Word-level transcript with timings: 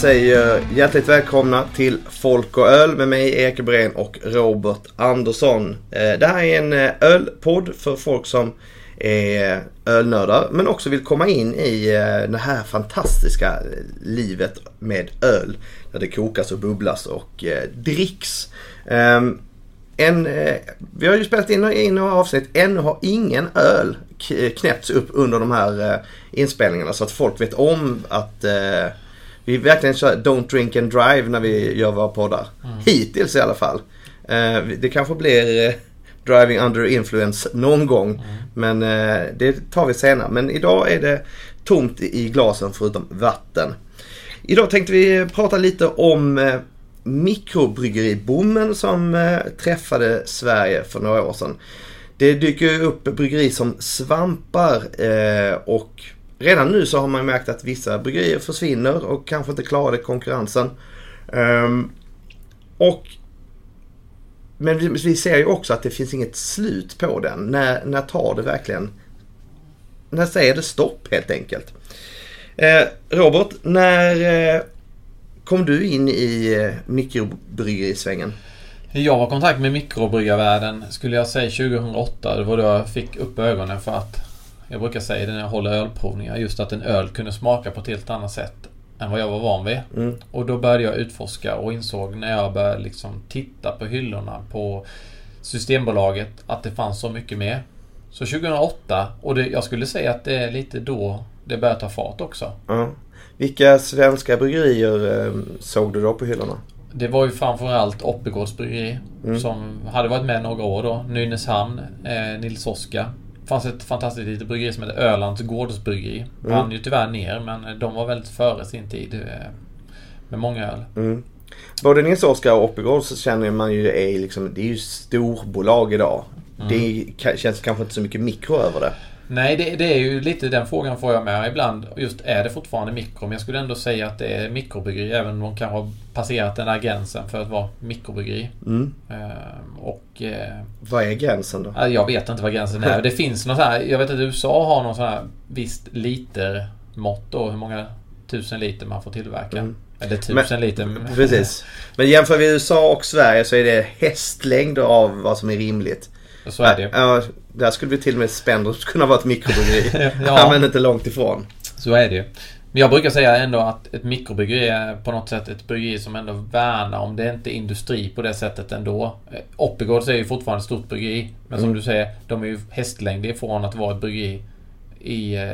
säger 0.00 0.60
hjärtligt 0.74 1.08
välkomna 1.08 1.64
till 1.76 1.98
Folk 2.10 2.56
och 2.56 2.68
öl 2.68 2.96
med 2.96 3.08
mig 3.08 3.42
Erik 3.42 3.94
och 3.94 4.18
Robert 4.22 4.82
Andersson. 4.96 5.76
Eh, 5.90 6.18
det 6.18 6.26
här 6.26 6.44
är 6.44 6.58
en 6.58 6.72
eh, 6.72 6.90
ölpodd 7.00 7.74
för 7.74 7.96
folk 7.96 8.26
som 8.26 8.52
är 8.98 9.62
ölnördar 9.86 10.48
men 10.50 10.68
också 10.68 10.90
vill 10.90 11.04
komma 11.04 11.28
in 11.28 11.54
i 11.54 11.88
eh, 11.88 12.30
det 12.30 12.38
här 12.38 12.62
fantastiska 12.62 13.52
livet 14.02 14.58
med 14.78 15.10
öl. 15.22 15.56
Där 15.92 15.98
det 15.98 16.10
kokas 16.10 16.52
och 16.52 16.58
bubblas 16.58 17.06
och 17.06 17.44
dricks. 17.74 18.48
Ehm, 18.86 19.38
en, 19.96 20.28
vi 20.98 21.06
har 21.06 21.16
ju 21.16 21.24
spelat 21.24 21.50
in, 21.50 21.72
in 21.72 21.94
några 21.94 22.14
avsnitt. 22.14 22.48
Ännu 22.52 22.80
har 22.80 22.98
ingen 23.02 23.48
öl 23.54 23.96
knäppts 24.56 24.90
upp 24.90 25.08
under 25.10 25.40
de 25.40 25.50
här 25.50 26.04
inspelningarna 26.32 26.92
så 26.92 27.04
att 27.04 27.10
folk 27.10 27.40
vet 27.40 27.54
om 27.54 28.04
att 28.08 28.44
vi 29.44 29.56
verkligen 29.56 29.94
kör 29.94 30.16
Don't 30.16 30.50
Drink 30.50 30.76
and 30.76 30.92
Drive 30.92 31.28
när 31.28 31.40
vi 31.40 31.78
gör 31.78 31.92
våra 31.92 32.08
poddar. 32.08 32.46
Mm. 32.64 32.78
Hittills 32.86 33.36
i 33.36 33.40
alla 33.40 33.54
fall. 33.54 33.80
Eh, 34.30 34.62
det 34.78 34.88
kanske 34.88 35.14
blir 35.14 35.68
eh, 35.68 35.74
Driving 36.24 36.58
Under 36.58 36.84
Influence 36.86 37.48
någon 37.54 37.86
gång. 37.86 38.10
Mm. 38.10 38.24
Men 38.54 38.82
eh, 38.82 39.26
det 39.36 39.70
tar 39.70 39.86
vi 39.86 39.94
senare. 39.94 40.28
Men 40.30 40.50
idag 40.50 40.92
är 40.92 41.00
det 41.00 41.22
tomt 41.64 42.00
i 42.00 42.28
glasen 42.28 42.72
förutom 42.72 43.06
vatten. 43.10 43.74
Idag 44.42 44.70
tänkte 44.70 44.92
vi 44.92 45.26
prata 45.34 45.58
lite 45.58 45.86
om 45.86 46.58
mikrobryggeriboomen 47.02 48.74
som 48.74 49.30
träffade 49.62 50.22
Sverige 50.26 50.84
för 50.84 51.00
några 51.00 51.22
år 51.22 51.32
sedan. 51.32 51.56
Det 52.16 52.34
dyker 52.34 52.82
upp 52.82 53.04
bryggeri 53.04 53.50
som 53.50 53.76
svampar 53.78 54.82
och 55.64 56.02
redan 56.40 56.68
nu 56.68 56.86
så 56.86 56.98
har 56.98 57.08
man 57.08 57.26
märkt 57.26 57.48
att 57.48 57.64
vissa 57.64 57.98
bryggerier 57.98 58.38
försvinner 58.38 59.04
och 59.04 59.28
kanske 59.28 59.50
inte 59.50 59.62
klarade 59.62 59.98
konkurrensen. 59.98 60.70
Um, 61.26 61.92
och 62.78 63.06
men 64.58 64.78
vi, 64.78 64.88
vi, 64.88 65.16
ser 65.16 65.36
ju 65.36 65.44
också 65.44 65.74
att 65.74 65.82
det 65.82 65.90
finns 65.90 66.14
inget 66.14 66.36
slut 66.36 66.98
på 66.98 67.20
den. 67.20 67.46
När, 67.46 67.84
när 67.84 68.02
tar 68.02 68.34
det 68.34 68.42
verkligen... 68.42 68.90
När 70.10 70.26
säger 70.26 70.54
det 70.54 70.62
stopp 70.62 71.08
helt 71.10 71.30
enkelt? 71.30 71.74
Eh, 72.56 72.82
Robert, 73.10 73.48
när 73.62 74.54
eh, 74.56 74.60
kom 75.44 75.64
du 75.64 75.86
in 75.86 76.08
i 76.08 76.56
eh, 76.60 76.92
mikrobryggerisvängen? 76.92 78.32
Jag 78.92 79.18
var 79.18 79.26
i 79.26 79.30
kontakt 79.30 79.60
med 79.60 79.72
mikrobryggarvärlden 79.72 80.84
skulle 80.90 81.16
jag 81.16 81.28
säga 81.28 81.50
2008. 81.50 82.36
Det 82.36 82.44
var 82.44 82.56
då 82.56 82.62
jag 82.62 82.88
fick 82.88 83.16
upp 83.16 83.38
ögonen 83.38 83.80
för 83.80 83.92
att 83.92 84.29
jag 84.70 84.80
brukar 84.80 85.00
säga 85.00 85.26
det 85.26 85.32
när 85.32 85.40
jag 85.40 85.48
håller 85.48 85.70
ölprovningar, 85.70 86.36
just 86.36 86.60
att 86.60 86.72
en 86.72 86.82
öl 86.82 87.08
kunde 87.08 87.32
smaka 87.32 87.70
på 87.70 87.80
ett 87.80 87.86
helt 87.86 88.10
annat 88.10 88.30
sätt 88.30 88.68
än 88.98 89.10
vad 89.10 89.20
jag 89.20 89.28
var 89.28 89.38
van 89.38 89.64
vid. 89.64 89.80
Mm. 89.96 90.16
Och 90.30 90.46
då 90.46 90.58
började 90.58 90.82
jag 90.82 90.96
utforska 90.96 91.56
och 91.56 91.72
insåg 91.72 92.16
när 92.16 92.30
jag 92.36 92.52
började 92.52 92.78
liksom 92.78 93.22
titta 93.28 93.72
på 93.72 93.84
hyllorna 93.84 94.44
på 94.50 94.86
Systembolaget 95.42 96.44
att 96.46 96.62
det 96.62 96.70
fanns 96.70 97.00
så 97.00 97.08
mycket 97.08 97.38
mer. 97.38 97.62
Så 98.10 98.26
2008, 98.26 99.12
och 99.22 99.34
det, 99.34 99.46
jag 99.46 99.64
skulle 99.64 99.86
säga 99.86 100.10
att 100.10 100.24
det 100.24 100.36
är 100.36 100.50
lite 100.50 100.80
då 100.80 101.24
det 101.44 101.56
började 101.56 101.80
ta 101.80 101.88
fart 101.88 102.20
också. 102.20 102.52
Mm. 102.68 102.90
Vilka 103.36 103.78
svenska 103.78 104.36
bryggerier 104.36 105.26
eh, 105.26 105.32
såg 105.60 105.92
du 105.92 106.02
då 106.02 106.14
på 106.14 106.24
hyllorna? 106.24 106.54
Det 106.92 107.08
var 107.08 107.24
ju 107.24 107.30
framförallt 107.30 108.02
Oppegårds 108.02 108.56
bryggeri 108.56 108.98
mm. 109.24 109.40
som 109.40 109.80
hade 109.92 110.08
varit 110.08 110.24
med 110.24 110.42
några 110.42 110.64
år 110.64 110.82
då. 110.82 111.04
Nynäshamn, 111.08 111.80
eh, 112.04 112.40
Nils 112.40 112.66
Oskar 112.66 113.10
fanns 113.50 113.66
ett 113.66 113.82
fantastiskt 113.82 114.28
litet 114.28 114.48
bryggeri 114.48 114.72
som 114.72 114.82
hette 114.82 115.00
Ölands 115.00 115.42
Gårdsbryggeri. 115.42 116.18
Mm. 116.18 116.30
Brann 116.40 116.72
ju 116.72 116.78
tyvärr 116.78 117.10
ner 117.10 117.40
men 117.40 117.78
de 117.78 117.94
var 117.94 118.06
väldigt 118.06 118.28
före 118.28 118.64
sin 118.64 118.88
tid. 118.88 119.14
Eh, 119.14 119.50
med 120.28 120.38
många 120.38 120.66
öl. 120.66 120.84
Mm. 120.96 121.22
Både 121.82 122.02
Nils 122.02 122.22
Oskar 122.22 122.52
och 122.52 122.64
Oppegård 122.64 123.02
så 123.02 123.16
känner 123.16 123.50
man 123.50 123.72
ju 123.72 123.88
är 123.88 124.18
liksom, 124.18 124.54
det 124.54 124.60
är 124.60 124.66
ju 124.66 124.76
storbolag 124.76 125.94
idag. 125.94 126.24
Mm. 126.60 126.68
Det 126.68 127.38
känns 127.38 127.60
kanske 127.60 127.82
inte 127.82 127.94
så 127.94 128.00
mycket 128.00 128.20
mikro 128.20 128.56
över 128.56 128.80
det. 128.80 128.92
Nej, 129.32 129.56
det, 129.56 129.76
det, 129.76 129.94
är 129.94 129.98
ju 129.98 130.20
lite 130.20 130.48
den 130.48 130.66
frågan 130.66 130.98
får 130.98 131.12
jag 131.14 131.24
med 131.24 131.48
ibland. 131.48 131.86
Just 131.96 132.20
är 132.24 132.44
det 132.44 132.50
fortfarande 132.50 132.92
mikro? 132.92 133.20
Men 133.20 133.32
jag 133.32 133.40
skulle 133.40 133.58
ändå 133.58 133.74
säga 133.74 134.06
att 134.06 134.18
det 134.18 134.26
är 134.26 134.50
mikrobryggeri 134.50 135.12
även 135.12 135.30
om 135.30 135.40
de 135.40 135.56
kanske 135.56 135.76
har 135.76 135.90
passerat 136.14 136.56
den 136.56 136.66
där 136.66 136.78
gränsen 136.78 137.28
för 137.28 137.42
att 137.42 137.48
vara 137.48 137.68
mikrobryggeri. 137.78 138.50
Mm. 138.66 138.94
Ehm, 139.08 139.78
och, 139.78 140.22
eh, 140.22 140.64
vad 140.80 141.04
är 141.04 141.12
gränsen 141.12 141.62
då? 141.62 141.74
Jag 141.88 142.06
vet 142.06 142.28
inte 142.28 142.42
vad 142.42 142.52
gränsen 142.52 142.84
är. 142.84 143.02
Det 143.10 143.10
finns 143.10 143.46
något 143.46 143.58
här, 143.58 143.80
jag 143.80 143.98
vet 143.98 144.10
att 144.10 144.18
USA 144.18 144.64
har 144.64 144.82
någon 144.82 144.94
sån 144.94 145.04
här 145.04 145.22
visst 145.48 145.88
litermått 145.92 147.24
då. 147.30 147.50
Hur 147.50 147.58
många 147.58 147.86
tusen 148.26 148.60
liter 148.60 148.86
man 148.86 149.02
får 149.02 149.12
tillverka. 149.12 149.58
Mm. 149.58 149.76
Eller 150.00 150.16
tusen 150.16 150.34
men, 150.50 150.60
liter. 150.60 150.96
Precis. 151.14 151.64
Men 151.96 152.08
jämför 152.08 152.38
vi 152.38 152.52
USA 152.52 152.92
och 152.92 153.04
Sverige 153.04 153.44
så 153.44 153.56
är 153.56 153.64
det 153.64 153.86
hästlängd 153.98 154.78
av 154.78 155.22
vad 155.22 155.38
som 155.38 155.50
är 155.50 155.56
rimligt. 155.56 156.10
Så 156.46 156.62
är 156.62 156.76
det 156.76 156.90
ja, 156.92 157.22
Där 157.52 157.70
skulle 157.70 157.90
vi 157.90 158.02
till 158.02 158.14
och 158.14 158.20
med 158.20 158.30
Spendrups 158.30 158.84
kunna 158.84 159.06
vara 159.06 159.18
ett 159.18 159.24
mikrobryggeri. 159.24 160.10
ja. 160.26 160.48
Men 160.52 160.64
inte 160.64 160.78
långt 160.78 161.06
ifrån. 161.06 161.46
Så 161.76 161.94
är 161.94 162.08
det 162.08 162.14
ju. 162.14 162.24
Men 162.72 162.80
jag 162.80 162.90
brukar 162.90 163.10
säga 163.10 163.36
ändå 163.36 163.58
att 163.58 163.94
ett 163.94 164.04
mikrobryggeri 164.04 164.68
är 164.68 164.96
på 164.96 165.12
något 165.12 165.28
sätt 165.28 165.48
ett 165.48 165.66
bryggeri 165.66 165.98
som 165.98 166.16
ändå 166.16 166.32
värnar 166.32 166.98
om 166.98 167.16
det 167.16 167.24
är 167.24 167.34
inte 167.34 167.50
industri 167.50 168.08
på 168.08 168.22
det 168.22 168.34
sättet 168.34 168.72
ändå. 168.72 169.16
Oppigårds 169.56 170.08
är 170.08 170.12
ju 170.12 170.24
fortfarande 170.24 170.60
ett 170.60 170.64
stort 170.64 170.88
bryggeri. 170.88 171.34
Men 171.48 171.58
mm. 171.58 171.68
som 171.68 171.74
du 171.74 171.82
säger, 171.82 172.08
de 172.26 172.42
är 172.42 172.46
ju 172.46 172.58
hästlängd 172.70 173.26
ifrån 173.26 173.64
att 173.64 173.74
vara 173.74 173.94
ett 173.94 174.00
bryggeri 174.00 174.42
i 175.00 175.34
eh, 175.34 175.50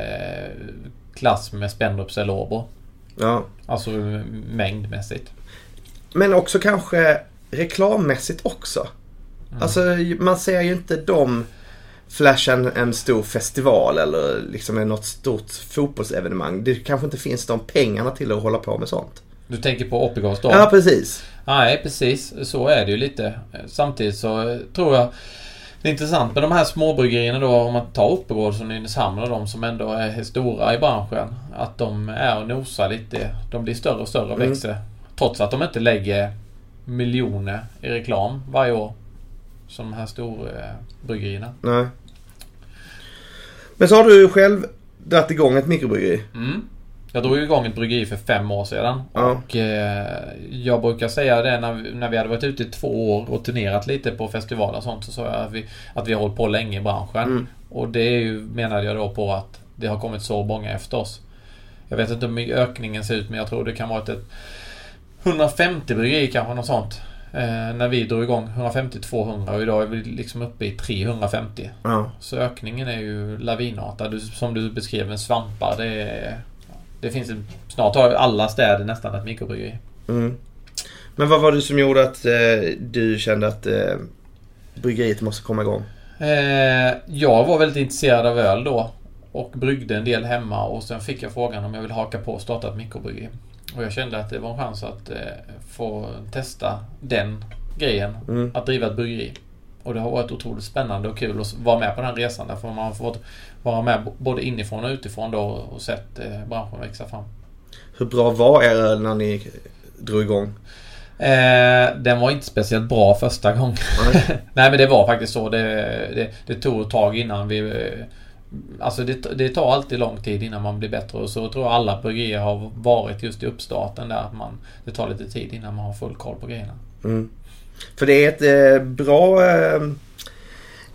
klass 1.13 1.53
med 1.53 1.71
Spendrups 1.71 2.17
eller 2.17 2.33
Åbo. 2.33 2.63
Ja. 3.19 3.45
Alltså 3.65 3.89
mängdmässigt. 4.51 5.31
Men 6.13 6.33
också 6.33 6.59
kanske 6.59 7.21
reklammässigt 7.51 8.45
också. 8.45 8.87
Mm. 9.51 9.63
Alltså 9.63 9.79
man 10.19 10.37
ser 10.37 10.61
ju 10.61 10.71
inte 10.71 10.95
dem 10.95 11.45
flasha 12.09 12.53
en, 12.53 12.71
en 12.75 12.93
stor 12.93 13.23
festival 13.23 13.97
eller 13.97 14.41
liksom 14.51 14.87
något 14.87 15.05
stort 15.05 15.51
fotbollsevenemang. 15.51 16.63
Det 16.63 16.75
kanske 16.75 17.05
inte 17.05 17.17
finns 17.17 17.45
de 17.45 17.59
pengarna 17.59 18.11
till 18.11 18.31
att 18.31 18.43
hålla 18.43 18.57
på 18.57 18.77
med 18.77 18.89
sånt. 18.89 19.23
Du 19.47 19.57
tänker 19.57 19.85
på 19.85 20.05
Oppigårds 20.05 20.41
då? 20.41 20.49
Ja, 20.51 20.67
precis. 20.69 21.23
Nej, 21.45 21.79
precis. 21.83 22.33
Så 22.43 22.67
är 22.67 22.85
det 22.85 22.91
ju 22.91 22.97
lite. 22.97 23.39
Samtidigt 23.67 24.17
så 24.17 24.59
tror 24.73 24.95
jag 24.95 25.09
det 25.81 25.89
är 25.89 25.91
intressant 25.91 26.33
med 26.33 26.43
de 26.43 26.51
här 26.51 26.63
småbryggerierna 26.63 27.39
då, 27.39 27.47
om 27.47 27.73
man 27.73 27.85
tar 27.93 28.05
Oppegårds 28.05 28.61
och 28.61 28.67
Nynäshamn 28.67 29.19
och 29.19 29.29
de 29.29 29.47
som 29.47 29.63
ändå 29.63 29.91
är 29.91 30.23
stora 30.23 30.73
i 30.75 30.77
branschen. 30.77 31.27
Att 31.55 31.77
de 31.77 32.09
är 32.09 32.39
och 32.39 32.47
nosar 32.47 32.89
lite. 32.89 33.29
De 33.51 33.63
blir 33.63 33.73
större 33.73 34.01
och 34.01 34.07
större 34.07 34.25
och 34.25 34.35
mm. 34.35 34.49
växer. 34.49 34.77
Trots 35.17 35.41
att 35.41 35.51
de 35.51 35.63
inte 35.63 35.79
lägger 35.79 36.31
miljoner 36.85 37.65
i 37.81 37.89
reklam 37.89 38.43
varje 38.51 38.71
år. 38.71 38.93
Som 39.67 39.91
de 39.91 39.97
här 39.97 40.05
storbryggerierna. 40.05 41.53
Nej. 41.61 41.85
Men 43.77 43.87
så 43.87 43.95
har 43.95 44.03
du 44.03 44.29
själv 44.29 44.65
dragit 44.97 45.31
igång 45.31 45.57
ett 45.57 45.67
mikrobryggeri. 45.67 46.21
Mm. 46.35 46.69
Jag 47.11 47.23
drog 47.23 47.37
igång 47.37 47.65
ett 47.65 47.75
bryggeri 47.75 48.05
för 48.05 48.15
fem 48.15 48.51
år 48.51 48.65
sedan. 48.65 49.01
Ja. 49.13 49.31
Och 49.31 49.55
eh, 49.55 50.23
jag 50.49 50.81
brukar 50.81 51.07
säga 51.07 51.41
det 51.41 51.59
när 51.59 51.73
vi, 51.73 51.93
när 51.93 52.09
vi 52.09 52.17
hade 52.17 52.29
varit 52.29 52.43
ute 52.43 52.63
i 52.63 52.65
två 52.65 53.17
år 53.17 53.29
och 53.29 53.45
turnerat 53.45 53.87
lite 53.87 54.11
på 54.11 54.27
festivaler 54.27 54.77
och 54.77 54.83
sånt. 54.83 55.05
Så 55.05 55.11
sa 55.11 55.25
jag 55.25 55.35
att 55.35 55.51
vi, 55.51 55.65
att 55.93 56.07
vi 56.07 56.13
har 56.13 56.21
hållit 56.21 56.37
på 56.37 56.47
länge 56.47 56.77
i 56.77 56.81
branschen. 56.81 57.23
Mm. 57.23 57.47
Och 57.69 57.89
det 57.89 58.01
är 58.01 58.19
ju, 58.19 58.39
menade 58.39 58.83
jag 58.83 58.95
då 58.95 59.09
på 59.09 59.33
att 59.33 59.59
det 59.75 59.87
har 59.87 59.99
kommit 59.99 60.21
så 60.21 60.43
många 60.43 60.71
efter 60.71 60.97
oss. 60.97 61.21
Jag 61.87 61.97
vet 61.97 62.09
inte 62.09 62.27
hur 62.27 62.51
ökningen 62.51 63.03
ser 63.03 63.15
ut 63.15 63.29
men 63.29 63.39
jag 63.39 63.47
tror 63.49 63.65
det 63.65 63.73
kan 63.73 63.89
vara 63.89 64.03
ett 64.03 64.25
150 65.23 65.95
bryggeri 65.95 66.27
kanske 66.27 66.53
något 66.53 66.65
sånt. 66.65 67.01
Eh, 67.33 67.75
när 67.75 67.87
vi 67.87 68.03
drog 68.03 68.23
igång 68.23 68.49
150-200 68.57 69.55
och 69.55 69.61
idag 69.61 69.83
är 69.83 69.87
vi 69.87 70.03
liksom 70.03 70.41
uppe 70.41 70.65
i 70.65 70.71
350. 70.71 71.69
Ja. 71.83 72.11
Så 72.19 72.37
ökningen 72.37 72.87
är 72.87 72.99
ju 72.99 73.37
lavinartad. 73.37 74.21
Som 74.21 74.53
du 74.53 74.71
beskrev 74.71 75.07
med 75.07 75.19
svampar. 75.19 75.75
Det, 75.77 75.85
är, 75.85 76.41
det 77.01 77.11
finns 77.11 77.31
snart 77.67 77.95
har 77.95 78.11
alla 78.11 78.47
städer 78.47 78.85
nästan 78.85 79.15
ett 79.15 79.25
mikrobryggeri. 79.25 79.77
Mm. 80.07 80.37
Men 81.15 81.29
vad 81.29 81.41
var 81.41 81.51
det 81.51 81.61
som 81.61 81.79
gjorde 81.79 82.03
att 82.03 82.25
eh, 82.25 82.71
du 82.79 83.19
kände 83.19 83.47
att 83.47 83.65
eh, 83.65 83.95
bryggeriet 84.75 85.21
måste 85.21 85.43
komma 85.43 85.61
igång? 85.61 85.83
Eh, 86.19 86.93
jag 87.05 87.45
var 87.45 87.59
väldigt 87.59 87.77
intresserad 87.77 88.25
av 88.25 88.39
öl 88.39 88.63
då. 88.63 88.91
Och 89.31 89.51
bryggde 89.51 89.95
en 89.95 90.05
del 90.05 90.25
hemma 90.25 90.65
och 90.65 90.83
sen 90.83 91.01
fick 91.01 91.23
jag 91.23 91.31
frågan 91.31 91.65
om 91.65 91.73
jag 91.73 91.81
vill 91.81 91.91
haka 91.91 92.17
på 92.17 92.33
och 92.33 92.41
starta 92.41 92.69
ett 92.69 92.75
mikrobryggeri. 92.75 93.29
Och 93.75 93.83
jag 93.83 93.91
kände 93.91 94.17
att 94.17 94.29
det 94.29 94.39
var 94.39 94.51
en 94.51 94.57
chans 94.57 94.83
att 94.83 95.09
eh, 95.09 95.17
få 95.69 96.09
testa 96.31 96.79
den 97.01 97.45
grejen. 97.77 98.17
Mm. 98.27 98.51
Att 98.53 98.65
driva 98.65 98.87
ett 98.87 98.95
bryggeri. 98.95 99.33
Och 99.83 99.93
det 99.93 99.99
har 99.99 100.11
varit 100.11 100.31
otroligt 100.31 100.63
spännande 100.63 101.09
och 101.09 101.17
kul 101.17 101.41
att 101.41 101.53
vara 101.53 101.79
med 101.79 101.95
på 101.95 102.01
den 102.01 102.15
resan. 102.15 102.47
Därför 102.47 102.67
man 102.67 102.85
har 102.85 102.93
fått 102.93 103.23
vara 103.63 103.81
med 103.81 104.07
både 104.17 104.43
inifrån 104.43 104.83
och 104.83 104.89
utifrån 104.89 105.31
då 105.31 105.39
och 105.39 105.81
sett 105.81 106.19
eh, 106.19 106.45
branschen 106.49 106.79
växa 106.79 107.05
fram. 107.05 107.23
Hur 107.97 108.05
bra 108.05 108.31
var 108.31 108.63
er 108.63 108.75
öl 108.75 109.01
när 109.01 109.15
ni 109.15 109.47
drog 109.97 110.21
igång? 110.21 110.53
Eh, 111.19 111.95
den 111.97 112.19
var 112.19 112.31
inte 112.31 112.45
speciellt 112.45 112.89
bra 112.89 113.15
första 113.15 113.53
gången. 113.53 113.77
Nej. 114.13 114.23
Nej 114.53 114.69
men 114.69 114.77
det 114.77 114.87
var 114.87 115.07
faktiskt 115.07 115.33
så. 115.33 115.49
Det, 115.49 115.63
det, 116.15 116.33
det 116.45 116.61
tog 116.61 116.81
ett 116.81 116.89
tag 116.89 117.17
innan 117.17 117.47
vi 117.47 117.73
Alltså 118.79 119.03
det, 119.03 119.37
det 119.37 119.49
tar 119.49 119.73
alltid 119.73 119.99
lång 119.99 120.17
tid 120.17 120.43
innan 120.43 120.61
man 120.61 120.79
blir 120.79 120.89
bättre 120.89 121.17
och 121.17 121.29
så 121.29 121.49
tror 121.49 121.65
jag 121.65 121.73
alla 121.73 122.01
bryggerier 122.01 122.39
har 122.39 122.71
varit 122.75 123.23
just 123.23 123.43
i 123.43 123.45
uppstarten 123.45 124.09
där 124.09 124.25
man, 124.33 124.57
det 124.85 124.91
tar 124.91 125.09
lite 125.09 125.31
tid 125.31 125.53
innan 125.53 125.75
man 125.75 125.85
har 125.85 125.93
full 125.93 126.15
koll 126.15 126.35
på 126.41 126.47
grejerna. 126.47 126.73
Mm. 127.03 127.29
För 127.95 128.05
det 128.05 128.25
är 128.25 128.29
ett 128.29 128.41
eh, 128.41 128.87
bra... 128.87 129.45
Eh, 129.45 129.81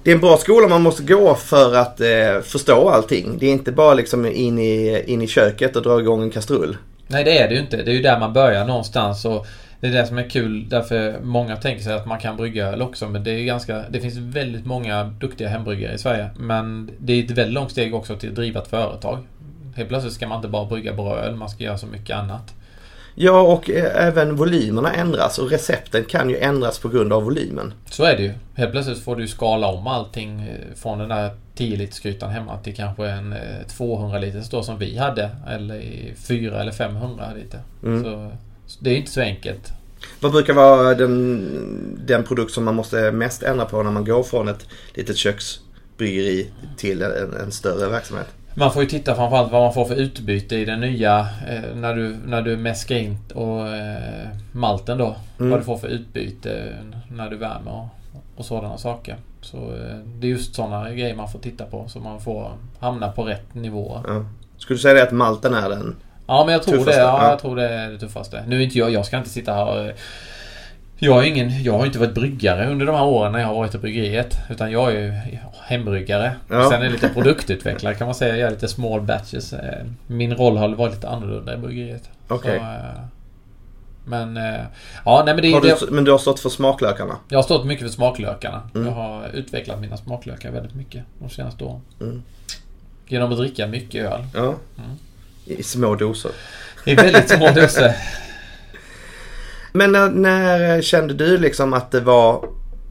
det 0.05 0.11
är 0.11 0.15
en 0.15 0.21
bra 0.21 0.37
skola 0.37 0.69
man 0.69 0.83
måste 0.83 1.03
gå 1.03 1.35
för 1.35 1.75
att 1.75 2.01
eh, 2.01 2.41
förstå 2.43 2.89
allting. 2.89 3.39
Det 3.39 3.47
är 3.47 3.53
inte 3.53 3.73
bara 3.73 3.95
liksom 3.95 4.27
in 4.27 4.59
i, 4.59 5.05
in 5.07 5.23
i 5.23 5.27
köket 5.27 5.77
och 5.77 5.83
dra 5.83 6.01
igång 6.01 6.23
en 6.23 6.31
kastrull. 6.31 6.77
Nej 7.07 7.25
det 7.25 7.39
är 7.39 7.49
det 7.49 7.55
ju 7.55 7.61
inte. 7.61 7.77
Det 7.77 7.91
är 7.91 7.95
ju 7.95 8.03
där 8.03 8.19
man 8.19 8.33
börjar 8.33 8.65
någonstans 8.65 9.25
och 9.25 9.47
det 9.83 9.89
är 9.89 9.93
det 9.93 10.07
som 10.07 10.19
är 10.19 10.31
kul 10.31 10.69
därför 10.69 11.21
många 11.23 11.57
tänker 11.57 11.83
sig 11.83 11.95
att 11.95 12.07
man 12.07 12.19
kan 12.19 12.37
brygga 12.37 12.67
öl 12.67 12.83
också 12.83 13.09
men 13.09 13.25
det 13.25 13.31
är 13.31 13.45
ganska 13.45 13.85
Det 13.91 14.01
finns 14.01 14.17
väldigt 14.17 14.67
många 14.67 15.05
duktiga 15.05 15.49
hembryggare 15.49 15.95
i 15.95 15.99
Sverige 15.99 16.31
men 16.37 16.91
det 16.99 17.13
är 17.13 17.25
ett 17.25 17.31
väldigt 17.31 17.55
långt 17.55 17.71
steg 17.71 17.95
också 17.95 18.17
till 18.17 18.29
att 18.29 18.35
driva 18.35 18.61
ett 18.61 18.69
företag. 18.69 19.19
Helt 19.77 19.89
plötsligt 19.89 20.13
ska 20.13 20.29
man 20.29 20.37
inte 20.37 20.49
bara 20.49 20.65
brygga 20.65 20.93
bra 20.93 21.19
öl, 21.19 21.37
man 21.37 21.49
ska 21.49 21.65
göra 21.65 21.79
så 21.79 21.87
mycket 21.87 22.17
annat. 22.17 22.55
Ja 23.15 23.41
och 23.41 23.71
eh, 23.71 24.07
även 24.07 24.37
volymerna 24.37 24.93
ändras 24.93 25.39
och 25.39 25.51
recepten 25.51 26.05
kan 26.05 26.31
ju 26.31 26.39
ändras 26.39 26.79
på 26.79 26.89
grund 26.89 27.13
av 27.13 27.25
volymen. 27.25 27.75
Så 27.91 28.05
är 28.05 28.17
det 28.17 28.23
ju. 28.23 28.33
Helt 28.55 28.73
plötsligt 28.73 28.99
får 28.99 29.17
du 29.17 29.29
skala 29.29 29.67
om 29.67 29.87
allting 29.87 30.41
eh, 30.41 30.77
från 30.77 30.99
den 30.99 31.09
där 31.09 31.31
10 31.55 31.77
liters 31.77 32.23
hemma 32.23 32.59
till 32.59 32.77
kanske 32.77 33.09
en 33.09 33.35
200 33.69 34.17
eh, 34.17 34.25
liters 34.25 34.49
då 34.51 34.63
som 34.63 34.79
vi 34.79 34.99
hade. 34.99 35.31
Eller 35.49 35.83
4 36.17 36.61
eller 36.61 36.73
500 36.73 37.33
liter. 37.37 37.61
Mm. 37.83 38.05
Så, 38.05 38.31
så 38.67 38.85
det 38.85 38.91
är 38.91 38.97
inte 38.97 39.11
så 39.11 39.21
enkelt. 39.21 39.73
Vad 40.21 40.33
brukar 40.33 40.55
vara 40.55 40.95
den, 40.95 42.03
den 42.07 42.25
produkt 42.25 42.53
som 42.53 42.65
man 42.65 42.75
måste 42.75 43.13
mest 43.13 43.43
ändra 43.43 43.65
på 43.65 43.83
när 43.83 43.91
man 43.91 44.05
går 44.05 44.23
från 44.23 44.49
ett 44.49 44.67
litet 44.95 45.17
köksbryggeri 45.17 46.51
till 46.77 47.03
en, 47.03 47.35
en 47.35 47.53
större 47.53 47.89
verksamhet? 47.89 48.27
Man 48.55 48.73
får 48.73 48.83
ju 48.83 48.89
titta 48.89 49.15
framförallt 49.15 49.53
vad 49.53 49.63
man 49.63 49.75
får 49.75 49.85
för 49.85 49.95
utbyte 49.95 50.57
i 50.57 50.65
den 50.65 50.81
nya 50.81 51.21
eh, 51.49 51.77
när 51.77 51.95
du, 51.95 52.17
när 52.27 52.43
du 52.43 52.57
mäskar 52.57 52.97
in 52.97 53.19
och 53.35 53.69
eh, 53.69 54.29
malten 54.53 54.99
då. 54.99 55.17
Mm. 55.39 55.51
Vad 55.51 55.61
du 55.61 55.65
får 55.65 55.77
för 55.77 55.89
utbyte 55.89 56.77
när 57.11 57.31
du 57.31 57.37
värmer 57.37 57.73
och, 57.73 57.89
och 58.37 58.45
sådana 58.45 58.79
saker. 58.79 59.17
Så 59.41 59.57
eh, 59.57 59.97
det 60.21 60.27
är 60.27 60.31
just 60.31 60.55
sådana 60.55 60.91
grejer 60.91 61.15
man 61.15 61.31
får 61.31 61.39
titta 61.39 61.65
på 61.65 61.89
så 61.89 62.01
man 62.01 62.21
får 62.21 62.53
hamna 62.81 63.09
på 63.09 63.25
rätt 63.25 63.55
nivå. 63.55 64.01
Ja. 64.07 64.25
Skulle 64.59 64.77
du 64.77 64.81
säga 64.83 64.95
det 64.95 65.03
att 65.03 65.13
malten 65.13 65.55
är 65.55 65.69
den 65.69 65.97
Ja 66.27 66.45
men 66.45 66.53
jag 66.53 66.63
tror 66.63 66.77
tuffaste? 66.77 67.01
det. 67.01 67.07
Ja, 67.07 67.31
jag 67.31 67.39
tror 67.39 67.57
det 67.57 67.69
är 67.69 67.91
det 67.91 67.99
tuffaste. 67.99 68.45
Nu 68.47 68.57
är 68.57 68.61
inte 68.61 68.79
jag, 68.79 68.91
jag 68.91 69.07
ska 69.07 69.19
inte 69.19 69.31
sitta 69.31 69.55
här 69.55 69.65
och 69.65 69.91
jag, 71.05 71.19
är 71.19 71.29
ingen, 71.29 71.63
jag 71.63 71.79
har 71.79 71.87
inte 71.87 71.99
varit 71.99 72.15
bryggare 72.15 72.71
under 72.71 72.87
de 72.87 72.97
här 72.97 73.05
åren 73.05 73.33
när 73.33 73.39
jag 73.39 73.47
har 73.47 73.55
varit 73.55 73.75
i 73.75 73.79
bryggeriet. 73.79 74.37
Utan 74.51 74.73
jag 74.73 74.93
är 74.93 75.01
ju 75.01 75.13
hembryggare. 75.63 76.33
Ja. 76.49 76.71
Sen 76.71 76.81
är 76.81 76.85
jag 76.85 76.93
lite 76.93 77.09
produktutvecklare 77.09 77.95
kan 77.95 78.07
man 78.07 78.15
säga. 78.15 78.31
Jag 78.31 78.39
gör 78.39 78.51
lite 78.51 78.69
small 78.69 79.01
batches. 79.01 79.53
Eh, 79.53 79.85
min 80.07 80.35
roll 80.35 80.57
har 80.57 80.69
varit 80.69 80.95
lite 80.95 81.09
annorlunda 81.09 81.55
i 81.55 81.57
bryggeriet. 81.57 82.11
Okej. 82.29 82.57
Okay. 82.57 82.57
Eh, 82.57 83.01
men... 84.05 84.37
Eh, 84.37 84.61
ja, 85.05 85.23
nej 85.27 85.35
men 85.35 85.43
det, 85.43 85.61
du, 85.61 85.69
det, 85.69 85.91
Men 85.91 86.05
du 86.05 86.11
har 86.11 86.19
stått 86.19 86.41
för 86.41 86.49
smaklökarna? 86.49 87.17
Jag 87.29 87.39
har 87.39 87.43
stått 87.43 87.67
mycket 87.67 87.87
för 87.87 87.95
smaklökarna. 87.95 88.63
Mm. 88.75 88.87
Jag 88.87 88.95
har 88.95 89.29
utvecklat 89.29 89.81
mina 89.81 89.97
smaklökar 89.97 90.51
väldigt 90.51 90.75
mycket 90.75 91.05
de 91.19 91.31
senaste 91.31 91.65
åren. 91.65 91.81
Mm. 92.01 92.23
Genom 93.07 93.33
att 93.33 93.39
dricka 93.39 93.67
mycket 93.67 94.05
öl. 94.05 94.21
Ja. 94.35 94.41
Mm. 94.79 94.99
I 95.59 95.63
små 95.63 95.95
doser. 95.95 96.33
I 96.85 96.95
väldigt 96.95 97.29
små 97.29 97.51
doser. 97.55 97.95
Men 99.73 99.93
när, 99.93 100.11
när, 100.11 100.83
kände 100.83 101.15
du 101.15 101.39
liksom 101.39 101.73
att 101.73 101.91
det 101.91 102.01
var 102.01 102.49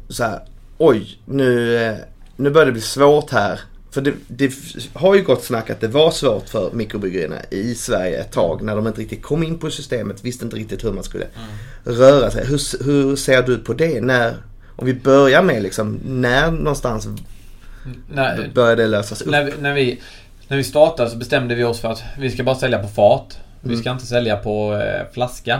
så 0.09 0.23
här, 0.23 0.39
oj, 0.77 1.19
nu, 1.25 1.97
nu 2.35 2.49
börjar 2.49 2.65
det 2.65 2.71
bli 2.71 2.81
svårt 2.81 3.31
här. 3.31 3.59
För 3.91 4.01
det, 4.01 4.13
det, 4.27 4.53
har 4.93 5.15
ju 5.15 5.23
gått 5.23 5.43
snack 5.43 5.69
att 5.69 5.81
det 5.81 5.87
var 5.87 6.11
svårt 6.11 6.49
för 6.49 6.71
mikrobryggerierna 6.73 7.35
i 7.49 7.75
Sverige 7.75 8.19
ett 8.19 8.31
tag 8.31 8.61
när 8.61 8.75
de 8.75 8.87
inte 8.87 9.01
riktigt 9.01 9.21
kom 9.21 9.43
in 9.43 9.57
på 9.57 9.69
systemet, 9.69 10.23
visste 10.23 10.45
inte 10.45 10.57
riktigt 10.57 10.83
hur 10.83 10.91
man 10.91 11.03
skulle 11.03 11.25
mm. 11.25 11.97
röra 11.99 12.31
sig. 12.31 12.45
Hur, 12.45 12.83
hur 12.85 13.15
ser 13.15 13.41
du 13.41 13.57
på 13.57 13.73
det? 13.73 14.01
När, 14.01 14.35
om 14.75 14.85
vi 14.85 14.93
börjar 14.93 15.41
med 15.41 15.63
liksom, 15.63 15.99
när 16.05 16.51
någonstans 16.51 17.07
när, 18.09 18.51
började 18.53 18.81
det 18.81 18.87
lösas 18.87 19.21
upp? 19.21 19.31
När 19.31 19.43
vi, 19.43 19.51
när, 19.59 19.73
vi, 19.73 20.01
när 20.51 20.57
vi 20.57 20.63
startade 20.63 21.09
så 21.09 21.17
bestämde 21.17 21.55
vi 21.55 21.63
oss 21.63 21.79
för 21.79 21.91
att 21.91 22.03
vi 22.17 22.31
ska 22.31 22.43
bara 22.43 22.55
sälja 22.55 22.79
på 22.79 22.87
fat. 22.87 23.39
Mm. 23.63 23.75
Vi 23.75 23.81
ska 23.81 23.91
inte 23.91 24.05
sälja 24.05 24.37
på 24.37 24.73
eh, 24.73 25.11
flaska. 25.11 25.59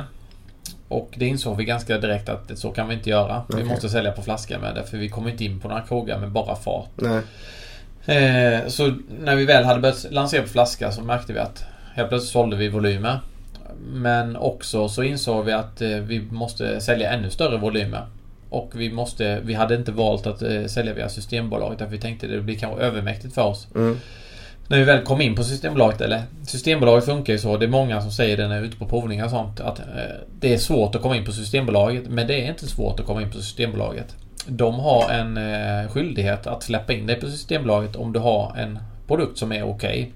Och 0.88 1.13
det 1.15 1.25
insåg 1.25 1.57
vi 1.57 1.65
ganska 1.65 1.97
direkt 1.97 2.29
att 2.29 2.57
så 2.59 2.71
kan 2.71 2.88
vi 2.88 2.93
inte 2.93 3.09
göra. 3.09 3.43
Okay. 3.49 3.63
Vi 3.63 3.69
måste 3.69 3.89
sälja 3.89 4.11
på 4.11 4.21
flaska 4.21 4.59
med 4.59 4.75
det 4.75 4.83
för 4.83 4.97
vi 4.97 5.09
kommer 5.09 5.29
inte 5.29 5.45
in 5.45 5.59
på 5.59 5.67
några 5.67 5.81
krogar 5.81 6.19
med 6.19 6.31
bara 6.31 6.55
fat. 6.55 6.89
Eh, 8.05 8.67
så 8.67 8.93
när 9.19 9.35
vi 9.35 9.45
väl 9.45 9.63
hade 9.63 9.79
börjat 9.79 10.05
lansera 10.09 10.41
på 10.41 10.49
flaska 10.49 10.91
så 10.91 11.01
märkte 11.01 11.33
vi 11.33 11.39
att 11.39 11.65
helt 11.95 12.09
plötsligt 12.09 12.31
sålde 12.31 12.55
vi 12.55 12.69
volymer. 12.69 13.19
Men 13.91 14.35
också 14.35 14.89
så 14.89 15.03
insåg 15.03 15.45
vi 15.45 15.51
att 15.51 15.81
eh, 15.81 15.89
vi 15.89 16.21
måste 16.21 16.81
sälja 16.81 17.11
ännu 17.11 17.29
större 17.29 17.57
volymer. 17.57 18.05
Och 18.49 18.71
vi 18.75 18.91
måste, 18.91 19.39
vi 19.39 19.53
hade 19.53 19.75
inte 19.75 19.91
valt 19.91 20.27
att 20.27 20.41
eh, 20.41 20.65
sälja 20.65 20.93
via 20.93 21.09
Systembolaget 21.09 21.79
därför 21.79 21.91
vi 21.91 22.01
tänkte 22.01 22.25
att 22.25 22.31
det 22.31 22.41
blir 22.41 22.57
kanske 22.57 22.81
övermäktigt 22.81 23.33
för 23.33 23.43
oss. 23.43 23.67
Mm 23.75 23.97
när 24.71 24.77
vi 24.77 24.83
väl 24.83 25.03
kom 25.03 25.21
in 25.21 25.35
på 25.35 25.44
Systembolaget, 25.44 26.01
eller 26.01 26.23
Systembolaget 26.44 27.06
funkar 27.06 27.33
ju 27.33 27.39
så, 27.39 27.57
det 27.57 27.65
är 27.65 27.69
många 27.69 28.01
som 28.01 28.12
säger 28.12 28.38
det 28.38 28.47
när 28.47 28.59
vi 28.59 28.62
är 28.62 28.68
ute 28.68 28.77
på 28.77 28.85
provningar 28.85 29.25
och 29.25 29.31
sånt, 29.31 29.59
att 29.59 29.79
eh, 29.79 29.85
det 30.39 30.53
är 30.53 30.57
svårt 30.57 30.95
att 30.95 31.01
komma 31.01 31.18
in 31.18 31.25
på 31.25 31.31
Systembolaget, 31.31 32.03
men 32.09 32.27
det 32.27 32.45
är 32.45 32.50
inte 32.50 32.68
svårt 32.68 33.00
att 33.00 33.06
komma 33.06 33.21
in 33.21 33.31
på 33.31 33.38
Systembolaget. 33.38 34.15
De 34.45 34.79
har 34.79 35.09
en 35.09 35.38
eh, 35.38 35.89
skyldighet 35.91 36.47
att 36.47 36.63
släppa 36.63 36.94
in 36.94 37.07
dig 37.07 37.15
på 37.19 37.27
Systembolaget 37.27 37.95
om 37.95 38.13
du 38.13 38.19
har 38.19 38.56
en 38.57 38.79
produkt 39.07 39.38
som 39.38 39.51
är 39.51 39.63
okej. 39.63 39.71
Okay. 39.71 40.12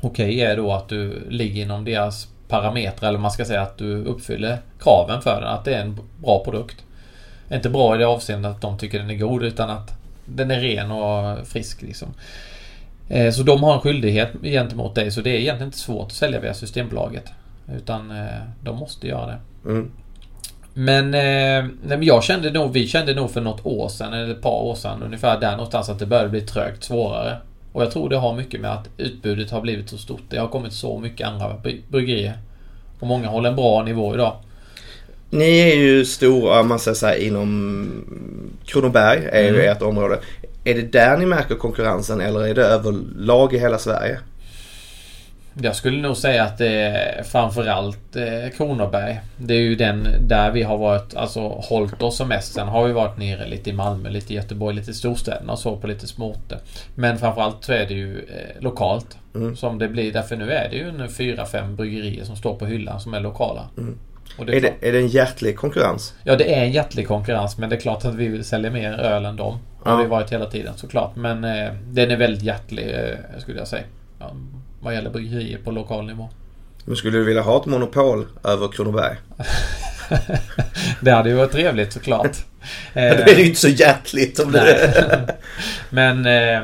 Okej 0.00 0.26
okay 0.26 0.40
är 0.40 0.56
då 0.56 0.72
att 0.72 0.88
du 0.88 1.28
ligger 1.28 1.62
inom 1.62 1.84
deras 1.84 2.28
parametrar, 2.48 3.08
eller 3.08 3.18
man 3.18 3.30
ska 3.30 3.44
säga 3.44 3.62
att 3.62 3.78
du 3.78 4.04
uppfyller 4.04 4.58
kraven 4.80 5.22
för 5.22 5.40
den, 5.40 5.50
att 5.50 5.64
det 5.64 5.74
är 5.74 5.80
en 5.80 6.00
bra 6.16 6.44
produkt. 6.44 6.84
Inte 7.52 7.70
bra 7.70 7.94
i 7.94 7.98
det 7.98 8.06
avseendet 8.06 8.50
att 8.50 8.60
de 8.60 8.78
tycker 8.78 8.98
den 8.98 9.10
är 9.10 9.14
god, 9.14 9.42
utan 9.42 9.70
att 9.70 9.90
den 10.24 10.50
är 10.50 10.60
ren 10.60 10.90
och 10.90 11.46
frisk 11.46 11.82
liksom. 11.82 12.08
Eh, 13.12 13.30
så 13.30 13.42
de 13.42 13.62
har 13.62 13.74
en 13.74 13.80
skyldighet 13.80 14.30
gentemot 14.42 14.94
dig 14.94 15.10
så 15.10 15.20
det 15.20 15.30
är 15.30 15.34
egentligen 15.40 15.68
inte 15.68 15.78
svårt 15.78 16.06
att 16.06 16.12
sälja 16.12 16.40
via 16.40 16.54
Systembolaget. 16.54 17.24
Utan 17.76 18.10
eh, 18.10 18.26
de 18.62 18.76
måste 18.76 19.08
göra 19.08 19.26
det. 19.26 19.38
Mm. 19.70 19.90
Men, 20.74 21.04
eh, 21.14 21.70
nej, 21.82 21.98
men 21.98 22.02
jag 22.02 22.24
kände 22.24 22.50
nog, 22.50 22.72
vi 22.72 22.86
kände 22.86 23.14
nog 23.14 23.30
för 23.30 23.40
något 23.40 23.66
år 23.66 23.88
sedan, 23.88 24.12
eller 24.12 24.32
ett 24.32 24.42
par 24.42 24.62
år 24.62 24.74
sedan 24.74 25.02
ungefär 25.02 25.40
där 25.40 25.50
någonstans 25.50 25.88
att 25.88 25.98
det 25.98 26.06
började 26.06 26.28
bli 26.28 26.40
trögt 26.40 26.84
svårare. 26.84 27.36
Och 27.72 27.82
jag 27.82 27.90
tror 27.90 28.08
det 28.08 28.16
har 28.16 28.36
mycket 28.36 28.60
med 28.60 28.72
att 28.72 28.88
utbudet 28.96 29.50
har 29.50 29.60
blivit 29.60 29.90
så 29.90 29.98
stort. 29.98 30.22
Det 30.28 30.36
har 30.36 30.48
kommit 30.48 30.72
så 30.72 30.98
mycket 30.98 31.28
andra 31.28 31.60
bryggerier. 31.88 32.38
Och 33.00 33.06
många 33.06 33.28
håller 33.28 33.50
en 33.50 33.56
bra 33.56 33.82
nivå 33.82 34.14
idag. 34.14 34.36
Ni 35.30 35.58
är 35.58 35.76
ju 35.76 36.04
stora, 36.04 36.62
man 36.62 36.78
säger 36.78 36.94
så 36.94 37.06
här, 37.06 37.16
inom 37.16 38.04
Kronoberg 38.64 39.24
är 39.32 39.48
mm. 39.48 39.54
ju 39.54 39.66
ert 39.66 39.82
område. 39.82 40.18
Är 40.64 40.74
det 40.74 40.92
där 40.92 41.16
ni 41.16 41.26
märker 41.26 41.54
konkurrensen 41.54 42.20
eller 42.20 42.46
är 42.46 42.54
det 42.54 42.64
överlag 42.64 43.54
i 43.54 43.58
hela 43.58 43.78
Sverige? 43.78 44.18
Jag 45.54 45.76
skulle 45.76 46.02
nog 46.02 46.16
säga 46.16 46.44
att 46.44 46.58
det 46.58 46.68
är 46.68 47.22
framförallt 47.22 48.16
eh, 48.16 48.50
Kronoberg. 48.56 49.20
Det 49.36 49.54
är 49.54 49.60
ju 49.60 49.74
den 49.74 50.08
där 50.20 50.50
vi 50.50 50.62
har 50.62 50.78
varit, 50.78 51.16
alltså 51.16 51.40
hållit 51.48 52.02
oss 52.02 52.16
som 52.16 52.28
mest. 52.28 52.52
Sen 52.52 52.68
har 52.68 52.86
vi 52.86 52.92
varit 52.92 53.18
nere 53.18 53.46
lite 53.46 53.70
i 53.70 53.72
Malmö, 53.72 54.10
lite 54.10 54.32
i 54.32 54.36
Göteborg, 54.36 54.76
lite 54.76 54.90
i 54.90 54.94
storstäderna 54.94 55.52
och 55.52 55.58
så 55.58 55.76
på 55.76 55.86
lite 55.86 56.06
småorter. 56.06 56.58
Men 56.94 57.18
framförallt 57.18 57.64
så 57.64 57.72
är 57.72 57.86
det 57.86 57.94
ju 57.94 58.18
eh, 58.18 58.62
lokalt. 58.62 59.16
Mm. 59.34 59.56
Som 59.56 59.78
det 59.78 59.88
blir. 59.88 60.12
Därför 60.12 60.36
nu 60.36 60.52
är 60.52 60.68
det 60.68 60.76
ju 60.76 60.88
en 60.88 61.08
fyra, 61.08 61.46
fem 61.46 61.76
bryggerier 61.76 62.24
som 62.24 62.36
står 62.36 62.56
på 62.56 62.66
hyllan 62.66 63.00
som 63.00 63.14
är 63.14 63.20
lokala. 63.20 63.68
Mm. 63.78 63.98
Det 64.36 64.52
är, 64.52 64.56
är, 64.56 64.60
det, 64.60 64.88
är, 64.88 64.92
det, 64.92 64.98
en 64.98 65.08
hjärtlig 65.08 65.56
konkurrens? 65.56 66.14
Ja 66.24 66.36
det 66.36 66.54
är 66.54 66.64
en 66.64 66.72
hjärtlig 66.72 67.08
konkurrens 67.08 67.58
men 67.58 67.70
det 67.70 67.76
är 67.76 67.80
klart 67.80 68.04
att 68.04 68.14
vi 68.14 68.28
vill 68.28 68.44
sälja 68.44 68.70
mer 68.70 68.92
öl 68.92 69.24
än 69.24 69.36
dem. 69.36 69.58
Det 69.84 69.90
har 69.90 70.02
vi 70.02 70.08
varit 70.08 70.32
hela 70.32 70.46
tiden 70.46 70.72
såklart. 70.76 71.16
Men 71.16 71.44
eh, 71.44 71.72
den 71.84 72.10
är 72.10 72.16
väldigt 72.16 72.42
hjärtlig 72.42 72.94
eh, 72.94 73.38
skulle 73.40 73.58
jag 73.58 73.68
säga. 73.68 73.82
Ja, 74.18 74.32
vad 74.80 74.94
gäller 74.94 75.10
bryggerier 75.10 75.58
på 75.58 75.70
lokal 75.70 76.06
nivå. 76.06 76.28
Men 76.84 76.96
skulle 76.96 77.18
du 77.18 77.24
vilja 77.24 77.42
ha 77.42 77.60
ett 77.60 77.66
monopol 77.66 78.26
över 78.44 78.68
Kronoberg? 78.68 79.16
det 81.00 81.10
hade 81.10 81.28
ju 81.28 81.34
varit 81.34 81.52
trevligt 81.52 81.92
såklart. 81.92 82.36
det 82.94 83.00
är 83.00 83.38
ju 83.38 83.46
inte 83.46 83.60
så 83.60 83.68
hjärtligt 83.68 84.38
om 84.38 84.52
det 84.52 85.36
Men 85.90 86.26
eh, 86.26 86.62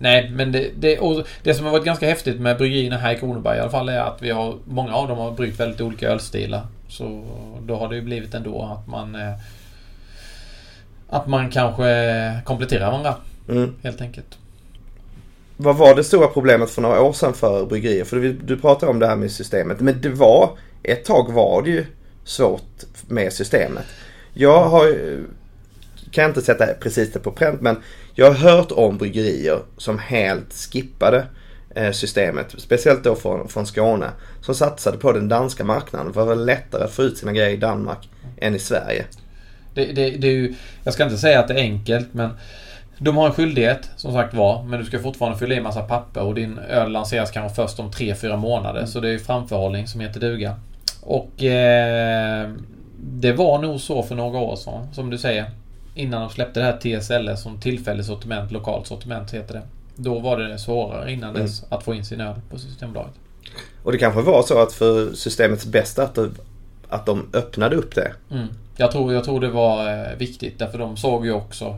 Nej, 0.00 0.30
men 0.30 0.52
det, 0.52 0.70
det, 0.76 0.98
det 1.42 1.54
som 1.54 1.64
har 1.64 1.72
varit 1.72 1.84
ganska 1.84 2.06
häftigt 2.06 2.40
med 2.40 2.56
bryggerierna 2.56 2.96
här 2.98 3.14
i 3.14 3.18
Kronoberg 3.18 3.56
i 3.56 3.60
alla 3.60 3.70
fall 3.70 3.88
är 3.88 4.00
att 4.00 4.22
vi 4.22 4.30
har 4.30 4.58
Många 4.64 4.94
av 4.94 5.08
dem 5.08 5.18
har 5.18 5.30
bryggt 5.30 5.60
väldigt 5.60 5.80
olika 5.80 6.08
ölstilar. 6.08 6.66
Så 6.88 7.24
då 7.62 7.76
har 7.76 7.88
det 7.88 7.96
ju 7.96 8.02
blivit 8.02 8.34
ändå 8.34 8.62
att 8.62 8.86
man 8.86 9.14
eh, 9.14 9.34
Att 11.08 11.26
man 11.26 11.50
kanske 11.50 12.40
kompletterar 12.44 12.90
varandra. 12.90 13.14
Mm. 13.48 13.74
Helt 13.82 14.00
enkelt. 14.00 14.38
Vad 15.56 15.76
var 15.76 15.94
det 15.94 16.04
stora 16.04 16.26
problemet 16.26 16.70
för 16.70 16.82
några 16.82 17.02
år 17.02 17.12
sedan 17.12 17.34
för 17.34 17.66
bryggerier? 17.66 18.04
För 18.04 18.16
du, 18.16 18.32
du 18.32 18.56
pratade 18.56 18.92
om 18.92 18.98
det 18.98 19.06
här 19.06 19.16
med 19.16 19.30
systemet. 19.30 19.80
Men 19.80 20.00
det 20.00 20.10
var 20.10 20.50
Ett 20.82 21.04
tag 21.04 21.32
var 21.32 21.62
det 21.62 21.70
ju 21.70 21.86
svårt 22.24 22.84
med 23.08 23.32
systemet. 23.32 23.84
Jag 24.34 24.64
har 24.64 24.94
kan 26.10 26.22
jag 26.22 26.30
inte 26.30 26.42
sätta 26.42 26.66
precis 26.66 27.12
det 27.12 27.18
på 27.18 27.32
pränt 27.32 27.60
men 27.60 27.76
jag 28.14 28.26
har 28.26 28.34
hört 28.34 28.72
om 28.72 28.98
bryggerier 28.98 29.62
som 29.76 29.98
helt 29.98 30.54
skippade 30.54 31.26
systemet. 31.92 32.54
Speciellt 32.58 33.04
då 33.04 33.14
från, 33.14 33.48
från 33.48 33.66
Skåne. 33.66 34.10
Som 34.40 34.54
satsade 34.54 34.98
på 34.98 35.12
den 35.12 35.28
danska 35.28 35.64
marknaden. 35.64 36.12
För 36.12 36.20
det 36.20 36.26
var 36.26 36.36
lättare 36.36 36.84
att 36.84 36.92
få 36.92 37.02
ut 37.02 37.18
sina 37.18 37.32
grejer 37.32 37.50
i 37.50 37.56
Danmark 37.56 38.08
än 38.36 38.54
i 38.54 38.58
Sverige. 38.58 39.04
Det, 39.74 39.84
det, 39.84 40.10
det 40.10 40.28
är 40.28 40.32
ju, 40.32 40.54
jag 40.84 40.94
ska 40.94 41.04
inte 41.04 41.18
säga 41.18 41.40
att 41.40 41.48
det 41.48 41.54
är 41.54 41.58
enkelt 41.58 42.14
men 42.14 42.30
de 42.98 43.16
har 43.16 43.26
en 43.26 43.32
skyldighet 43.32 43.90
som 43.96 44.12
sagt 44.12 44.34
var 44.34 44.62
men 44.62 44.80
du 44.80 44.86
ska 44.86 44.98
fortfarande 44.98 45.38
fylla 45.38 45.54
i 45.54 45.60
massa 45.60 45.82
papper 45.82 46.22
och 46.22 46.34
din 46.34 46.58
öl 46.58 46.92
lanseras 46.92 47.30
kanske 47.30 47.56
först 47.56 47.80
om 47.80 47.90
3-4 47.90 48.36
månader. 48.36 48.78
Mm. 48.80 48.90
Så 48.90 49.00
det 49.00 49.10
är 49.10 49.18
framförhållning 49.18 49.86
som 49.86 50.00
heter 50.00 50.20
duga. 50.20 50.54
Och 51.02 51.44
eh, 51.44 52.50
det 53.00 53.32
var 53.32 53.58
nog 53.58 53.80
så 53.80 54.02
för 54.02 54.14
några 54.14 54.38
år 54.38 54.56
sedan 54.56 54.88
som 54.92 55.10
du 55.10 55.18
säger. 55.18 55.50
Innan 55.94 56.20
de 56.20 56.30
släppte 56.30 56.60
det 56.60 56.66
här 56.66 57.00
TSL 57.00 57.36
som 57.36 57.60
tillfälligt 57.60 58.06
sortiment, 58.06 58.52
lokalt 58.52 58.86
sortiment 58.86 59.34
heter 59.34 59.54
det. 59.54 59.62
Då 60.00 60.18
var 60.18 60.38
det 60.38 60.58
svårare 60.58 61.12
innan 61.12 61.30
mm. 61.30 61.42
dess 61.42 61.64
att 61.68 61.84
få 61.84 61.94
in 61.94 62.04
sin 62.04 62.20
öl 62.20 62.34
på 62.50 62.58
Systembolaget. 62.58 63.14
Och 63.82 63.92
det 63.92 63.98
kanske 63.98 64.22
var 64.22 64.42
så 64.42 64.62
att 64.62 64.72
för 64.72 65.12
systemets 65.14 65.66
bästa 65.66 66.02
att, 66.02 66.14
det, 66.14 66.30
att 66.88 67.06
de 67.06 67.26
öppnade 67.32 67.76
upp 67.76 67.94
det. 67.94 68.12
Mm. 68.30 68.46
Jag, 68.76 68.92
tror, 68.92 69.14
jag 69.14 69.24
tror 69.24 69.40
det 69.40 69.50
var 69.50 69.92
eh, 69.92 70.16
viktigt 70.18 70.58
därför 70.58 70.78
de 70.78 70.96
såg 70.96 71.26
ju 71.26 71.32
också 71.32 71.76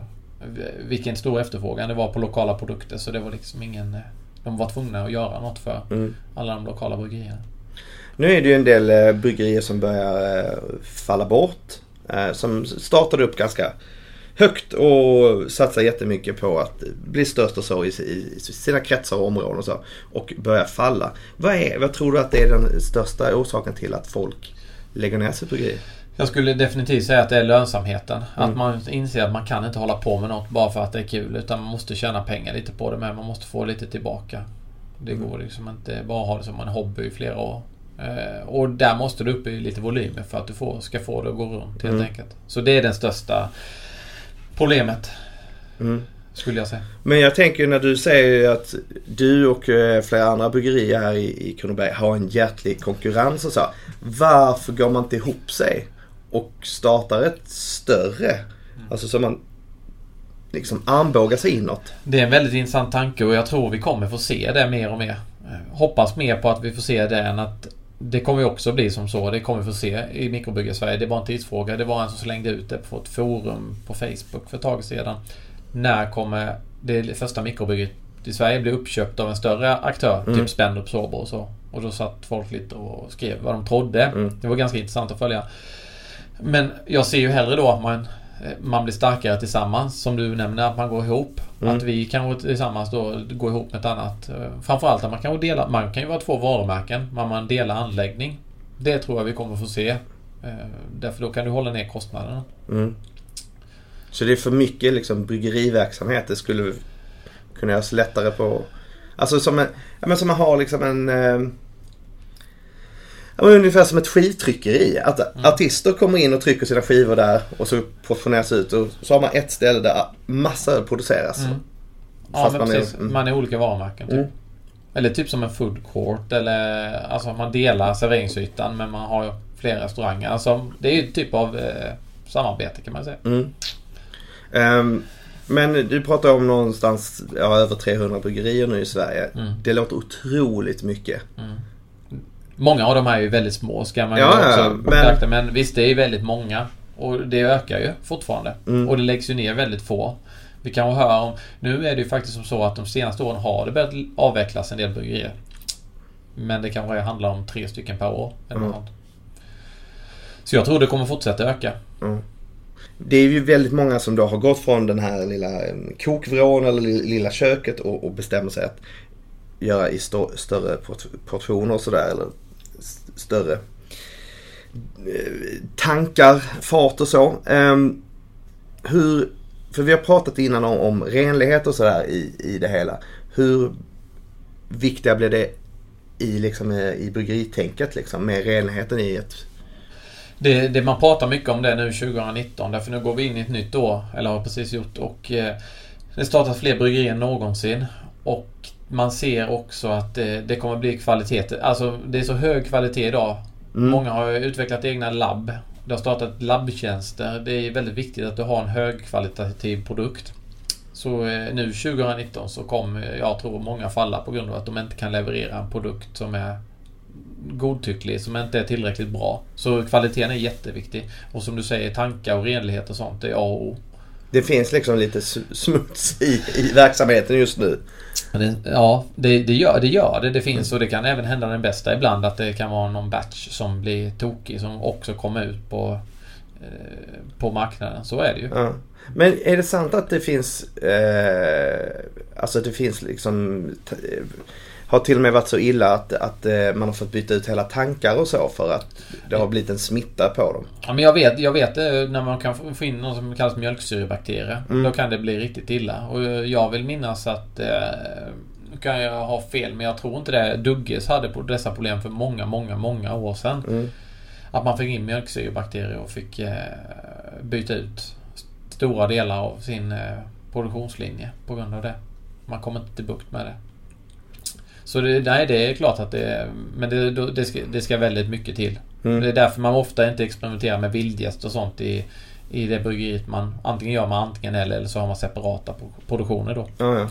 vilken 0.87 1.15
stor 1.15 1.41
efterfrågan 1.41 1.89
det 1.89 1.95
var 1.95 2.07
på 2.07 2.19
lokala 2.19 2.53
produkter 2.53 2.97
så 2.97 3.11
det 3.11 3.19
var 3.19 3.31
liksom 3.31 3.63
ingen... 3.63 3.93
Eh, 3.93 3.99
de 4.43 4.57
var 4.57 4.69
tvungna 4.69 5.03
att 5.03 5.11
göra 5.11 5.41
något 5.41 5.59
för 5.59 5.81
mm. 5.91 6.15
alla 6.35 6.55
de 6.55 6.65
lokala 6.65 6.97
bryggerierna. 6.97 7.37
Nu 8.15 8.31
är 8.31 8.41
det 8.41 8.47
ju 8.47 8.55
en 8.55 8.63
del 8.63 8.89
eh, 8.89 9.13
bryggerier 9.13 9.61
som 9.61 9.79
börjar 9.79 10.59
falla 10.83 11.25
bort. 11.25 11.73
Som 12.33 12.65
startade 12.65 13.23
upp 13.23 13.35
ganska 13.35 13.73
högt 14.35 14.73
och 14.73 15.51
satsar 15.51 15.81
jättemycket 15.81 16.39
på 16.39 16.59
att 16.59 16.83
bli 17.05 17.25
störst 17.25 17.57
och 17.57 17.63
så 17.63 17.85
i, 17.85 17.87
i 17.87 18.39
sina 18.39 18.79
kretsar 18.79 19.17
och 19.17 19.27
områden 19.27 19.57
och 19.57 19.65
så. 19.65 19.83
Och 20.11 20.33
börjar 20.37 20.65
falla. 20.65 21.11
Vad, 21.37 21.55
är, 21.55 21.79
vad 21.79 21.93
tror 21.93 22.11
du 22.11 22.19
att 22.19 22.31
det 22.31 22.43
är 22.43 22.49
den 22.49 22.81
största 22.81 23.35
orsaken 23.35 23.73
till 23.73 23.93
att 23.93 24.07
folk 24.07 24.53
lägger 24.93 25.17
ner 25.17 25.31
sitt 25.31 25.49
bryggeri? 25.49 25.77
Jag 26.15 26.27
skulle 26.27 26.53
definitivt 26.53 27.05
säga 27.05 27.21
att 27.21 27.29
det 27.29 27.37
är 27.37 27.43
lönsamheten. 27.43 28.23
Mm. 28.37 28.49
Att 28.49 28.57
man 28.57 28.79
inser 28.89 29.23
att 29.23 29.31
man 29.31 29.45
kan 29.45 29.65
inte 29.65 29.79
hålla 29.79 29.93
på 29.93 30.19
med 30.19 30.29
något 30.29 30.49
bara 30.49 30.71
för 30.71 30.79
att 30.79 30.91
det 30.91 30.99
är 30.99 31.07
kul. 31.07 31.35
Utan 31.35 31.59
man 31.61 31.71
måste 31.71 31.95
tjäna 31.95 32.23
pengar 32.23 32.53
lite 32.53 32.71
på 32.71 32.91
det 32.91 32.97
med. 32.97 33.15
Man 33.15 33.25
måste 33.25 33.45
få 33.45 33.65
lite 33.65 33.87
tillbaka. 33.87 34.43
Det 34.97 35.11
mm. 35.11 35.29
går 35.29 35.39
liksom 35.39 35.69
inte 35.69 35.99
bara 36.07 36.25
ha 36.25 36.37
det 36.37 36.43
som 36.43 36.59
en 36.59 36.67
hobby 36.67 37.03
i 37.03 37.09
flera 37.09 37.37
år. 37.37 37.61
Eh, 37.97 38.47
och 38.47 38.69
där 38.69 38.95
måste 38.95 39.23
du 39.23 39.33
upp 39.33 39.47
i 39.47 39.59
lite 39.59 39.81
volymer 39.81 40.23
för 40.23 40.37
att 40.37 40.47
du 40.47 40.53
får, 40.53 40.79
ska 40.79 40.99
få 40.99 41.21
det 41.21 41.29
att 41.29 41.35
gå 41.35 41.45
runt 41.45 41.83
helt 41.83 41.95
mm. 41.95 42.07
enkelt. 42.07 42.35
Så 42.47 42.61
det 42.61 42.71
är 42.71 42.83
den 42.83 42.93
största 42.93 43.49
problemet. 44.61 45.11
Mm. 45.79 46.03
Skulle 46.33 46.59
jag 46.59 46.67
säga. 46.67 46.81
Men 47.03 47.19
jag 47.19 47.35
tänker 47.35 47.67
när 47.67 47.79
du 47.79 47.97
säger 47.97 48.49
att 48.49 48.75
du 49.05 49.47
och 49.47 49.69
eh, 49.69 50.01
flera 50.01 50.25
andra 50.25 50.49
bryggerier 50.49 50.99
här 50.99 51.13
i, 51.13 51.57
Kronoberg 51.59 51.91
har 51.91 52.15
en 52.15 52.27
hjärtlig 52.27 52.81
konkurrens 52.81 53.45
och 53.45 53.51
så. 53.51 53.61
Varför 53.99 54.73
går 54.73 54.89
man 54.89 55.03
inte 55.03 55.15
ihop 55.15 55.51
sig 55.51 55.87
och 56.31 56.51
startar 56.63 57.21
ett 57.21 57.49
större? 57.49 58.35
Alltså 58.91 59.07
så 59.07 59.19
man 59.19 59.39
liksom 60.51 60.81
armbågar 60.85 61.37
sig 61.37 61.51
inåt. 61.51 61.93
Det 62.03 62.19
är 62.19 62.23
en 62.23 62.31
väldigt 62.31 62.53
intressant 62.53 62.91
tanke 62.91 63.25
och 63.25 63.33
jag 63.33 63.45
tror 63.45 63.69
vi 63.69 63.79
kommer 63.79 64.07
få 64.07 64.17
se 64.17 64.51
det 64.53 64.69
mer 64.69 64.91
och 64.91 64.97
mer. 64.97 65.19
Eh, 65.45 65.77
hoppas 65.77 66.15
mer 66.15 66.35
på 66.35 66.49
att 66.49 66.63
vi 66.63 66.71
får 66.71 66.81
se 66.81 67.07
det 67.07 67.19
än 67.19 67.39
att 67.39 67.67
det 68.03 68.19
kommer 68.19 68.39
ju 68.39 68.45
också 68.45 68.71
bli 68.71 68.89
som 68.89 69.07
så. 69.07 69.31
Det 69.31 69.39
kommer 69.39 69.59
vi 69.59 69.65
få 69.65 69.73
se 69.73 70.05
i 70.13 70.29
Mikrobyggar-Sverige. 70.29 70.97
Det 70.97 71.05
var 71.05 71.19
en 71.19 71.25
tidsfråga. 71.25 71.77
Det 71.77 71.85
var 71.85 72.03
en 72.03 72.09
som 72.09 72.17
slängde 72.17 72.49
ut 72.49 72.69
det 72.69 72.77
på 72.77 72.97
ett 72.97 73.07
forum 73.07 73.75
på 73.87 73.93
Facebook 73.93 74.49
för 74.49 74.57
ett 74.57 74.61
tag 74.63 74.83
sedan. 74.83 75.15
När 75.71 76.11
kommer 76.11 76.55
det 76.81 77.17
första 77.17 77.41
mikrobygget 77.41 77.91
i 78.23 78.33
Sverige 78.33 78.59
bli 78.59 78.71
uppköpt 78.71 79.19
av 79.19 79.29
en 79.29 79.35
större 79.35 79.75
aktör? 79.75 80.23
Mm. 80.27 80.39
Typ 80.39 80.49
Spendrup 80.49 80.89
Sober 80.89 81.17
och 81.17 81.27
så. 81.27 81.47
Och 81.71 81.81
då 81.81 81.91
satt 81.91 82.25
folk 82.25 82.51
lite 82.51 82.75
och 82.75 83.11
skrev 83.11 83.41
vad 83.41 83.53
de 83.53 83.65
trodde. 83.65 84.03
Mm. 84.03 84.37
Det 84.41 84.47
var 84.47 84.55
ganska 84.55 84.77
intressant 84.77 85.11
att 85.11 85.19
följa. 85.19 85.43
Men 86.39 86.71
jag 86.85 87.05
ser 87.05 87.19
ju 87.19 87.29
hellre 87.29 87.55
då 87.55 87.69
att 87.69 87.81
man 87.81 88.07
man 88.61 88.83
blir 88.83 88.93
starkare 88.93 89.39
tillsammans. 89.39 90.01
Som 90.01 90.15
du 90.15 90.35
nämner, 90.35 90.69
att 90.69 90.77
man 90.77 90.89
går 90.89 91.05
ihop. 91.05 91.41
Mm. 91.61 91.77
Att 91.77 91.83
vi 91.83 92.05
kanske 92.05 92.47
tillsammans 92.47 92.91
då 92.91 93.21
går 93.31 93.49
ihop 93.49 93.71
med 93.71 93.79
ett 93.79 93.85
annat. 93.85 94.29
Eh, 94.29 94.61
framförallt 94.61 95.03
att 95.03 95.11
man 95.11 95.21
kan 95.21 95.39
dela, 95.39 95.67
man 95.67 95.93
kan 95.93 96.03
ju 96.03 96.09
vara 96.09 96.19
två 96.19 96.37
varumärken, 96.37 97.07
men 97.13 97.29
man 97.29 97.47
delar 97.47 97.75
anläggning. 97.75 98.39
Det 98.77 98.97
tror 98.97 99.17
jag 99.17 99.25
vi 99.25 99.33
kommer 99.33 99.55
få 99.55 99.65
se. 99.65 99.89
Eh, 100.43 100.49
därför 100.99 101.21
då 101.21 101.31
kan 101.31 101.45
du 101.45 101.51
hålla 101.51 101.71
ner 101.71 101.87
kostnaderna. 101.87 102.43
Mm. 102.69 102.95
Så 104.11 104.25
det 104.25 104.31
är 104.31 104.35
för 104.35 104.51
mycket 104.51 104.93
liksom 104.93 105.25
bryggeriverksamhet. 105.25 106.27
Det 106.27 106.35
skulle 106.35 106.73
kunna 107.55 107.71
göras 107.71 107.91
lättare 107.91 108.31
på... 108.31 108.61
Alltså 109.15 109.39
som, 109.39 109.59
en, 109.59 109.67
ja, 109.99 110.07
men 110.07 110.17
som 110.17 110.27
man 110.27 110.37
har 110.37 110.57
liksom 110.57 110.83
en 110.83 111.09
ungefär 113.49 113.83
som 113.83 113.97
ett 113.97 114.07
skivtryckeri. 114.07 114.99
Att 114.99 115.19
mm. 115.19 115.45
artister 115.45 115.93
kommer 115.93 116.17
in 116.17 116.33
och 116.33 116.41
trycker 116.41 116.65
sina 116.65 116.81
skivor 116.81 117.15
där 117.15 117.41
och 117.57 117.67
så 117.67 117.81
portioneras 118.07 118.51
ut. 118.51 118.73
Och 118.73 118.87
så 119.01 119.13
har 119.13 119.21
man 119.21 119.29
ett 119.33 119.51
ställe 119.51 119.79
där 119.79 120.05
massa 120.25 120.81
produceras. 120.81 121.45
Mm. 121.45 121.59
Ja, 122.33 122.49
men 122.51 122.59
man 122.59 122.69
precis. 122.69 122.93
Är, 122.93 122.99
mm. 122.99 123.13
Man 123.13 123.27
är 123.27 123.33
olika 123.33 123.57
varumärken. 123.57 124.07
Typ. 124.07 124.17
Mm. 124.17 124.31
Eller 124.93 125.09
typ 125.09 125.29
som 125.29 125.43
en 125.43 125.49
food 125.49 125.77
court. 125.93 126.31
Eller 126.31 126.93
alltså 126.93 127.33
man 127.33 127.51
delar 127.51 127.93
serveringsytan 127.93 128.77
men 128.77 128.91
man 128.91 129.09
har 129.09 129.35
flera 129.57 129.83
restauranger. 129.83 130.29
Alltså 130.29 130.71
det 130.79 130.89
är 130.89 130.95
ju 131.01 131.11
typ 131.11 131.33
av 131.33 131.57
eh, 131.57 131.93
samarbete 132.27 132.81
kan 132.81 132.93
man 132.93 133.03
säga. 133.03 133.17
Um, 134.51 135.03
men 135.47 135.73
du 135.73 136.01
pratar 136.01 136.33
om 136.33 136.47
någonstans 136.47 137.23
ja, 137.35 137.57
över 137.57 137.75
300 137.75 138.19
bryggerier 138.19 138.67
nu 138.67 138.79
i 138.79 138.85
Sverige. 138.85 139.29
Det 139.63 139.73
låter 139.73 139.95
otroligt 139.95 140.83
mycket. 140.83 141.21
Många 142.61 142.85
av 142.85 142.95
de 142.95 143.05
här 143.05 143.17
är 143.17 143.21
ju 143.21 143.29
väldigt 143.29 143.53
små 143.53 143.85
ska 143.85 144.07
man 144.07 144.19
ja, 144.19 144.29
också 144.29 144.59
ja, 144.59 145.17
men... 145.19 145.29
men 145.29 145.53
visst, 145.53 145.75
det 145.75 145.91
är 145.91 145.95
väldigt 145.95 146.23
många. 146.23 146.67
Och 146.97 147.27
det 147.27 147.41
ökar 147.41 147.79
ju 147.79 147.91
fortfarande. 148.03 148.55
Mm. 148.67 148.89
Och 148.89 148.97
det 148.97 149.03
läggs 149.03 149.29
ju 149.29 149.33
ner 149.33 149.53
väldigt 149.53 149.81
få. 149.81 150.15
Vi 150.61 150.73
kan 150.73 150.93
höra 150.93 151.21
om... 151.21 151.33
Nu 151.59 151.87
är 151.87 151.95
det 151.95 152.01
ju 152.01 152.09
faktiskt 152.09 152.33
som 152.33 152.43
så 152.43 152.63
att 152.63 152.75
de 152.75 152.85
senaste 152.85 153.23
åren 153.23 153.41
har 153.41 153.65
det 153.65 153.71
börjat 153.71 153.93
avvecklas 154.15 154.71
en 154.71 154.77
del 154.77 154.93
bryggerier. 154.93 155.33
Men 156.35 156.61
det 156.61 156.69
kanske 156.69 156.99
handlar 156.99 157.29
om 157.29 157.47
tre 157.47 157.67
stycken 157.67 157.97
per 157.97 158.11
år. 158.11 158.33
Eller 158.49 158.65
mm. 158.65 158.73
Så 160.43 160.55
jag 160.55 160.65
tror 160.65 160.79
det 160.79 160.87
kommer 160.87 161.05
fortsätta 161.05 161.43
öka. 161.43 161.71
Mm. 162.01 162.19
Det 162.97 163.17
är 163.17 163.27
ju 163.27 163.43
väldigt 163.43 163.73
många 163.73 163.99
som 163.99 164.15
då 164.15 164.25
har 164.25 164.37
gått 164.37 164.59
från 164.59 164.87
den 164.87 164.99
här 164.99 165.25
lilla 165.25 165.65
eh, 165.65 165.75
kokvrån 166.03 166.65
eller 166.65 166.81
lilla 166.81 167.31
köket 167.31 167.79
och, 167.79 168.03
och 168.03 168.11
bestämmer 168.11 168.49
sig 168.49 168.65
att 168.65 168.77
göra 169.59 169.89
i 169.89 169.99
stå, 169.99 170.31
större 170.35 170.77
portioner 171.25 171.73
och 171.73 171.81
sådär. 171.81 172.11
Eller 172.11 172.25
större 173.15 173.53
eh, 175.07 175.59
tankar, 175.75 176.39
fart 176.61 177.01
och 177.01 177.07
så. 177.07 177.35
Ehm, 177.45 178.01
hur, 178.83 179.31
för 179.71 179.83
vi 179.83 179.91
har 179.91 179.99
pratat 179.99 180.39
innan 180.39 180.63
om, 180.63 180.79
om 180.79 181.03
renlighet 181.03 181.67
och 181.67 181.75
sådär 181.75 182.05
i, 182.07 182.35
i 182.39 182.57
det 182.57 182.67
hela. 182.67 182.99
Hur 183.35 183.71
viktiga 184.69 185.15
blir 185.15 185.29
det 185.29 185.49
i, 186.17 186.39
liksom, 186.39 186.71
eh, 186.71 186.93
i 186.93 187.11
bryggeritänket 187.13 187.95
liksom, 187.95 188.25
med 188.25 188.45
renligheten 188.45 188.99
i 188.99 189.15
ett 189.15 189.45
det, 190.43 190.67
det, 190.67 190.81
man 190.81 190.99
pratar 190.99 191.27
mycket 191.27 191.49
om 191.49 191.61
det 191.61 191.75
nu 191.75 191.91
2019 191.91 192.71
därför 192.71 192.91
nu 192.91 192.99
går 192.99 193.15
vi 193.15 193.23
in 193.23 193.37
i 193.37 193.39
ett 193.39 193.49
nytt 193.49 193.75
år, 193.75 194.05
eller 194.17 194.29
har 194.29 194.43
precis 194.43 194.73
gjort 194.73 194.97
och 194.97 195.31
eh, 195.31 195.55
det 196.15 196.25
startas 196.25 196.59
fler 196.59 196.77
bryggerier 196.77 197.11
än 197.11 197.19
någonsin. 197.19 197.85
Och 198.23 198.49
man 198.91 199.11
ser 199.11 199.49
också 199.49 199.87
att 199.87 200.15
det, 200.15 200.41
det 200.41 200.55
kommer 200.55 200.77
bli 200.77 200.97
kvalitet. 200.97 201.59
Alltså 201.61 201.99
det 202.07 202.19
är 202.19 202.23
så 202.23 202.33
hög 202.33 202.67
kvalitet 202.67 203.07
idag. 203.07 203.37
Mm. 203.75 203.89
Många 203.89 204.11
har 204.11 204.31
utvecklat 204.31 204.85
egna 204.85 205.11
labb. 205.11 205.51
Det 205.85 205.93
har 205.93 205.99
startat 205.99 206.41
labbtjänster. 206.41 207.39
Det 207.39 207.51
är 207.51 207.71
väldigt 207.71 207.93
viktigt 207.93 208.25
att 208.25 208.37
du 208.37 208.43
har 208.43 208.61
en 208.61 208.69
högkvalitativ 208.69 209.85
produkt. 209.85 210.33
Så 210.93 211.25
eh, 211.25 211.53
nu 211.53 211.71
2019 211.71 212.49
så 212.49 212.63
kommer 212.63 213.15
jag 213.15 213.39
tror 213.39 213.59
många 213.59 213.89
falla 213.89 214.17
på 214.17 214.31
grund 214.31 214.49
av 214.49 214.55
att 214.55 214.65
de 214.65 214.77
inte 214.77 214.95
kan 214.95 215.11
leverera 215.11 215.59
en 215.59 215.69
produkt 215.69 216.17
som 216.17 216.35
är 216.35 216.59
godtycklig, 217.49 218.21
som 218.21 218.37
inte 218.37 218.59
är 218.59 218.63
tillräckligt 218.63 219.09
bra. 219.09 219.43
Så 219.55 219.83
kvaliteten 219.83 220.31
är 220.31 220.35
jätteviktig. 220.35 221.09
Och 221.31 221.43
som 221.43 221.55
du 221.55 221.63
säger, 221.63 221.93
tankar 221.93 222.35
och 222.35 222.43
renlighet 222.43 222.89
och 222.89 222.95
sånt, 222.95 223.21
det 223.21 223.29
är 223.29 223.33
A 223.33 223.39
och 223.39 223.67
O. 223.67 223.77
Det 224.31 224.41
finns 224.41 224.71
liksom 224.71 224.99
lite 224.99 225.21
smuts 225.51 226.21
i, 226.21 226.41
i 226.55 226.71
verksamheten 226.73 227.37
just 227.37 227.57
nu. 227.57 227.79
Det, 228.31 228.55
ja, 228.65 229.05
det, 229.15 229.43
det, 229.43 229.53
gör, 229.53 229.79
det 229.81 229.87
gör 229.87 230.19
det. 230.21 230.29
Det 230.29 230.41
finns 230.41 230.73
och 230.73 230.79
det 230.79 230.87
kan 230.87 231.05
även 231.05 231.25
hända 231.25 231.47
den 231.47 231.61
bästa 231.61 231.93
ibland 231.93 232.25
att 232.25 232.37
det 232.37 232.53
kan 232.53 232.71
vara 232.71 232.91
någon 232.91 233.09
batch 233.09 233.49
som 233.49 233.81
blir 233.81 234.11
tokig 234.11 234.61
som 234.61 234.81
också 234.83 235.13
kommer 235.13 235.45
ut 235.45 235.69
på, 235.69 235.99
eh, 236.61 237.37
på 237.37 237.51
marknaden. 237.51 238.05
Så 238.05 238.21
är 238.21 238.33
det 238.33 238.39
ju. 238.39 238.49
Ja. 238.53 238.73
Men 239.15 239.37
är 239.45 239.57
det 239.57 239.63
sant 239.63 239.93
att 239.93 240.09
det 240.09 240.19
finns 240.19 240.77
eh, 240.77 242.11
Alltså 242.35 242.61
det 242.61 242.71
finns 242.71 243.01
liksom 243.01 243.65
har 244.91 244.99
till 244.99 245.15
och 245.15 245.21
med 245.21 245.33
varit 245.33 245.47
så 245.47 245.57
illa 245.57 245.93
att, 245.93 246.13
att 246.13 246.45
eh, 246.45 246.73
man 246.75 246.87
har 246.87 246.93
fått 246.93 247.11
byta 247.11 247.33
ut 247.33 247.49
hela 247.49 247.63
tankar 247.63 248.15
och 248.15 248.27
så 248.27 248.49
för 248.49 248.73
att 248.73 249.03
det 249.29 249.35
har 249.35 249.47
blivit 249.47 249.69
en 249.69 249.79
smitta 249.79 250.29
på 250.29 250.53
dem. 250.53 250.65
Ja, 250.81 250.93
men 250.93 251.03
jag 251.03 251.13
vet, 251.13 251.39
jag 251.39 251.51
vet 251.51 251.77
eh, 251.77 251.83
när 251.83 252.21
man 252.21 252.39
kan 252.39 252.75
få 252.75 252.85
in 252.85 252.97
något 252.97 253.15
som 253.15 253.35
kallas 253.35 253.57
mjölksyrebakterier. 253.57 254.63
Mm. 254.69 254.83
Då 254.83 254.91
kan 254.91 255.09
det 255.09 255.17
bli 255.17 255.39
riktigt 255.39 255.69
illa. 255.69 256.07
Och 256.07 256.23
eh, 256.23 256.29
jag 256.29 256.69
vill 256.69 256.83
minnas 256.83 257.27
att 257.27 257.59
nu 258.71 258.77
kan 258.81 259.01
jag 259.01 259.25
ha 259.25 259.41
fel, 259.41 259.73
men 259.73 259.85
jag 259.85 259.97
tror 259.97 260.17
inte 260.17 260.31
det. 260.31 260.57
Dugges 260.57 261.07
hade 261.07 261.29
på 261.29 261.41
dessa 261.41 261.71
problem 261.71 262.01
för 262.01 262.09
många, 262.09 262.45
många, 262.45 262.77
många 262.77 263.15
år 263.15 263.33
sedan. 263.33 263.63
Mm. 263.67 263.89
Att 264.51 264.65
man 264.65 264.77
fick 264.77 264.89
in 264.89 265.05
mjölksyrebakterier 265.05 265.97
och 265.97 266.09
fick 266.09 266.39
byta 267.41 267.73
ut 267.73 268.15
stora 268.69 269.07
delar 269.07 269.39
av 269.39 269.59
sin 269.59 269.93
produktionslinje 270.53 271.29
på 271.47 271.55
grund 271.55 271.73
av 271.73 271.81
det. 271.81 271.93
Man 272.45 272.61
kommer 272.61 272.79
inte 272.79 272.95
till 272.95 273.05
bukt 273.05 273.31
med 273.31 273.45
det. 273.45 273.53
Så 274.91 275.01
det, 275.01 275.19
nej, 275.19 275.45
det 275.47 275.65
är 275.71 275.73
klart 275.73 275.99
att 275.99 276.11
det 276.11 276.47
Men 276.77 276.89
det, 276.89 277.31
det, 277.31 277.45
ska, 277.45 277.59
det 277.71 277.81
ska 277.81 277.97
väldigt 277.97 278.29
mycket 278.29 278.55
till. 278.55 278.79
Mm. 279.03 279.19
Det 279.21 279.27
är 279.29 279.33
därför 279.33 279.61
man 279.61 279.75
ofta 279.75 280.09
inte 280.09 280.23
experimenterar 280.23 280.77
med 280.77 280.91
vildgäst 280.91 281.43
och 281.45 281.51
sånt 281.51 281.81
i, 281.81 282.05
i 282.51 282.67
det 282.67 282.79
bryggeriet 282.79 283.27
man 283.27 283.55
antingen 283.63 283.93
gör 283.93 284.07
man 284.07 284.27
antingen 284.27 284.55
eller 284.55 284.77
eller 284.77 284.87
så 284.87 284.99
har 284.99 285.07
man 285.07 285.15
separata 285.15 285.73
pro- 285.73 285.93
produktioner 286.07 286.55
då. 286.55 286.67
Ja, 286.77 286.99
ja. 286.99 287.09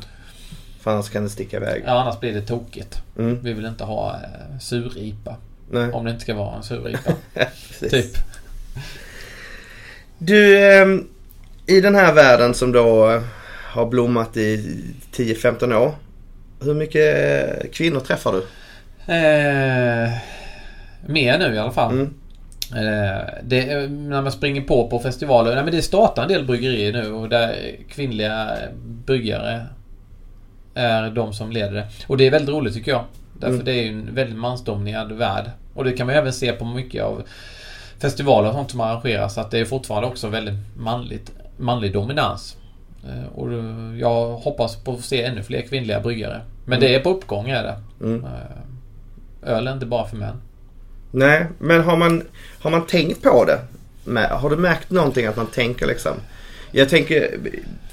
För 0.80 0.90
annars 0.90 1.08
kan 1.10 1.22
det 1.22 1.30
sticka 1.30 1.56
iväg. 1.56 1.82
Ja, 1.86 1.92
annars 2.00 2.20
blir 2.20 2.32
det 2.32 2.42
tokigt. 2.42 3.02
Mm. 3.18 3.38
Vi 3.42 3.52
vill 3.52 3.66
inte 3.66 3.84
ha 3.84 4.14
eh, 4.14 4.58
suripa. 4.58 5.36
Nej. 5.70 5.92
Om 5.92 6.04
det 6.04 6.10
inte 6.10 6.22
ska 6.22 6.34
vara 6.34 6.56
en. 6.56 6.62
Precis. 7.80 7.90
typ. 8.12 8.22
Du, 10.18 10.58
ehm, 10.58 11.08
i 11.66 11.80
den 11.80 11.94
här 11.94 12.12
världen 12.12 12.54
som 12.54 12.72
då 12.72 13.20
har 13.72 13.86
blommat 13.86 14.36
i 14.36 14.76
10-15 15.12 15.74
år. 15.74 15.94
Hur 16.60 16.74
mycket 16.74 17.18
eh, 17.64 17.70
kvinnor 17.72 18.00
träffar 18.00 18.32
du? 18.32 18.38
Eh, 19.14 20.10
mer 21.06 21.38
nu 21.38 21.54
i 21.54 21.58
alla 21.58 21.72
fall. 21.72 21.92
Mm. 21.92 22.14
Eh, 22.76 23.22
det, 23.42 23.70
eh, 23.72 23.90
när 23.90 24.22
man 24.22 24.32
springer 24.32 24.60
på 24.60 24.88
på 24.88 24.98
festivaler. 24.98 25.54
Nej, 25.54 25.64
men 25.64 25.74
det 25.74 25.82
startar 25.82 26.22
en 26.22 26.28
del 26.28 26.44
bryggerier 26.46 26.92
nu 26.92 27.12
och 27.12 27.28
där 27.28 27.76
kvinnliga 27.88 28.56
bryggare 29.06 29.66
är 30.74 31.10
de 31.10 31.32
som 31.32 31.52
leder 31.52 31.72
det. 31.72 31.86
Och 32.06 32.16
det 32.16 32.26
är 32.26 32.30
väldigt 32.30 32.54
roligt 32.54 32.74
tycker 32.74 32.90
jag. 32.90 33.04
Därför 33.38 33.54
Mm. 33.54 33.64
det 33.64 33.72
är 33.72 33.82
ju 33.82 33.88
en 33.88 34.14
väldigt 34.14 34.38
mansdominerad 34.38 35.12
värld. 35.12 35.50
Och 35.74 35.84
det 35.84 35.92
kan 35.92 36.06
man 36.06 36.16
även 36.16 36.32
se 36.32 36.52
på 36.52 36.64
mycket 36.64 37.02
av 37.04 37.22
festivaler 37.98 38.48
och 38.48 38.54
sånt 38.54 38.70
som 38.70 38.80
arrangeras. 38.80 39.38
Att 39.38 39.50
det 39.50 39.58
är 39.58 39.64
fortfarande 39.64 40.08
också 40.08 40.28
väldigt 40.28 40.54
manligt, 40.76 41.32
manlig 41.56 41.92
dominans. 41.92 42.56
Eh, 43.04 43.26
Och 43.34 43.52
jag 43.98 44.26
hoppas 44.36 44.76
på 44.76 44.92
att 44.92 45.00
se 45.04 45.22
ännu 45.22 45.42
fler 45.42 45.62
kvinnliga 45.62 46.00
bryggare. 46.00 46.40
Men 46.64 46.78
Mm. 46.78 46.88
det 46.90 46.94
är 46.96 47.00
på 47.00 47.10
uppgång 47.10 47.48
är 47.50 47.62
det. 47.62 47.76
Mm. 48.06 48.24
Eh, 48.24 49.50
Öl 49.56 49.66
är 49.66 49.72
inte 49.72 49.86
bara 49.86 50.08
för 50.08 50.16
män. 50.16 50.36
Nej, 51.10 51.46
men 51.58 51.80
har 51.80 51.96
man, 51.96 52.22
har 52.60 52.70
man 52.70 52.86
tänkt 52.86 53.22
på 53.22 53.44
det? 53.44 53.60
Har 54.30 54.50
du 54.50 54.56
märkt 54.56 54.90
någonting 54.90 55.26
att 55.26 55.36
man 55.36 55.46
tänker 55.46 55.86
liksom? 55.86 56.12
Jag 56.72 56.88
tänker, 56.88 57.38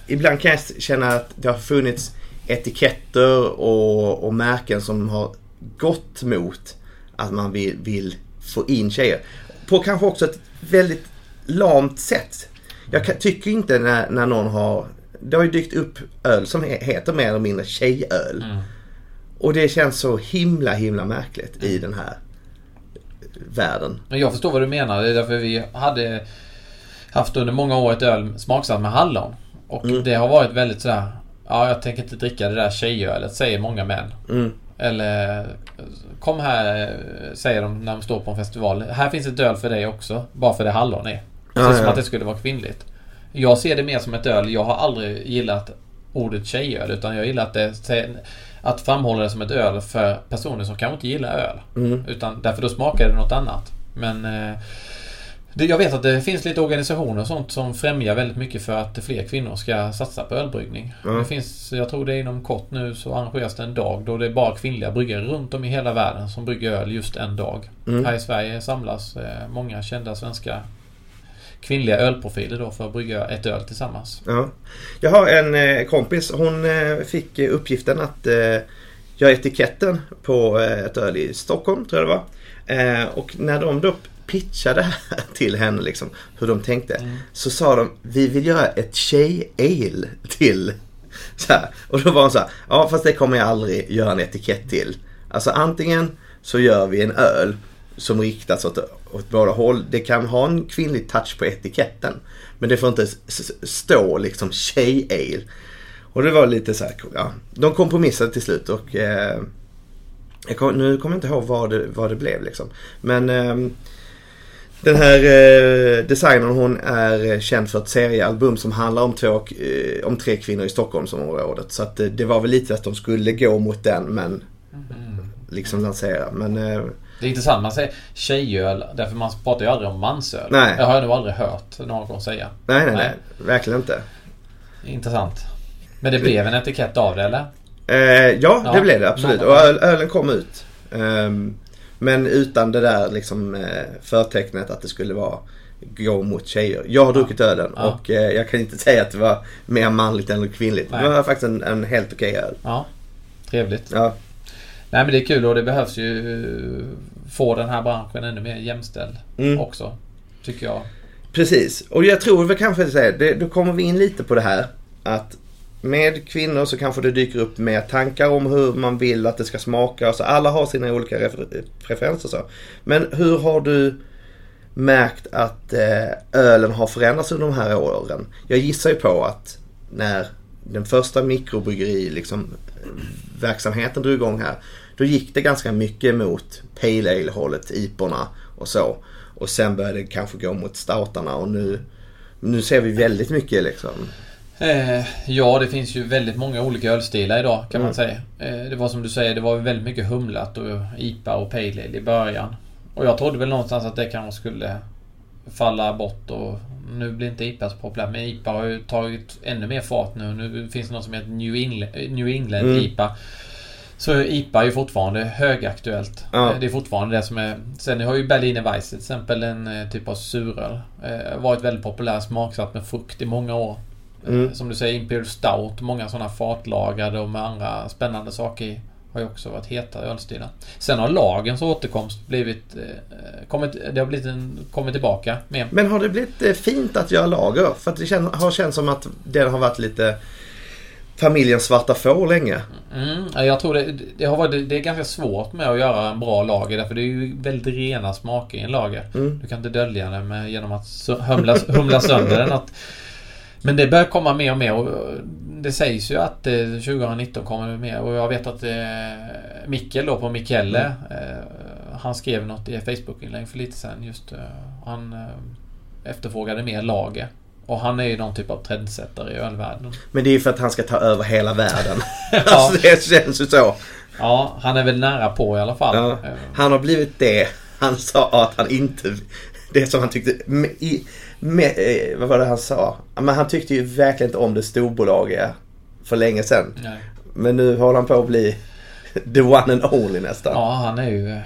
ibland 0.08 0.40
kan 0.40 0.52
jag 0.52 0.60
känna 0.82 1.08
att 1.08 1.30
det 1.36 1.48
har 1.48 1.58
funnits 1.58 2.12
etiketter 2.48 3.60
och, 3.60 4.24
och 4.24 4.34
märken 4.34 4.82
som 4.82 5.10
har 5.10 5.32
gått 5.78 6.24
mot 6.24 6.76
att 7.16 7.32
man 7.32 7.52
vill, 7.52 7.78
vill 7.84 8.16
få 8.42 8.66
in 8.68 8.92
tjejer. 8.92 9.20
På 9.70 9.80
kanske 9.80 10.06
också 10.06 10.26
ett 10.26 10.40
väldigt 10.70 11.06
lamt 11.46 12.00
sätt. 12.00 12.50
Jag 12.92 13.20
tycker 13.20 13.52
inte 13.52 13.80
när, 13.80 14.10
när 14.10 14.26
någon 14.26 14.48
har... 14.48 14.86
Det 15.20 15.38
har 15.38 15.44
ju 15.44 15.52
dykt 15.52 15.74
upp 15.74 16.00
öl 16.24 16.48
som 16.48 16.64
he- 16.64 16.84
heter 16.84 17.14
mer 17.14 17.28
eller 17.30 17.40
mindre 17.40 17.66
tjejöl. 17.66 18.44
Mm. 18.44 18.58
Och 19.40 19.54
det 19.54 19.70
känns 19.70 20.00
så 20.00 20.18
himla 20.18 20.74
himla 20.74 21.06
märkligt 21.06 21.64
i 21.64 21.78
den 21.78 21.94
här 21.94 22.14
världen. 23.50 24.00
Men 24.10 24.20
jag 24.20 24.32
förstår 24.32 24.52
vad 24.52 24.62
du 24.62 24.68
menar. 24.68 25.02
Det 25.04 25.10
är 25.10 25.14
därför 25.14 25.38
vi 25.38 25.64
hade 25.74 26.26
haft 27.12 27.38
under 27.38 27.54
många 27.54 27.78
år 27.78 27.94
ett 27.94 28.02
öl 28.02 28.40
smaksatt 28.40 28.82
med 28.82 28.92
hallon. 28.92 29.36
Och 29.68 29.86
Mm. 29.86 30.04
det 30.04 30.14
har 30.14 30.28
varit 30.28 30.52
väldigt 30.52 30.82
sådär... 30.82 31.04
Ja, 31.50 31.68
jag 31.68 31.82
tänker 31.82 32.04
inte 32.04 32.15
dricka 32.15 32.50
det 32.50 32.56
där 32.56 32.70
tjejölet, 32.70 33.34
säger 33.34 33.60
många 33.60 33.86
män. 33.86 34.13
Mm. 34.30 34.52
Eller 34.78 35.46
Kom 36.20 36.39
här, 36.39 36.94
säger 37.34 37.62
de 37.62 37.86
när 37.86 37.91
de 37.91 38.02
står 38.02 38.20
på 38.20 38.32
en 38.32 38.38
festival. 38.38 38.82
Här 38.82 39.10
finns 39.10 39.28
ett 39.28 39.39
öl 39.39 39.56
för 39.56 39.70
dig 39.70 39.88
också. 39.88 40.26
Bara 40.34 40.54
för 40.54 40.63
det 40.63 40.72
hallon 40.72 41.08
är. 41.08 41.24
Precis 41.54 41.72
Ja, 41.72 41.78
som 41.78 41.88
att 41.88 41.96
det 41.96 42.04
skulle 42.04 42.26
vara 42.26 42.38
kvinnligt. 42.38 42.86
Jag 43.38 43.58
ser 43.58 43.76
det 43.76 43.84
mer 43.84 44.00
som 44.00 44.13
ett 44.13 44.26
öl. 44.26 44.54
Jag 44.54 44.63
har 44.63 44.76
aldrig 44.76 45.28
gillat 45.28 45.71
ordet 46.13 46.45
tjejöl. 46.45 46.91
Utan 46.91 47.15
jag 47.15 47.26
gillar 47.26 47.43
att, 47.43 47.54
det, 47.54 48.10
att 48.62 48.82
framhålla 48.82 49.23
det 49.23 49.30
som 49.30 49.41
ett 49.41 49.52
öl 49.52 49.82
för 49.82 50.15
personer 50.30 50.63
som 50.63 50.76
kanske 50.76 50.93
inte 50.93 51.08
gillar 51.08 51.38
öl. 51.38 51.60
Mm. 51.76 52.06
Utan 52.08 52.41
därför 52.41 52.62
då 52.62 52.69
smakar 52.69 53.10
det 53.10 53.15
något 53.15 53.32
annat. 53.32 53.71
Men 53.93 54.26
eh, 54.26 54.58
det, 55.54 55.65
jag 55.65 55.78
vet 55.78 55.93
att 55.93 56.04
det 56.04 56.21
finns 56.21 56.45
lite 56.45 56.62
organisationer 56.62 57.21
och 57.21 57.28
sånt 57.28 57.52
som 57.52 57.73
främjar 57.73 58.15
väldigt 58.15 58.38
mycket 58.38 58.62
för 58.62 58.73
att 58.73 59.06
fler 59.06 59.23
kvinnor 59.23 59.56
ska 59.56 59.91
satsa 59.91 60.23
på 60.23 60.36
ölbryggning. 60.36 60.93
Ja. 61.04 61.12
Det 61.12 61.26
finns, 61.26 61.71
jag 61.71 61.89
tror 61.89 62.06
det 62.06 62.13
är 62.13 62.19
inom 62.19 62.43
kort 62.43 62.71
nu 62.71 62.95
så 62.95 63.15
arrangeras 63.15 63.56
det 63.56 63.63
en 63.63 63.73
dag 63.73 64.04
då 64.06 64.17
det 64.17 64.26
är 64.26 64.34
bara 64.34 64.56
kvinnliga 64.56 64.91
bryggare 64.91 65.21
runt 65.21 65.54
om 65.54 65.65
i 65.65 65.67
hela 65.67 65.93
världen 65.93 66.30
som 66.30 66.45
brygger 66.45 66.71
öl 66.71 66.91
just 66.91 67.15
en 67.15 67.36
dag. 67.36 67.69
Mm. 67.88 68.06
Här 68.06 68.13
i 68.13 68.19
Sverige 68.19 68.62
samlas 68.62 69.15
eh, 69.15 69.47
många 69.50 69.82
kända 69.82 70.15
svenska 70.15 70.62
kvinnliga 71.67 71.97
ölprofiler 71.97 72.60
då 72.60 72.71
för 72.71 72.86
att 72.88 72.93
brygga 72.93 73.25
ett 73.25 73.45
öl 73.45 73.63
tillsammans. 73.63 74.21
Ja. 74.25 74.49
Jag 74.99 75.12
har 75.12 75.27
en 75.27 75.56
eh, 75.56 75.86
kompis. 75.86 76.32
Hon 76.32 76.65
eh, 76.65 76.97
fick 77.06 77.39
uppgiften 77.39 77.99
att 77.99 78.27
eh, 78.27 78.58
göra 79.17 79.32
etiketten 79.32 80.01
på 80.21 80.58
ett 80.60 80.97
öl 80.97 81.17
i 81.17 81.34
Stockholm, 81.34 81.86
tror 81.86 82.01
jag 82.01 82.10
det 82.10 82.15
var. 82.15 82.23
Och 83.13 83.39
när 83.39 83.62
de 83.62 83.82
då 83.82 83.95
pitchade 84.27 84.93
till 85.34 85.56
henne 85.56 85.82
liksom, 85.82 86.10
hur 86.39 86.47
de 86.47 86.62
tänkte. 86.62 86.95
Mm. 86.95 87.17
Så 87.34 87.49
sa 87.49 87.75
de, 87.75 87.91
vi 88.01 88.27
vill 88.27 88.45
göra 88.45 88.65
ett 88.67 88.95
tjej-ale 88.95 90.08
till. 90.30 90.73
Så 91.36 91.53
här. 91.53 91.69
Och 91.88 92.01
då 92.01 92.12
var 92.12 92.21
hon 92.21 92.32
så 92.32 92.39
här, 92.39 92.47
ja 92.69 92.88
fast 92.89 93.03
det 93.03 93.13
kommer 93.13 93.38
jag 93.38 93.47
aldrig 93.47 93.91
göra 93.91 94.12
en 94.12 94.19
etikett 94.19 94.69
till. 94.69 94.97
Alltså 95.30 95.51
antingen 95.51 96.12
så 96.41 96.60
gör 96.60 96.88
vi 96.88 97.01
en 97.01 97.12
öl 97.12 97.56
som 97.97 98.21
riktas 98.21 98.65
åt, 98.65 98.77
åt 99.12 99.30
båda 99.30 99.52
håll. 99.52 99.86
Det 99.89 100.00
kan 100.00 100.26
ha 100.26 100.48
en 100.48 100.65
kvinnlig 100.65 101.10
touch 101.10 101.36
på 101.39 101.46
etiketten. 101.46 102.13
Men 102.60 102.70
det 102.70 102.78
får 102.78 102.89
inte 102.89 103.08
stå 103.63 104.17
liksom 104.17 104.52
tjej-ale. 104.52 105.41
Och 106.13 106.24
det 106.24 106.32
var 106.32 106.48
lite 106.48 106.74
så 106.74 106.84
här, 106.84 106.96
ja. 107.13 107.32
De 107.52 107.74
kompromissade 107.74 108.32
till 108.32 108.41
slut 108.41 108.70
och 108.70 108.96
eh, 108.96 109.41
kom, 110.56 110.78
nu 110.78 110.98
kommer 110.98 111.15
jag 111.15 111.17
inte 111.17 111.28
ihåg 111.28 111.43
vad 111.43 111.70
det, 111.70 111.86
vad 111.93 112.10
det 112.10 112.15
blev 112.15 112.43
liksom. 112.43 112.70
Men 113.02 113.30
ehm, 113.30 113.72
den 114.82 114.96
här 114.96 115.17
eh, 115.17 116.06
designern 116.06 116.50
hon 116.50 116.80
är 116.84 117.32
eh, 117.32 117.39
känd 117.39 117.70
för 117.70 117.80
ett 117.80 117.89
seriealbum 117.89 118.58
som 118.58 118.72
handlar 118.72 119.02
om, 119.02 119.13
två, 119.13 119.46
eh, 119.60 120.08
om 120.08 120.17
tre 120.17 120.38
kvinnor 120.38 120.65
i 120.65 120.70
Stockholmsområdet. 120.70 121.72
Så 121.72 121.84
att 121.84 122.00
eh, 122.00 122.06
det 122.06 122.26
var 122.26 122.41
väl 122.41 122.52
lite 122.52 122.74
att 122.74 122.84
de 122.84 122.96
skulle 122.96 123.32
gå 123.32 123.60
mot 123.60 123.84
den 123.84 124.04
men 124.04 124.43
liksom 125.50 125.82
lansera. 125.82 126.32
Men 126.32 126.58
eh, 126.58 126.82
Det 127.19 127.25
är 127.25 127.30
intressant, 127.30 127.62
man 127.63 127.71
säger 127.71 127.91
tjejöl 128.13 128.84
därför 128.93 129.15
man 129.15 129.32
pratar 129.43 129.65
ju 129.65 129.71
aldrig 129.71 129.89
om 129.89 129.99
mansöl. 129.99 130.47
Nej. 130.51 130.73
Det 130.77 130.84
har 130.84 130.93
jag 130.93 131.03
nog 131.03 131.12
aldrig 131.12 131.36
hört 131.36 131.80
någon 131.80 132.21
säga. 132.21 132.47
nej, 132.65 132.86
nej, 132.86 132.95
nej, 132.95 132.95
Nej. 132.95 133.47
Verkligen 133.47 133.80
inte. 133.80 134.01
Intressant. 134.86 135.39
Men 135.99 136.12
det 136.12 136.19
blev 136.19 136.47
en 136.47 136.53
etikett 136.53 136.97
av 136.97 137.15
det 137.15 137.23
eller? 137.23 137.45
Eh, 137.88 137.97
ja, 138.32 138.62
Ja, 138.65 138.71
det 138.73 138.82
blev 138.82 138.99
det 138.99 139.10
absolut. 139.10 139.41
Och 139.41 139.56
öl, 139.56 139.77
ölen 139.77 140.10
kom 140.10 140.30
ut. 140.30 140.65
Ehm, 140.91 141.56
men 141.99 142.27
utan 142.27 142.71
det 142.71 142.80
där 142.82 143.12
liksom 143.12 143.56
eh, 143.56 143.62
förtecknet 144.01 144.69
att 144.69 144.82
det 144.82 144.88
skulle 144.88 145.13
vara 145.13 145.38
gå 145.80 146.23
mot 146.23 146.47
tjejer. 146.47 146.84
Jag 146.88 147.06
har 147.06 147.13
druckit 147.13 147.39
ölen 147.41 147.73
Ja. 147.75 147.84
och 147.84 148.10
eh, 148.10 148.32
jag 148.32 148.49
kan 148.49 148.60
inte 148.60 148.77
säga 148.77 149.01
att 149.01 149.12
det 149.12 149.17
var 149.17 149.45
mer 149.65 149.89
manligt 149.89 150.30
än 150.30 150.49
kvinnligt. 150.49 150.91
Nej. 150.91 151.03
Det 151.03 151.10
var 151.10 151.23
faktiskt 151.23 151.43
en, 151.43 151.63
en 151.63 151.84
helt 151.84 152.13
okej 152.13 152.36
öl. 152.38 152.56
Ja. 152.63 152.86
Trevligt. 153.49 153.91
Ja, 153.93 154.13
Nej 154.89 155.04
men 155.04 155.12
det 155.12 155.21
är 155.21 155.26
kul 155.26 155.45
och 155.45 155.56
det 155.56 155.63
behövs 155.63 155.97
ju 155.97 156.41
eh, 156.80 156.86
få 157.32 157.56
den 157.56 157.69
här 157.69 157.82
branschen 157.82 158.23
ännu 158.23 158.41
mer 158.41 158.56
jämställd 158.56 159.15
Mm. 159.38 159.60
också. 159.60 159.97
Tycker 160.43 160.65
jag. 160.65 160.82
precis. 161.34 161.82
Och 161.89 162.06
jag 162.06 162.21
tror 162.21 162.45
väl 162.45 162.58
kanske 162.58 163.12
det, 163.12 163.34
då 163.34 163.47
kommer 163.50 163.73
vi 163.73 163.84
in 163.84 163.97
lite 163.97 164.23
på 164.23 164.36
det 164.36 164.41
här 164.41 164.65
att 165.04 165.38
med 165.82 166.28
kvinnor 166.28 166.65
så 166.65 166.78
kanske 166.78 167.02
det 167.02 167.12
dyker 167.12 167.39
upp 167.39 167.58
mer 167.58 167.82
tankar 167.82 168.30
om 168.30 168.45
hur 168.45 168.73
man 168.73 168.97
vill 168.97 169.28
att 169.28 169.38
det 169.38 169.43
ska 169.43 169.60
smaka. 169.60 170.13
Så 170.13 170.23
alla 170.23 170.50
har 170.50 170.65
sina 170.65 170.93
olika 170.93 171.15
refer- 171.19 171.63
preferenser. 171.84 172.30
Så. 172.30 172.38
Men 172.84 173.08
hur 173.12 173.38
har 173.38 173.62
du 173.62 173.95
märkt 174.73 175.28
att 175.32 175.73
eh, 175.73 176.39
ölen 176.41 176.71
har 176.71 176.88
förändrats 176.88 177.32
under 177.32 177.47
de 177.47 177.54
här 177.56 177.76
åren? 177.78 178.26
Jag 178.47 178.60
gissar 178.60 178.89
ju 178.89 178.95
på 178.95 179.23
att 179.26 179.58
när 179.89 180.28
den 180.71 180.86
första 180.86 181.23
mikrobryggeri 181.23 182.10
liksom, 182.10 182.47
verksamheten 183.41 184.03
drog 184.03 184.13
igång 184.15 184.41
här. 184.41 184.56
Då 184.97 185.03
gick 185.03 185.34
det 185.34 185.41
ganska 185.41 185.71
mycket 185.71 186.15
mot 186.15 186.62
Pale 186.82 187.12
Ale-hållet, 187.12 187.71
iporna 187.71 188.27
och 188.58 188.67
så. 188.67 188.97
Och 189.36 189.49
sen 189.49 189.75
började 189.75 189.99
det 189.99 190.06
kanske 190.08 190.38
gå 190.38 190.53
mot 190.53 190.75
stoutarna 190.75 191.36
och 191.36 191.49
nu, 191.49 191.80
nu 192.39 192.62
ser 192.62 192.82
vi 192.82 192.91
väldigt 192.91 193.30
mycket 193.30 193.63
liksom. 193.63 193.91
Eh, 194.60 195.03
ja, 195.27 195.60
det 195.60 195.67
finns 195.67 195.95
ju 195.95 196.03
väldigt 196.03 196.36
många 196.36 196.62
olika 196.62 196.91
ölstilar 196.91 197.39
idag 197.39 197.65
kan 197.71 197.82
Mm. 197.82 197.86
man 197.88 197.93
säga. 197.95 198.21
Eh, 198.39 198.69
det 198.69 198.75
var 198.75 198.88
som 198.88 199.03
du 199.03 199.10
säger, 199.10 199.36
det 199.36 199.41
var 199.41 199.58
väldigt 199.58 199.86
mycket 199.86 200.08
humlat 200.10 200.58
och 200.58 200.65
IPA 200.97 201.36
och 201.36 201.51
Pale 201.51 201.63
Ale 201.84 201.97
i 201.97 202.01
början. 202.01 202.56
Och 202.93 203.06
jag 203.06 203.17
trodde 203.17 203.38
väl 203.38 203.49
någonstans 203.49 203.86
att 203.86 203.95
det 203.95 204.06
kanske 204.06 204.39
skulle 204.39 204.75
falla 205.52 205.94
bort 205.94 206.30
och 206.32 206.60
nu 206.98 207.12
blir 207.12 207.28
inte 207.28 207.46
IPA 207.46 207.70
så 207.70 207.76
populärt. 207.78 208.12
Men 208.12 208.22
IPA 208.22 208.52
har 208.52 208.64
ju 208.64 208.80
tagit 208.84 209.40
ännu 209.44 209.68
mer 209.68 209.82
fart 209.82 210.16
nu. 210.16 210.34
Nu 210.34 210.68
finns 210.68 210.88
det 210.88 210.94
något 210.94 211.04
som 211.04 211.14
heter 211.14 211.30
New 211.30 211.56
England, 211.56 211.90
New 212.10 212.28
England 212.28 212.66
Mm. 212.66 212.78
IPA. 212.78 213.16
Så 213.98 214.22
IPA 214.22 214.62
är 214.62 214.66
ju 214.66 214.72
fortfarande 214.72 215.24
högaktuellt. 215.24 216.26
Ja. 216.34 216.54
Eh, 216.54 216.60
Det 216.60 216.66
är 216.66 216.70
fortfarande 216.70 217.16
det 217.18 217.24
som 217.24 217.38
är... 217.38 217.58
Sen 217.78 218.02
har 218.02 218.16
ju 218.16 218.28
Berliner 218.28 218.62
Weisse 218.62 218.90
till 218.90 218.98
exempel 218.98 219.44
en 219.44 219.68
eh, 219.68 219.90
typ 219.90 220.08
av 220.08 220.16
suröl. 220.16 220.80
Eh, 221.04 221.38
varit 221.40 221.64
väldigt 221.64 221.84
populär, 221.84 222.20
smaksatt 222.20 222.74
med 222.74 222.86
frukt 222.86 223.22
i 223.22 223.26
många 223.26 223.56
år. 223.56 223.78
Mm. 224.28 224.54
Som 224.54 224.70
du 224.70 224.76
säger, 224.76 225.00
Imperial 225.02 225.26
Stout, 225.26 225.82
många 225.82 226.10
sådana 226.10 226.30
fatlagrade 226.30 227.20
och 227.20 227.30
med 227.30 227.42
andra 227.44 227.90
spännande 227.90 228.32
saker 228.32 228.66
i. 228.66 228.80
Har 229.17 229.21
ju 229.21 229.27
också 229.27 229.49
varit 229.49 229.65
heta 229.65 229.99
ölstilar. 229.99 230.49
Sen 230.80 230.99
har 230.99 231.10
lagens 231.10 231.62
återkomst 231.62 232.27
blivit... 232.27 232.75
Eh, 232.75 233.47
kommit, 233.47 233.71
det 233.93 233.99
har 233.99 234.06
blivit 234.06 234.25
en, 234.25 234.60
kommit 234.71 234.93
tillbaka 234.93 235.38
mer. 235.47 235.67
Men 235.71 235.91
har 235.91 235.99
det 235.99 236.10
blivit 236.10 236.41
eh, 236.41 236.53
fint 236.53 236.97
att 236.97 237.12
göra 237.12 237.25
lager? 237.25 237.73
För 237.80 237.91
att 237.91 237.97
det 237.97 238.06
kän, 238.06 238.30
har 238.34 238.51
känts 238.51 238.75
som 238.75 238.89
att 238.89 239.08
det 239.23 239.39
har 239.39 239.60
varit 239.60 239.80
lite 239.80 240.15
familjens 241.15 241.63
svarta 241.63 241.93
får 241.93 242.27
länge. 242.27 242.62
Mm, 242.95 243.23
ja, 243.34 243.45
jag 243.45 243.60
tror 243.60 243.73
det, 243.73 243.95
det, 244.17 244.25
har 244.25 244.38
varit, 244.38 244.69
det 244.69 244.75
är 244.75 244.80
ganska 244.80 245.03
svårt 245.03 245.53
med 245.53 245.69
att 245.69 245.80
göra 245.80 246.10
en 246.10 246.19
bra 246.19 246.43
lager 246.43 246.77
därför 246.77 246.95
det 246.95 247.01
är 247.01 247.06
ju 247.06 247.41
väldigt 247.41 247.73
rena 247.75 248.13
smaker 248.13 248.58
i 248.58 248.62
en 248.62 248.71
lager. 248.71 249.06
Mm. 249.15 249.39
Du 249.41 249.47
kan 249.47 249.58
inte 249.58 249.69
dölja 249.69 250.10
det 250.10 250.19
med, 250.19 250.51
genom 250.51 250.71
att 250.71 250.88
humla, 251.27 251.58
humla 251.67 252.01
sönder 252.01 252.39
den. 252.39 252.51
Att, 252.51 252.71
men 253.62 253.75
det 253.75 253.88
börjar 253.88 254.06
komma 254.06 254.34
mer 254.34 254.51
och 254.51 254.58
mer 254.58 254.73
och 254.73 254.89
det 255.67 255.73
sägs 255.73 256.12
ju 256.12 256.17
att 256.17 256.47
eh, 256.47 256.53
2019 256.53 257.43
kommer 257.45 257.67
det 257.71 257.77
mer 257.77 257.99
och 257.99 258.13
jag 258.13 258.27
vet 258.27 258.47
att 258.47 258.63
eh, 258.63 258.69
Mikkel 259.67 260.06
då 260.06 260.17
på 260.17 260.30
Mikkelle 260.30 260.80
Mm. 260.80 261.23
eh, 261.23 261.38
Han 261.99 262.15
skrev 262.15 262.45
något 262.47 262.69
i 262.69 262.80
Facebook-inlägg 262.80 263.47
för 263.47 263.58
lite 263.58 263.77
sen 263.77 264.03
just 264.03 264.32
eh, 264.32 264.38
Han 264.86 265.13
eh, 265.13 266.10
efterfrågade 266.12 266.63
mer 266.63 266.82
lager. 266.82 267.27
Och 267.65 267.80
han 267.80 267.99
är 267.99 268.03
ju 268.03 268.17
någon 268.17 268.36
typ 268.36 268.49
av 268.49 268.63
trendsättare 268.63 269.34
i 269.34 269.36
ölvärlden. 269.36 269.91
Men 270.12 270.23
det 270.23 270.30
är 270.30 270.32
ju 270.32 270.39
för 270.39 270.49
att 270.49 270.60
han 270.60 270.71
ska 270.71 270.84
ta 270.84 270.97
över 270.97 271.23
hela 271.23 271.53
världen. 271.53 271.97
Ja. 272.32 272.43
alltså 272.45 272.82
det 272.82 273.03
känns 273.03 273.41
ju 273.41 273.45
så. 273.45 273.75
Ja, 274.19 274.58
han 274.62 274.77
är 274.77 274.84
väl 274.84 274.99
nära 274.99 275.30
på 275.30 275.58
i 275.58 275.62
alla 275.62 275.75
fall. 275.75 275.95
Ja. 275.95 276.12
Eh, 276.12 276.34
Han 276.53 276.71
har 276.71 276.80
blivit 276.80 277.19
det 277.19 277.47
han 277.80 277.95
sa 277.97 278.30
att 278.43 278.53
han 278.58 278.69
inte... 278.71 279.13
Det 279.73 279.88
som 279.88 279.99
han 279.99 280.10
tyckte... 280.10 280.32
I, 280.80 281.03
med, 281.39 281.73
eh, 281.78 282.17
vad 282.19 282.30
var 282.30 282.39
det 282.39 282.45
han 282.45 282.58
sa? 282.58 282.97
Men 283.15 283.36
han 283.36 283.47
tyckte 283.47 283.76
ju 283.76 283.84
verkligen 283.84 284.30
inte 284.30 284.38
om 284.38 284.54
det 284.54 284.63
storbolagiga 284.63 285.54
för 286.04 286.15
länge 286.15 286.43
sedan. 286.43 286.73
nej. 286.84 286.97
Men 287.34 287.56
nu 287.58 287.78
håller 287.78 287.95
han 288.00 288.06
på 288.06 288.13
att 288.19 288.28
bli 288.28 288.56
the 289.34 289.41
one 289.41 289.73
and 289.73 289.84
only 289.91 290.19
nästan. 290.19 290.54
Ja, 290.54 290.71
han 290.86 291.00
är 291.00 291.10
ju 291.10 291.30
eh, 291.32 291.38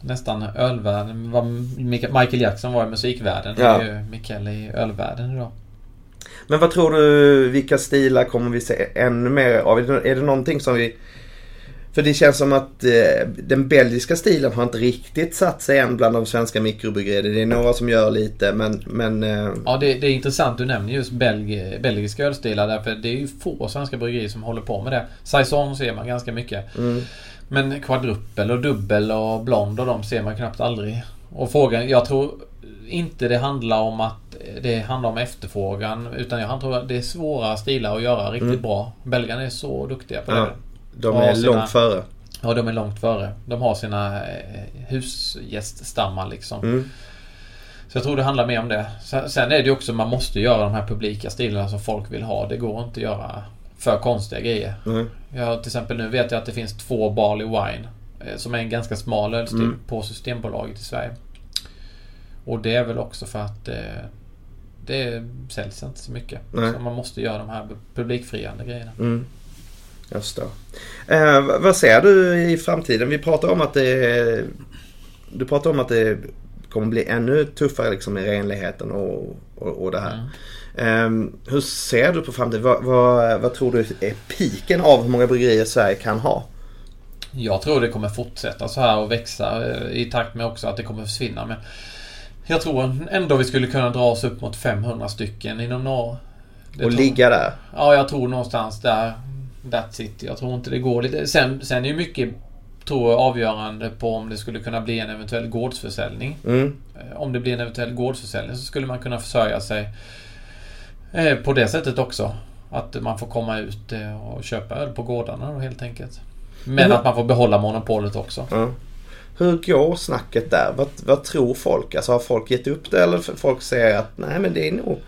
nästan 0.00 0.42
ölvärlden. 0.56 1.32
Michael 1.90 2.40
Jackson 2.40 2.72
var 2.72 2.86
i 2.86 2.90
musikvärlden. 2.90 3.54
Det 3.56 3.62
Ja. 3.62 3.82
är 3.82 3.84
ju 3.86 4.04
Mikael 4.10 4.48
i 4.48 4.70
ölvärlden 4.74 5.34
idag. 5.36 5.50
Men 6.46 6.60
vad 6.60 6.70
tror 6.70 6.90
du, 6.92 7.48
vilka 7.48 7.78
stilar 7.78 8.24
kommer 8.24 8.50
vi 8.50 8.60
se 8.60 8.86
ännu 8.94 9.30
mer 9.30 9.58
av? 9.58 9.86
Det, 9.86 10.10
är 10.10 10.14
det 10.14 10.22
någonting 10.22 10.60
som 10.60 10.74
vi... 10.74 10.96
För 11.98 12.02
det 12.02 12.14
känns 12.14 12.38
som 12.38 12.52
att 12.52 12.84
eh, 12.84 13.28
den 13.38 13.68
belgiska 13.68 14.16
stilen 14.16 14.52
har 14.52 14.62
inte 14.62 14.78
riktigt 14.78 15.34
satt 15.34 15.62
sig 15.62 15.78
än 15.78 15.96
bland 15.96 16.14
de 16.14 16.26
svenska 16.26 16.60
mikrobryggerierna. 16.60 17.34
Det 17.34 17.42
är 17.42 17.46
några 17.46 17.72
som 17.72 17.88
gör 17.88 18.10
lite 18.10 18.52
men... 18.52 18.82
men 18.86 19.22
eh, 19.22 19.52
Ja, 19.64 19.76
det, 19.76 19.94
det 19.94 20.06
är 20.06 20.10
intressant 20.10 20.58
du 20.58 20.64
nämner 20.64 20.92
just 20.92 21.10
belg, 21.12 21.78
belgiska 21.82 22.24
ölstilar 22.24 22.68
därför 22.68 22.90
det 22.90 23.08
är 23.08 23.12
ju 23.12 23.28
få 23.28 23.68
svenska 23.68 23.96
bryggerier 23.96 24.28
som 24.28 24.42
håller 24.42 24.60
på 24.60 24.82
med 24.82 24.92
det. 24.92 25.06
Saison 25.24 25.76
ser 25.76 25.92
man 25.94 26.06
ganska 26.06 26.32
mycket. 26.32 26.76
mm, 26.76 27.02
Men 27.48 27.80
kvadruppel 27.80 28.50
och 28.50 28.60
dubbel 28.60 29.12
och 29.12 29.44
blond 29.44 29.80
och 29.80 29.86
de 29.86 30.02
ser 30.02 30.22
man 30.22 30.36
knappt 30.36 30.60
aldrig. 30.60 31.02
Och 31.30 31.52
frågan, 31.52 31.88
jag 31.88 32.04
tror 32.04 32.30
inte 32.88 33.28
det 33.28 33.38
handlar 33.38 33.80
om 33.80 34.00
att 34.00 34.36
det 34.62 34.78
handlar 34.78 35.10
om 35.10 35.18
efterfrågan 35.18 36.08
utan 36.16 36.40
jag 36.40 36.60
tror 36.60 36.76
att 36.76 36.88
det 36.88 36.96
är 36.96 37.02
svåra 37.02 37.56
stilar 37.56 37.96
att 37.96 38.02
göra 38.02 38.30
riktigt 38.30 38.48
Mm. 38.48 38.62
bra. 38.62 38.92
Belgarna 39.02 39.42
är 39.42 39.50
så 39.50 39.86
duktiga 39.86 40.20
på 40.20 40.32
Ja. 40.32 40.48
De 40.92 41.16
är 41.16 41.34
sina- 41.34 41.46
långt 41.52 41.70
före. 41.70 42.02
Ja, 42.42 42.54
de 42.54 42.68
är 42.68 42.72
långt 42.72 43.00
före. 43.00 43.32
De 43.46 43.62
har 43.62 43.74
sina 43.74 44.26
eh, 44.28 44.60
husgäststammar 44.88 46.28
liksom. 46.28 46.60
Mm, 46.62 46.90
Så 47.88 47.98
jag 47.98 48.04
tror 48.04 48.16
det 48.16 48.22
handlar 48.22 48.46
mer 48.46 48.60
om 48.60 48.68
det. 48.68 48.86
Sen, 49.02 49.30
sen 49.30 49.44
är 49.44 49.58
det 49.58 49.64
ju 49.64 49.70
också, 49.70 49.92
man 49.92 50.08
måste 50.08 50.40
göra 50.40 50.62
de 50.62 50.72
här 50.72 50.86
publika 50.86 51.30
stilarna 51.30 51.68
som 51.68 51.80
folk 51.80 52.12
vill 52.12 52.22
ha. 52.22 52.46
Det 52.48 52.56
går 52.56 52.78
inte 52.84 52.90
att 53.00 53.02
göra 53.02 53.42
för 53.78 53.98
konstiga 53.98 54.40
grejer. 54.40 54.74
mm, 54.86 55.10
Jag, 55.34 55.62
till 55.62 55.68
exempel 55.68 55.96
nu 55.96 56.08
vet 56.08 56.30
jag 56.30 56.38
att 56.38 56.46
det 56.46 56.52
finns 56.52 56.76
två 56.76 57.10
Barley 57.10 57.46
Wine. 57.46 57.88
eh, 58.20 58.36
Som 58.36 58.54
är 58.54 58.58
en 58.58 58.70
ganska 58.70 58.96
smal 58.96 59.34
ölstil 59.34 59.60
Mm. 59.60 59.78
på 59.86 60.02
Systembolaget 60.02 60.78
i 60.80 60.84
Sverige. 60.84 61.10
Och 62.44 62.58
det 62.62 62.74
är 62.74 62.84
väl 62.84 62.98
också 62.98 63.26
för 63.26 63.38
att 63.38 63.68
eh, 63.68 63.74
det 64.86 65.24
säljs 65.48 65.82
inte 65.82 65.98
så 66.00 66.12
mycket. 66.12 66.40
Nej. 66.52 66.72
Så 66.72 66.78
man 66.78 66.94
måste 66.94 67.20
göra 67.20 67.38
de 67.38 67.48
här 67.48 67.66
publikfriande 67.94 68.64
grejerna. 68.64 68.90
mm. 68.98 69.26
Jag 70.08 70.22
förstår. 70.22 70.48
Eh, 71.08 71.40
vad- 71.60 71.76
ser 71.76 72.00
du 72.00 72.42
i 72.50 72.56
framtiden? 72.56 73.08
Vi 73.08 73.18
pratar 73.18 73.48
om 73.48 73.60
att 73.60 73.74
det... 73.74 74.44
Du 75.32 75.44
pratar 75.46 75.70
om 75.70 75.80
att 75.80 75.88
det 75.88 76.18
kommer 76.70 76.86
bli 76.86 77.04
ännu 77.04 77.44
tuffare 77.44 77.90
liksom 77.90 78.18
i 78.18 78.22
renligheten 78.22 78.90
och, 78.92 79.36
och, 79.56 79.82
och 79.84 79.90
det 79.90 80.00
här. 80.00 80.12
Mm. 80.14 80.26
Ehm, 81.06 81.32
hur 81.46 81.60
ser 81.60 82.12
du 82.12 82.20
på 82.22 82.32
framtiden? 82.32 82.62
Vad, 82.64 82.84
vad, 82.84 83.40
vad 83.40 83.54
tror 83.54 83.72
du 83.72 83.78
är 84.00 84.14
piken 84.38 84.80
av 84.80 85.02
hur 85.02 85.08
många 85.10 85.26
bryggerier 85.26 85.64
Sverige 85.64 85.94
kan 85.94 86.18
ha? 86.18 86.44
Jag 87.32 87.62
tror 87.62 87.80
det 87.80 87.88
kommer 87.88 88.08
fortsätta 88.08 88.68
så 88.68 88.80
här 88.80 88.98
och 88.98 89.10
växa 89.12 89.70
eh, 89.70 89.90
i 90.00 90.04
takt 90.10 90.34
med 90.34 90.46
också 90.46 90.66
att 90.66 90.76
det 90.76 90.82
kommer 90.82 91.02
försvinna. 91.02 91.46
Men 91.46 91.56
jag 92.46 92.60
tror 92.60 93.06
ändå 93.10 93.36
vi 93.36 93.44
skulle 93.44 93.66
kunna 93.66 93.90
dra 93.90 94.04
oss 94.10 94.24
upp 94.24 94.40
mot 94.40 94.56
500 94.56 95.08
stycken 95.08 95.60
inom 95.60 95.84
några 95.84 95.98
år. 96.02 96.16
Och 96.74 96.78
tror- 96.80 96.90
ligga 96.90 97.30
där? 97.30 97.52
Ja, 97.76 97.94
jag 97.94 98.08
tror 98.08 98.28
någonstans 98.28 98.80
där. 98.80 99.12
That's 99.62 100.02
it. 100.02 100.22
Jag 100.22 100.36
tror 100.38 100.54
inte 100.54 100.70
det 100.70 100.78
går 100.78 101.02
lite... 101.02 101.26
Sen, 101.26 101.60
sen 101.64 101.84
är 101.84 101.88
ju 101.88 101.96
mycket 101.96 102.28
tror 102.84 103.10
jag, 103.10 103.20
avgörande 103.20 103.90
på 103.90 104.14
om 104.14 104.28
det 104.28 104.36
skulle 104.36 104.58
kunna 104.60 104.80
bli 104.80 104.98
en 105.00 105.10
eventuell 105.10 105.46
gårdsförsäljning. 105.48 106.36
Mm, 106.46 106.76
Eh, 107.00 107.20
Om 107.20 107.32
det 107.32 107.40
blir 107.40 107.52
en 107.52 107.60
eventuell 107.60 107.92
gårdsförsäljning 107.94 108.56
så 108.56 108.62
skulle 108.62 108.86
man 108.86 108.98
kunna 108.98 109.18
försörja 109.18 109.60
sig 109.60 109.88
eh, 111.12 111.34
på 111.36 111.52
det 111.52 111.68
sättet 111.68 111.98
också. 111.98 112.34
Att 112.70 113.02
man 113.02 113.18
får 113.18 113.26
komma 113.26 113.58
ut 113.58 113.92
eh, 113.92 114.26
och 114.28 114.44
köpa 114.44 114.74
öl 114.76 114.88
på 114.92 115.02
gårdarna 115.02 115.52
då 115.52 115.58
helt 115.58 115.82
enkelt. 115.82 116.20
Men 116.64 116.84
Mm. 116.84 116.96
att 116.96 117.04
man 117.04 117.14
får 117.14 117.24
behålla 117.24 117.58
monopolet 117.58 118.16
också. 118.16 118.46
ja. 118.50 118.68
Hur 119.38 119.56
går 119.66 119.96
snacket 119.96 120.50
där? 120.50 120.72
Vad, 120.76 120.88
vad 121.06 121.24
tror 121.24 121.54
folk? 121.54 121.94
Alltså 121.94 122.12
har 122.12 122.18
folk 122.18 122.50
gett 122.50 122.66
upp 122.66 122.90
det 122.90 123.02
eller 123.04 123.18
folk 123.18 123.62
säger 123.62 123.98
att 123.98 124.10
nej 124.18 124.38
men 124.38 124.54
det 124.54 124.68
är 124.68 124.72
nog... 124.72 124.98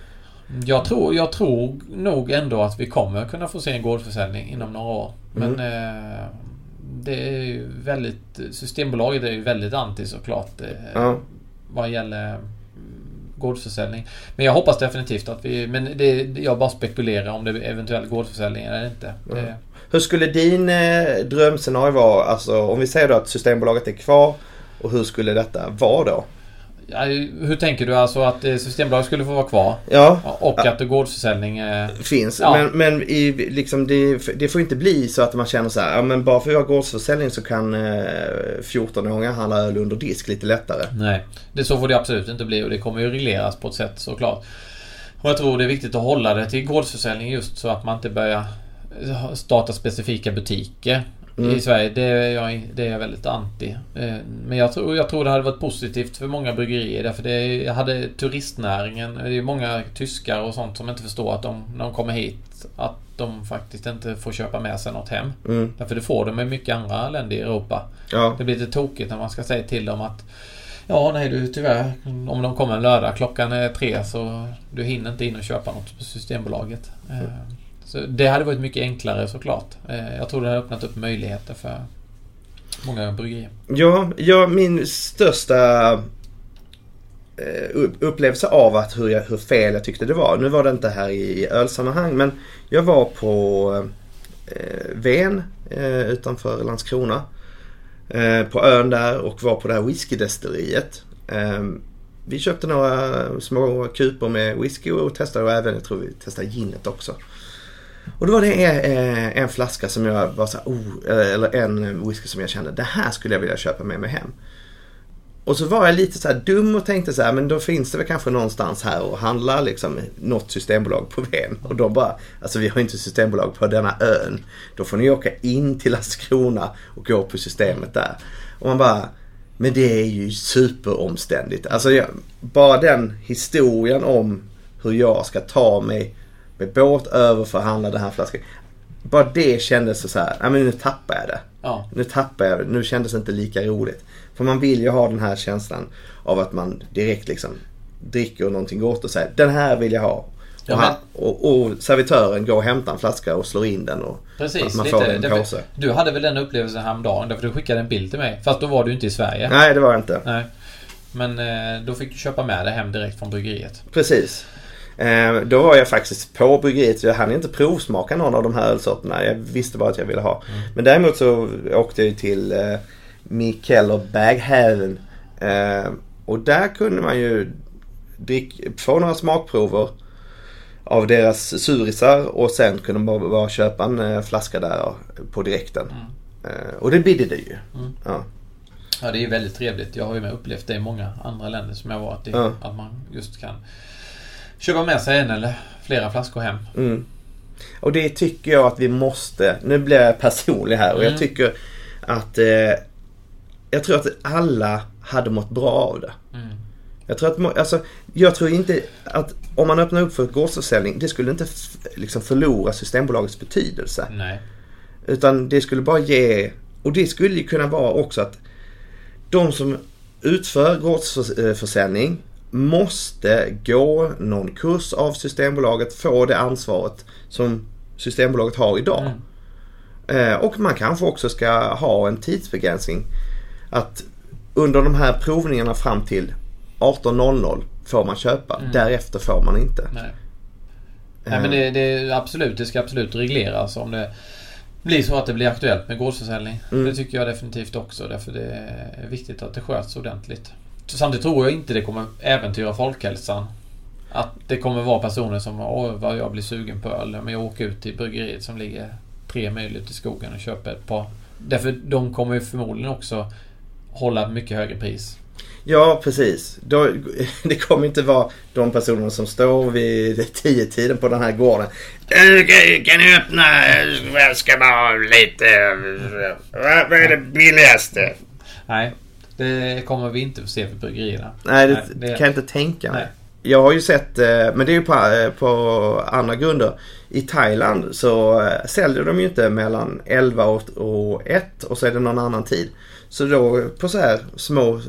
Jag 0.65 0.85
tror, 0.85 1.15
jag 1.15 1.33
tror 1.33 1.81
nog 1.89 2.31
ändå 2.31 2.63
att 2.63 2.81
vi 2.81 2.87
kommer 2.87 3.25
kunna 3.25 3.49
få 3.49 3.61
se 3.61 3.73
en 3.73 3.83
gårdsförsäljning 3.83 4.49
inom 4.51 4.73
några 4.73 4.87
år. 4.87 5.13
Men 5.35 5.61
eh, 5.61 6.25
det 7.03 7.29
är 7.29 7.43
ju 7.43 7.69
väldigt... 7.85 8.41
Systembolaget 8.53 9.23
är 9.23 9.31
ju 9.31 9.43
väldigt 9.43 9.75
anti 9.75 10.07
såklart. 10.07 10.61
Eh, 10.61 10.67
Ja. 10.95 11.19
Vad 11.73 11.91
gäller 11.91 12.29
mm, 12.29 12.41
gårdsförsäljning. 13.37 14.07
Men 14.37 14.47
jag 14.47 14.53
hoppas 14.53 14.79
definitivt 14.79 15.29
att 15.29 15.45
vi... 15.45 15.67
Men 15.67 15.89
det, 15.97 16.23
jag 16.23 16.59
bara 16.59 16.71
spekulerar 16.71 17.33
om 17.33 17.45
det 17.45 17.51
är 17.51 17.55
eventuell 17.55 18.07
gårdsförsäljning 18.07 18.65
eller 18.65 18.87
inte. 18.87 19.15
Det, 19.25 19.55
Hur 19.91 20.01
skulle 20.01 20.27
din 20.27 20.69
eh, 20.69 21.17
drömscenario 21.25 21.93
vara? 21.93 22.25
Alltså 22.25 22.63
om 22.63 22.81
vi 22.81 22.87
säger 22.87 23.09
då 23.09 23.15
att 23.15 23.29
Systembolaget 23.29 23.89
är 23.89 23.93
kvar. 23.93 24.35
Och 24.81 24.91
hur 24.91 25.05
skulle 25.05 25.33
detta 25.33 25.71
vara 25.79 26.05
då? 26.05 26.25
Hur 27.41 27.57
tänker 27.57 27.87
du 27.87 27.97
alltså 27.97 28.21
att 28.21 28.45
eh, 28.45 28.57
Systembolaget 28.57 29.07
skulle 29.07 29.25
få 29.25 29.33
vara 29.33 29.49
kvar? 29.49 29.75
Ja, 29.91 30.39
Och 30.41 30.67
att 30.67 30.89
gårdsförsäljning... 30.89 31.59
Eh, 31.59 31.89
finns. 31.89 32.41
Ja. 32.41 32.53
Men, 32.53 32.67
men 32.67 33.03
i, 33.03 33.33
liksom 33.51 33.87
det, 33.87 34.19
det 34.37 34.49
får 34.49 34.61
inte 34.61 34.77
bli 34.77 35.09
så 35.09 35.23
att 35.23 35.35
man 35.35 35.47
känner 35.47 35.69
så 35.69 35.81
här, 35.81 35.97
ja 35.97 36.03
men 36.03 36.25
bara 36.25 36.41
för 36.41 36.51
att 36.51 36.53
vi 36.53 36.57
har 36.57 36.65
gårdsförsäljning 36.65 37.31
så 37.31 37.43
kan 37.43 37.75
eh, 37.75 37.81
14-åringar 38.63 39.33
handla 39.33 39.57
öl 39.57 39.77
under 39.77 39.97
disk 39.97 40.29
lite 40.29 40.47
lättare. 40.47 40.87
Nej, 40.93 41.25
det 41.53 41.65
så 41.65 41.79
får 41.79 41.89
det 41.89 41.97
absolut 41.97 42.29
inte 42.29 42.45
bli 42.45 42.63
och 42.63 42.71
det 42.71 42.79
kommer 42.79 43.01
ju 43.01 43.11
regleras 43.11 43.57
på 43.57 43.69
ett 43.69 43.75
sätt 43.75 43.93
såklart. 43.97 44.45
Och 45.21 45.31
jag 45.31 45.37
tror 45.37 45.59
det 45.59 45.65
är 45.65 45.69
viktigt 45.69 45.95
att 45.95 46.03
hålla 46.03 46.35
det 46.35 46.51
till 46.51 46.67
gårdsförsäljning 46.67 47.33
just 47.33 47.59
så 47.59 47.69
att 47.69 47.85
man 47.85 47.97
inte 47.97 48.11
börjar 48.11 48.45
starta 49.35 49.73
specifika 49.73 50.33
butiker 50.33 51.03
Mm. 51.45 51.57
i 51.57 51.61
Sverige. 51.61 51.91
Det 51.95 52.03
är, 52.03 52.31
jag, 52.31 52.71
det 52.75 52.87
är 52.87 52.91
jag 52.93 52.99
väldigt 52.99 53.27
anti. 53.27 53.77
Eh, 53.95 54.15
Men 54.47 54.59
jag 54.59 54.73
tror, 54.73 54.97
jag 54.97 55.09
tror 55.09 55.25
det 55.25 55.31
hade 55.31 55.43
varit 55.43 55.61
positivt 55.61 56.17
för 56.17 56.27
många 56.27 56.55
bryggerier 56.55 57.03
därför 57.03 57.23
det 57.23 57.73
hade 57.73 58.09
turistnäringen. 58.09 59.15
Det 59.15 59.39
är 59.39 59.43
många 59.43 59.83
tyskar 59.95 60.41
och 60.41 60.55
sånt 60.55 60.77
som 60.77 60.89
inte 60.89 61.03
förstår 61.03 61.35
att 61.35 61.43
de, 61.43 61.65
när 61.75 61.85
de 61.85 61.95
kommer 61.95 62.13
hit, 62.13 62.67
att 62.77 62.97
de 63.17 63.45
faktiskt 63.45 63.87
inte 63.87 64.17
får 64.17 64.33
köpa 64.33 64.61
med 64.61 64.81
sig 64.81 64.93
något 64.93 65.09
hem. 65.09 65.33
Mm. 65.49 65.75
Därför 65.79 65.95
det 65.95 66.01
får 66.01 66.27
de 66.27 66.41
i 66.41 66.45
mycket 66.45 66.77
andra 66.77 67.09
länder 67.09 67.37
i 67.37 67.41
Europa. 67.41 67.89
Ja. 68.13 68.35
Det 68.39 68.45
blir 68.45 68.59
lite 68.59 68.73
tokigt 68.73 69.11
när 69.11 69.19
man 69.19 69.31
ska 69.31 69.43
säga 69.43 69.63
till 69.63 69.85
dem 69.85 70.01
att 70.01 70.25
Ja, 70.87 71.11
nej 71.15 71.29
du 71.29 71.47
tyvärr. 71.47 71.93
Om 72.05 72.43
de 72.43 72.57
kommer 72.57 72.77
en 72.77 72.83
lördag 72.83 73.17
klockan 73.17 73.53
är 73.53 73.69
tre 73.69 74.05
så 74.05 74.49
du 74.75 74.85
hinner 74.85 75.13
inte 75.13 75.25
in 75.25 75.37
och 75.37 75.43
köpa 75.43 75.73
något 75.73 75.99
på 75.99 76.05
Systembolaget. 76.05 76.91
Mm. 77.11 77.25
Så 77.91 78.01
det 78.09 78.27
hade 78.27 78.45
varit 78.45 78.61
mycket 78.61 78.81
enklare 78.81 79.29
såklart. 79.29 79.75
Eh, 79.89 80.17
jag 80.17 80.29
tror 80.29 80.41
det 80.41 80.49
hade 80.49 80.61
öppnat 80.61 80.85
upp 80.85 80.97
möjligheter 80.97 81.55
för 81.55 81.85
många 82.87 83.13
bryggerier. 83.13 83.51
Ja, 83.67 84.11
ja 84.17 84.47
min 84.47 84.87
största 84.87 85.93
eh, 87.37 87.81
upplevelse 88.01 88.47
av 88.47 88.77
att 88.77 88.99
hur, 88.99 89.09
jag, 89.09 89.23
hur 89.23 89.37
fel 89.37 89.75
jag 89.75 89.85
tyckte 89.85 90.05
det 90.05 90.15
var. 90.15 90.39
Nu 90.39 90.49
var 90.49 90.65
det 90.65 90.71
inte 90.71 90.89
här 90.89 91.09
i 91.09 91.47
ölsammanhang 91.47 92.17
men 92.17 92.33
jag 92.69 92.83
var 92.83 93.05
på 93.05 93.85
eh, 94.47 94.91
Ven 94.95 95.43
eh, 95.71 96.01
utanför 96.01 96.65
Landskrona. 96.65 97.23
Eh, 98.09 98.43
på 98.43 98.65
ön 98.65 98.91
där 98.91 99.19
och 99.19 99.43
var 99.43 99.55
på 99.55 99.69
det 99.69 99.75
här 99.75 99.83
whiskydestilleriet. 99.83 101.03
Eh, 101.27 101.65
vi 102.25 102.39
köpte 102.39 102.67
några 102.67 103.41
små 103.41 103.89
kupor 103.95 104.29
med 104.29 104.57
whisky 104.59 104.91
och 104.91 105.15
testade 105.15 105.45
och 105.45 105.53
även, 105.53 105.75
jag 105.75 105.85
tror 105.85 105.99
vi 105.99 106.13
testade 106.13 106.49
ginet 106.49 106.87
också. 106.87 107.15
Och 108.21 108.27
då 108.27 108.33
var 108.33 108.41
det 108.41 108.65
en, 108.65 109.33
en 109.33 109.49
flaska 109.49 109.89
som 109.89 110.07
jag 110.07 110.29
var 110.33 110.47
så 110.47 110.59
här, 110.59 110.65
oh, 110.67 111.19
eh, 111.19 111.35
eller 111.35 111.55
en 111.55 112.09
whisky 112.09 112.29
som 112.29 112.41
jag 112.41 112.51
kände, 112.51 112.71
det 112.71 112.83
här 112.83 113.11
skulle 113.11 113.35
jag 113.35 113.41
vilja 113.41 113.57
köpa 113.57 113.85
med 113.85 114.01
mig 114.01 114.11
hem. 114.11 114.33
Och 115.45 115.57
så 115.57 115.67
var 115.67 115.87
jag 115.87 115.95
lite 115.95 116.19
så 116.19 116.33
dum 116.33 116.75
och 116.75 116.87
tänkte 116.87 117.13
så 117.13 117.23
här, 117.23 117.33
men 117.33 117.49
då 117.49 117.61
finns 117.61 117.93
det 117.93 117.99
väl 117.99 118.07
kanske 118.07 118.31
någonstans 118.31 118.83
här 118.83 119.03
och 119.03 119.19
handla 119.19 119.61
liksom 119.61 119.99
något 120.17 120.51
systembolag 120.51 121.11
på 121.11 121.23
Ven. 121.31 121.59
Och 121.63 121.77
de 121.77 121.93
bara, 121.93 122.17
alltså 122.43 122.59
vi 122.59 122.69
har 122.69 122.81
inte 122.81 122.99
systembolag 122.99 123.55
på 123.55 123.67
denna 123.67 123.97
ön. 124.01 124.45
Då 124.77 124.85
får 124.85 124.97
ni 124.97 125.11
åka 125.11 125.31
in 125.41 125.79
till 125.79 125.93
Landskrona 125.93 126.71
och 126.97 127.07
gå 127.07 127.23
på 127.23 127.39
systemet 127.39 127.95
där. 127.95 128.17
Och 128.59 128.69
man 128.69 128.79
bara, 128.79 129.09
men 129.57 129.73
det 129.73 130.01
är 130.01 130.07
ju 130.07 130.31
superomständigt. 130.31 131.67
Alltså 131.67 131.91
jag, 131.91 132.07
bara 132.41 132.81
den 132.81 133.17
historien 133.23 134.05
om 134.05 134.43
hur 134.83 134.93
jag 134.93 135.27
ska 135.27 135.41
ta 135.41 135.81
mig 135.81 136.15
med 136.61 136.73
båt 136.73 137.07
över 137.07 137.45
för 137.45 137.59
att 137.59 137.65
handla 137.65 137.91
den 137.91 138.01
här 138.01 138.11
flaskan. 138.11 138.41
Bara 139.03 139.25
det 139.25 139.63
kändes 139.63 140.13
så 140.13 140.19
här, 140.19 140.37
nej 140.41 140.51
men 140.51 140.65
nu 140.65 140.73
tappar 140.73 141.15
jag 141.15 141.29
det. 141.29 141.41
Ja. 141.63 141.89
Nu 141.95 142.05
tappar 142.05 142.45
jag 142.45 142.59
det. 142.59 142.65
Nu 142.65 142.85
kändes 142.85 143.13
det 143.13 143.19
inte 143.19 143.33
lika 143.33 143.63
roligt. 143.63 144.05
För 144.35 144.45
man 144.45 144.61
vill 144.61 144.81
ju 144.81 144.89
ha 144.89 145.09
den 145.09 145.21
här 145.21 145.37
känslan 145.37 145.89
av 146.25 146.39
att 146.39 146.53
man 146.53 146.83
direkt 146.91 147.29
liksom 147.29 147.51
dricker 148.01 148.45
någonting 148.45 148.81
gott 148.81 149.05
och 149.05 149.11
säger 149.11 149.31
den 149.37 149.51
här 149.51 149.77
vill 149.77 149.93
jag 149.93 150.03
ha. 150.03 150.25
Ja, 150.67 150.75
och, 150.75 150.81
han, 150.81 150.95
och, 151.13 151.63
och, 151.63 151.83
servitören 151.83 152.47
går 152.47 152.57
och 152.57 152.63
hämtar 152.63 152.93
en 152.93 152.99
flaska 152.99 153.37
och 153.37 153.47
slår 153.47 153.67
in 153.67 153.85
den 153.85 154.03
och 154.03 154.19
Precis, 154.39 154.75
man 154.75 154.87
får 154.87 155.09
en 155.09 155.23
påse. 155.23 155.63
Du 155.75 155.93
hade 155.93 156.11
väl 156.11 156.23
den 156.23 156.37
upplevelsen 156.37 156.83
häromdagen 156.83 157.29
därför 157.29 157.47
du 157.47 157.53
skickade 157.53 157.81
en 157.81 157.89
bild 157.89 158.11
till 158.11 158.19
mig. 158.19 158.41
Fast 158.45 158.61
då 158.61 158.67
var 158.67 158.85
du 158.85 158.93
inte 158.93 159.07
i 159.07 159.11
Sverige. 159.11 159.49
Nej, 159.49 159.75
det 159.75 159.81
var 159.81 159.91
jag 159.91 160.01
inte. 160.01 160.21
Nej. 160.25 160.45
Men 161.13 161.39
eh, 161.39 161.83
då 161.87 161.95
fick 161.95 162.13
du 162.13 162.19
köpa 162.19 162.43
med 162.43 162.67
det 162.67 162.71
hem 162.71 162.93
direkt 162.93 163.19
från 163.19 163.31
bryggeriet. 163.31 163.83
Precis. 163.93 164.47
Eh, 165.01 165.41
då 165.41 165.63
var 165.63 165.77
jag 165.77 165.89
faktiskt 165.89 166.35
på 166.35 166.59
bryggeriet. 166.59 167.03
Jag 167.03 167.15
hann 167.15 167.33
inte 167.33 167.49
provsmaka 167.49 168.17
någon 168.17 168.35
av 168.35 168.43
de 168.43 168.55
här 168.55 168.71
ölsorterna. 168.71 169.25
Jag 169.25 169.35
visste 169.35 169.79
bara 169.79 169.91
att 169.91 169.99
jag 169.99 170.05
ville 170.05 170.21
ha. 170.21 170.43
Mm. 170.49 170.61
Men 170.75 170.85
däremot 170.85 171.17
så 171.17 171.49
åkte 171.75 172.05
jag 172.05 172.19
till 172.19 172.53
eh, 172.53 172.79
Mikkeller 173.23 174.01
Baghaven. 174.13 174.99
Eh, 175.39 175.93
och 176.25 176.39
där 176.39 176.75
kunde 176.75 177.03
man 177.03 177.19
ju 177.19 177.53
drick, 178.17 178.81
få 178.81 178.99
några 178.99 179.15
smakprover 179.15 179.89
av 180.85 181.07
deras 181.07 181.63
surisar 181.63 182.25
och 182.25 182.51
sen 182.51 182.79
kunde 182.79 183.01
man 183.01 183.21
bara, 183.21 183.31
bara 183.31 183.49
köpa 183.49 183.85
en 183.85 183.99
eh, 183.99 184.21
flaska 184.21 184.61
där 184.61 184.93
på 185.33 185.43
direkten. 185.43 185.87
Mm. 185.91 186.75
Och 186.79 186.91
det 186.91 187.01
bidde 187.01 187.25
det 187.25 187.37
ju. 187.37 187.57
Mm. 187.75 187.93
Ja. 188.05 188.25
ja, 189.03 189.13
det 189.13 189.25
är 189.25 189.31
väldigt 189.31 189.55
trevligt. 189.55 189.97
Jag 189.97 190.07
har 190.07 190.15
ju 190.15 190.29
upplevt 190.29 190.67
det 190.67 190.75
i 190.75 190.81
många 190.81 191.13
andra 191.25 191.49
länder 191.49 191.75
som 191.75 191.91
jag 191.91 192.01
varit 192.01 192.29
i. 192.29 192.31
Ja. 192.31 192.53
Att 192.61 192.77
man 192.77 192.91
just 193.13 193.41
kan 193.41 193.55
köpa 194.61 194.85
med 194.85 195.01
sig 195.01 195.19
en 195.19 195.31
eller 195.31 195.55
flera 195.83 196.11
flaskor 196.11 196.41
hem. 196.41 196.57
Mm. 196.77 197.05
Och 197.81 197.93
det 197.93 198.09
tycker 198.09 198.51
jag 198.53 198.67
att 198.67 198.81
vi 198.81 198.89
måste. 198.89 199.57
Nu 199.65 199.79
blir 199.79 200.01
jag 200.01 200.19
personlig 200.19 200.77
här 200.77 200.95
och 200.95 201.01
jag 201.01 201.07
mm. 201.07 201.19
tycker 201.19 201.55
att 202.01 202.39
eh, 202.39 202.45
jag 203.71 203.85
tror 203.85 203.97
att 203.97 204.07
alla 204.23 204.83
hade 205.01 205.31
mått 205.31 205.51
bra 205.51 205.71
av 205.71 206.01
det. 206.01 206.13
Mm. 206.35 206.49
Jag 207.07 207.19
tror 207.19 207.49
att, 207.49 207.59
alltså, 207.59 207.81
jag 208.13 208.35
tror 208.35 208.51
inte 208.51 208.83
att 209.05 209.35
om 209.55 209.69
man 209.69 209.79
öppnar 209.79 210.03
upp 210.03 210.15
för 210.15 210.27
gårdsförsäljning, 210.27 210.99
det 210.99 211.09
skulle 211.09 211.31
inte 211.31 211.47
liksom 211.97 212.23
förlora 212.23 212.73
Systembolagets 212.73 213.41
betydelse. 213.41 214.09
Nej. 214.11 214.41
Utan 215.07 215.49
det 215.49 215.61
skulle 215.61 215.83
bara 215.83 215.99
ge, 215.99 216.51
och 216.83 216.93
det 216.93 217.07
skulle 217.07 217.35
ju 217.35 217.47
kunna 217.47 217.67
vara 217.67 217.91
också 217.91 218.21
att 218.21 218.39
de 219.31 219.53
som 219.53 219.79
utför 220.23 220.79
gårdsförsäljning 220.79 222.19
måste 222.51 223.57
gå 223.65 224.13
någon 224.19 224.55
kurs 224.55 224.93
av 224.93 225.13
Systembolaget, 225.13 225.95
få 225.95 226.27
det 226.27 226.39
ansvaret 226.39 227.05
som 227.29 227.67
Systembolaget 227.97 228.57
har 228.57 228.79
idag. 228.79 229.01
Mm. 229.01 230.33
Eh, 230.33 230.35
och 230.35 230.61
man 230.61 230.75
kanske 230.75 231.05
också 231.05 231.29
ska 231.29 231.75
ha 231.75 232.09
en 232.09 232.17
tidsbegränsning 232.17 233.07
att 233.71 234.03
under 234.55 234.83
de 234.83 234.95
här 234.95 235.13
provningarna 235.13 235.75
fram 235.75 236.05
till 236.05 236.35
18.00 236.79 237.63
får 237.85 238.05
man 238.05 238.17
köpa. 238.17 238.59
Mm. 238.59 238.73
Därefter 238.73 239.19
får 239.19 239.43
man 239.43 239.57
inte. 239.57 239.89
Nej, 239.95 240.11
Nej 241.25 241.41
men 241.41 241.51
det, 241.51 241.71
det, 241.71 242.17
absolut, 242.17 242.57
det 242.57 242.67
ska 242.67 242.81
absolut 242.81 243.15
regleras 243.15 243.77
om 243.77 243.91
det 243.91 244.11
blir 244.83 245.03
så 245.03 245.15
att 245.15 245.27
det 245.27 245.35
blir 245.35 245.49
aktuellt 245.49 245.89
med 245.89 245.99
gårdsförsäljning. 245.99 246.61
Mm. 246.73 246.85
Det 246.85 246.95
tycker 246.95 247.19
jag 247.19 247.27
definitivt 247.27 247.77
också. 247.77 248.09
Därför 248.09 248.33
det 248.33 248.69
är 249.05 249.09
viktigt 249.09 249.43
att 249.43 249.55
det 249.55 249.61
sköts 249.61 249.97
ordentligt. 249.97 250.53
Samtidigt 250.97 251.23
tror 251.23 251.47
jag 251.47 251.55
inte 251.55 251.75
det 251.75 251.83
kommer 251.83 252.05
äventyra 252.21 252.75
folkhälsan. 252.75 253.47
Att 254.13 254.35
det 254.47 254.57
kommer 254.57 254.83
vara 254.83 254.99
personer 254.99 255.39
som 255.39 255.61
Åh, 255.61 255.95
vad 255.95 256.19
jag 256.19 256.33
blir 256.33 256.43
sugen 256.43 256.83
på 256.83 256.89
öl. 256.89 257.19
Men 257.25 257.33
jag 257.33 257.43
åker 257.43 257.65
ut 257.65 257.83
till 257.83 257.97
bryggeriet 257.97 258.43
som 258.43 258.59
ligger 258.59 258.95
tre 259.33 259.51
mil 259.51 259.77
ut 259.77 259.91
i 259.91 259.95
skogen 259.95 260.33
och 260.35 260.41
köper 260.41 260.71
ett 260.71 260.87
par. 260.87 261.07
Därför 261.39 261.73
de 261.73 262.15
kommer 262.15 262.35
ju 262.35 262.41
förmodligen 262.41 262.91
också 262.91 263.33
hålla 263.91 264.29
mycket 264.29 264.57
högre 264.57 264.77
pris. 264.77 265.17
Ja, 265.65 266.01
precis. 266.05 266.59
Det 267.43 267.55
kommer 267.55 267.87
inte 267.87 268.03
vara 268.03 268.31
de 268.55 268.71
personerna 268.71 269.11
som 269.11 269.27
står 269.27 269.71
vid 269.71 270.35
tio 270.35 270.67
tiden 270.67 270.97
på 270.97 271.09
den 271.09 271.23
här 271.23 271.33
gården. 271.33 271.67
Kan 272.85 272.99
ni 272.99 273.17
öppna? 273.17 273.43
Jag 274.15 274.37
ska 274.37 274.59
bara 274.59 274.89
ha 274.89 274.97
lite... 274.97 275.45
Vad 276.53 276.93
är 276.93 277.09
det 277.09 277.17
billigaste? 277.17 278.15
Nej, 278.67 278.93
det 279.41 279.83
kommer 279.87 280.11
vi 280.11 280.21
inte 280.21 280.41
få 280.41 280.47
se 280.47 280.69
för 280.69 280.77
bryggerierna. 280.77 281.31
Nej, 281.43 281.67
det, 281.67 281.73
Nej, 281.73 281.83
det 281.95 282.07
kan 282.07 282.27
jag 282.27 282.29
inte 282.29 282.53
tänka 282.53 282.93
mig. 282.93 283.09
Jag 283.43 283.63
har 283.63 283.73
ju 283.73 283.81
sett, 283.81 284.19
eh, 284.19 284.27
men 284.55 284.67
det 284.67 284.73
är 284.73 284.75
ju 284.75 284.83
på, 284.83 284.95
eh, 284.95 285.31
på 285.31 286.05
andra 286.07 286.37
grunder. 286.37 286.79
I 287.09 287.23
Thailand 287.23 287.95
så 287.97 288.43
eh, 288.43 288.67
säljer 288.67 289.05
de 289.05 289.21
ju 289.21 289.27
inte 289.27 289.51
mellan 289.51 290.01
11 290.05 290.45
och 290.45 291.27
1 291.27 291.65
och 291.65 291.79
så 291.79 291.87
är 291.87 291.91
det 291.91 292.01
någon 292.01 292.19
annan 292.19 292.45
tid. 292.45 292.69
Så 293.09 293.25
då 293.25 293.69
på 293.79 293.89
så 293.89 293.99
här 293.99 294.21
små 294.37 294.81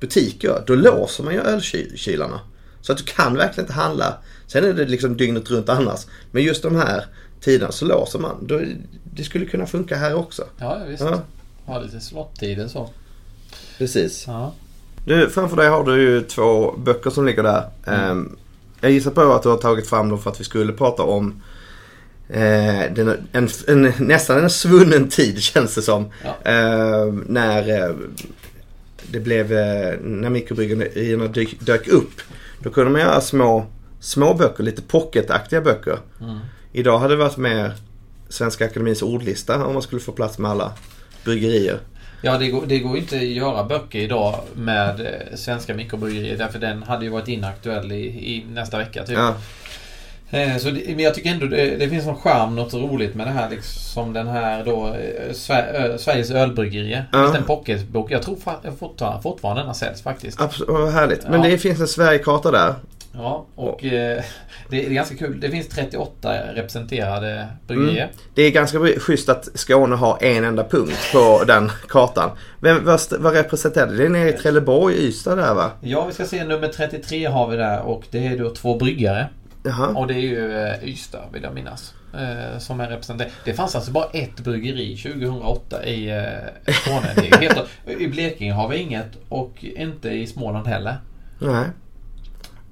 butiker, 0.00 0.62
då 0.66 0.74
låser 0.74 1.24
man 1.24 1.34
ju 1.34 1.40
ölkylarna. 1.40 2.40
Så 2.80 2.92
att 2.92 2.98
du 2.98 3.04
kan 3.04 3.34
verkligen 3.34 3.64
inte 3.64 3.80
handla. 3.80 4.14
Sen 4.46 4.64
är 4.64 4.72
det 4.72 4.84
liksom 4.84 5.16
dygnet 5.16 5.50
runt 5.50 5.68
annars. 5.68 6.06
Men 6.30 6.42
just 6.42 6.62
de 6.62 6.76
här 6.76 7.04
tiderna 7.40 7.72
så 7.72 7.84
låser 7.84 8.18
man. 8.18 8.46
Då, 8.46 8.60
det 9.04 9.24
skulle 9.24 9.46
kunna 9.46 9.66
funka 9.66 9.96
här 9.96 10.14
också. 10.14 10.44
Ja, 10.58 10.80
visst. 10.88 11.02
Ja. 11.02 11.22
Ha 11.64 11.78
lite 11.78 12.00
slottider 12.00 12.68
så. 12.68 12.90
Precis. 13.78 14.24
Ja. 14.26 14.52
Du, 15.04 15.30
framför 15.30 15.56
dig 15.56 15.68
har 15.68 15.84
du 15.84 16.02
ju 16.02 16.22
två 16.22 16.72
böcker 16.72 17.10
som 17.10 17.26
ligger 17.26 17.42
där. 17.42 17.64
Mm. 17.86 18.00
Ehm, 18.00 18.36
jag 18.80 18.90
gissar 18.90 19.10
på 19.10 19.32
att 19.32 19.42
du 19.42 19.48
har 19.48 19.56
tagit 19.56 19.86
fram 19.86 20.08
dem 20.08 20.18
för 20.18 20.30
att 20.30 20.40
vi 20.40 20.44
skulle 20.44 20.72
prata 20.72 21.02
om 21.02 21.42
Eh, 22.30 22.92
den, 22.92 23.28
en, 23.32 23.48
en, 23.66 23.92
nästan 23.98 24.38
en 24.38 24.50
svunnen 24.50 25.08
tid 25.08 25.38
känns 25.42 25.74
det 25.74 25.82
som. 25.82 26.12
Ja. 26.24 26.50
Eh, 26.52 27.12
när 27.26 27.88
eh, 27.88 27.94
det 29.10 29.20
blev, 29.20 29.52
eh, 29.52 29.98
när 30.00 30.30
mikrobryggerierna 30.30 31.26
dök, 31.26 31.56
dök 31.60 31.88
upp. 31.88 32.20
Då 32.62 32.70
kunde 32.70 32.90
man 32.90 33.00
göra 33.00 33.20
små, 33.20 33.66
små 34.00 34.34
böcker, 34.34 34.62
lite 34.64 34.82
pocketaktiga 34.82 35.60
böcker. 35.60 35.98
Mm. 36.20 36.38
Idag 36.72 36.98
hade 36.98 37.14
det 37.14 37.18
varit 37.22 37.36
mer 37.36 37.72
Svenska 38.28 38.64
Akademins 38.64 39.02
ordlista 39.02 39.64
om 39.64 39.72
man 39.72 39.82
skulle 39.82 40.00
få 40.00 40.12
plats 40.12 40.38
med 40.38 40.50
alla 40.50 40.72
bryggerier. 41.24 41.80
Ja, 42.22 42.38
det 42.38 42.48
går, 42.48 42.66
det 42.66 42.78
går 42.78 42.98
inte 42.98 43.16
att 43.16 43.22
göra 43.22 43.64
böcker 43.64 43.98
idag 43.98 44.40
med 44.54 45.00
eh, 45.00 45.36
svenska 45.36 45.74
mikrobryggerier. 45.74 46.36
Därför 46.36 46.58
den 46.58 46.82
hade 46.82 47.04
ju 47.04 47.10
varit 47.10 47.28
inaktuell 47.28 47.92
i, 47.92 48.04
i 48.06 48.44
nästa 48.52 48.78
vecka. 48.78 49.04
Typ. 49.04 49.16
Ja. 49.16 49.34
Eh, 50.30 50.56
så 50.56 50.70
det, 50.70 50.82
men 50.86 50.98
jag 50.98 51.14
tycker 51.14 51.30
ändå 51.30 51.46
det, 51.46 51.76
det 51.76 51.88
finns 51.88 52.06
någon 52.06 52.20
charm, 52.20 52.56
något 52.56 52.74
roligt 52.74 53.14
med 53.14 53.26
det 53.26 53.30
här 53.30 53.50
liksom 53.50 54.12
den 54.12 54.28
här 54.28 54.64
då 54.64 54.86
eh, 54.86 55.32
Sver, 55.32 55.96
Sveriges 55.98 56.30
ölbryggerier. 56.30 57.04
Ja. 57.12 57.36
En 57.36 57.44
pocketbok. 57.44 58.10
Jag 58.10 58.22
tror 58.22 58.36
fortfarande, 58.78 59.22
fortfarande 59.22 59.60
den 59.60 59.66
har 59.66 59.74
säljts 59.74 60.02
faktiskt. 60.02 60.40
Absolut, 60.40 60.68
vad 60.68 60.92
härligt. 60.92 61.28
Men 61.28 61.42
ja. 61.42 61.50
det 61.50 61.58
finns 61.58 61.80
en 61.80 61.88
Sverigekarta 61.88 62.50
där. 62.50 62.74
Ja, 63.12 63.46
och 63.54 63.84
eh, 63.84 64.22
det 64.68 64.86
är 64.86 64.90
ganska 64.90 65.16
kul. 65.16 65.40
Det 65.40 65.50
finns 65.50 65.68
38 65.68 66.32
representerade 66.54 67.46
bryggerier. 67.66 68.04
Mm. 68.04 68.16
Det 68.34 68.42
är 68.42 68.50
ganska 68.50 68.78
schysst 68.78 69.28
att 69.28 69.48
Skåne 69.54 69.96
har 69.96 70.22
en 70.22 70.44
enda 70.44 70.64
punkt 70.64 70.98
på 71.12 71.44
den 71.46 71.70
kartan. 71.88 72.30
Vem, 72.60 72.84
vad, 72.84 73.00
vad 73.18 73.32
representerar 73.32 73.86
det? 73.86 73.96
Det 73.96 74.04
är 74.04 74.08
nere 74.08 74.28
i 74.28 74.32
Trelleborg, 74.32 74.94
Ystad 74.96 75.36
där 75.36 75.54
va? 75.54 75.70
Ja, 75.80 76.04
vi 76.06 76.12
ska 76.12 76.24
se. 76.24 76.44
Nummer 76.44 76.68
33 76.68 77.26
har 77.26 77.48
vi 77.48 77.56
där 77.56 77.80
och 77.80 78.04
det 78.10 78.26
är 78.26 78.38
då 78.38 78.50
två 78.50 78.76
bryggare. 78.78 79.28
Jaha. 79.62 79.88
Och 79.88 80.06
det 80.06 80.14
är 80.14 80.18
ju 80.18 80.58
eh, 80.58 80.84
Ystad 80.84 81.24
vill 81.32 81.42
jag 81.42 81.54
minnas. 81.54 81.94
Eh, 82.14 82.58
som 82.58 82.80
är 82.80 82.88
representant. 82.88 83.30
Det 83.44 83.54
fanns 83.54 83.74
alltså 83.74 83.90
bara 83.90 84.04
ett 84.12 84.40
bryggeri 84.40 84.96
2008 84.96 85.84
i 85.84 86.10
eh, 86.10 86.74
Skåne. 86.74 87.36
helt, 87.40 87.68
I 88.00 88.08
Blekinge 88.08 88.52
har 88.52 88.68
vi 88.68 88.76
inget 88.76 89.18
och 89.28 89.64
inte 89.64 90.08
i 90.08 90.26
Småland 90.26 90.66
heller. 90.66 90.96
Nej. 91.38 91.64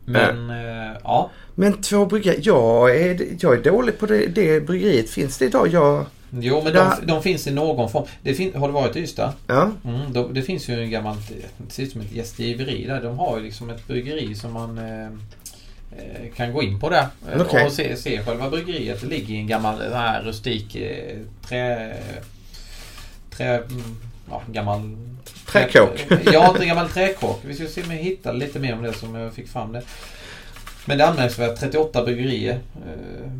Men 0.06 0.50
äh. 0.50 0.96
ja. 1.04 1.30
Men 1.54 1.80
två 1.82 2.06
bryggerier. 2.06 2.40
Jag 2.44 2.96
är, 2.96 3.26
jag 3.40 3.54
är 3.54 3.62
dålig 3.62 3.98
på 3.98 4.06
det, 4.06 4.26
det 4.26 4.60
bryggeriet. 4.60 5.10
Finns 5.10 5.38
det 5.38 5.44
idag? 5.44 5.68
Jag... 5.68 6.06
Jo, 6.30 6.62
men 6.64 6.72
de, 6.72 6.92
de, 7.02 7.22
finns 7.22 7.46
i 7.46 7.50
någon 7.50 7.90
form. 7.90 8.06
Det 8.22 8.34
fin, 8.34 8.54
har 8.54 8.68
du 8.68 8.74
varit 8.74 8.96
i 8.96 9.00
Ystad? 9.00 9.32
Ja. 9.46 9.70
Mm, 9.84 10.12
de, 10.12 10.34
det 10.34 10.42
finns 10.42 10.68
ju 10.68 10.82
en 10.82 10.90
gammal, 10.90 11.16
det 11.58 11.72
ser 11.72 11.82
ut 11.82 11.92
som 11.92 12.00
ett 12.00 12.12
gästgiveri 12.12 12.84
där. 12.84 13.02
De 13.02 13.18
har 13.18 13.38
ju 13.38 13.44
liksom 13.44 13.70
ett 13.70 13.86
bryggeri 13.86 14.34
som 14.34 14.52
man 14.52 14.78
eh, 14.78 15.06
eh 15.06 16.32
kan 16.36 16.52
gå 16.52 16.62
in 16.62 16.80
på 16.80 16.90
där 16.90 17.06
okay. 17.40 17.66
och 17.66 17.72
se, 17.72 17.96
se 17.96 18.24
själva 18.24 18.50
bryggeriet. 18.50 19.00
Det 19.00 19.06
ligger 19.06 19.34
i 19.34 19.38
en 19.38 19.46
gammal 19.46 19.92
här 19.92 20.22
rustik 20.22 20.76
eh, 20.76 21.18
trä... 21.48 21.96
Trä... 23.30 23.62
Ja, 24.30 24.42
gammal 24.52 24.96
Träkåk. 25.46 26.06
Ja, 26.24 26.56
en 26.60 26.68
gammal 26.68 26.88
träkåk. 26.88 27.40
Vi 27.44 27.54
ska 27.54 27.66
se 27.66 27.82
om 27.82 27.90
jag 27.90 27.98
hittar 27.98 28.32
lite 28.32 28.58
mer 28.58 28.74
om 28.74 28.82
det 28.82 28.92
som 28.92 29.14
jag 29.14 29.32
fick 29.32 29.48
fram 29.48 29.72
det. 29.72 29.82
Men 30.84 30.98
det 30.98 31.04
är 31.04 31.08
anmärkningsvärt 31.08 31.60
38 31.60 32.04
bryggerier 32.04 32.60
eh, 32.74 33.30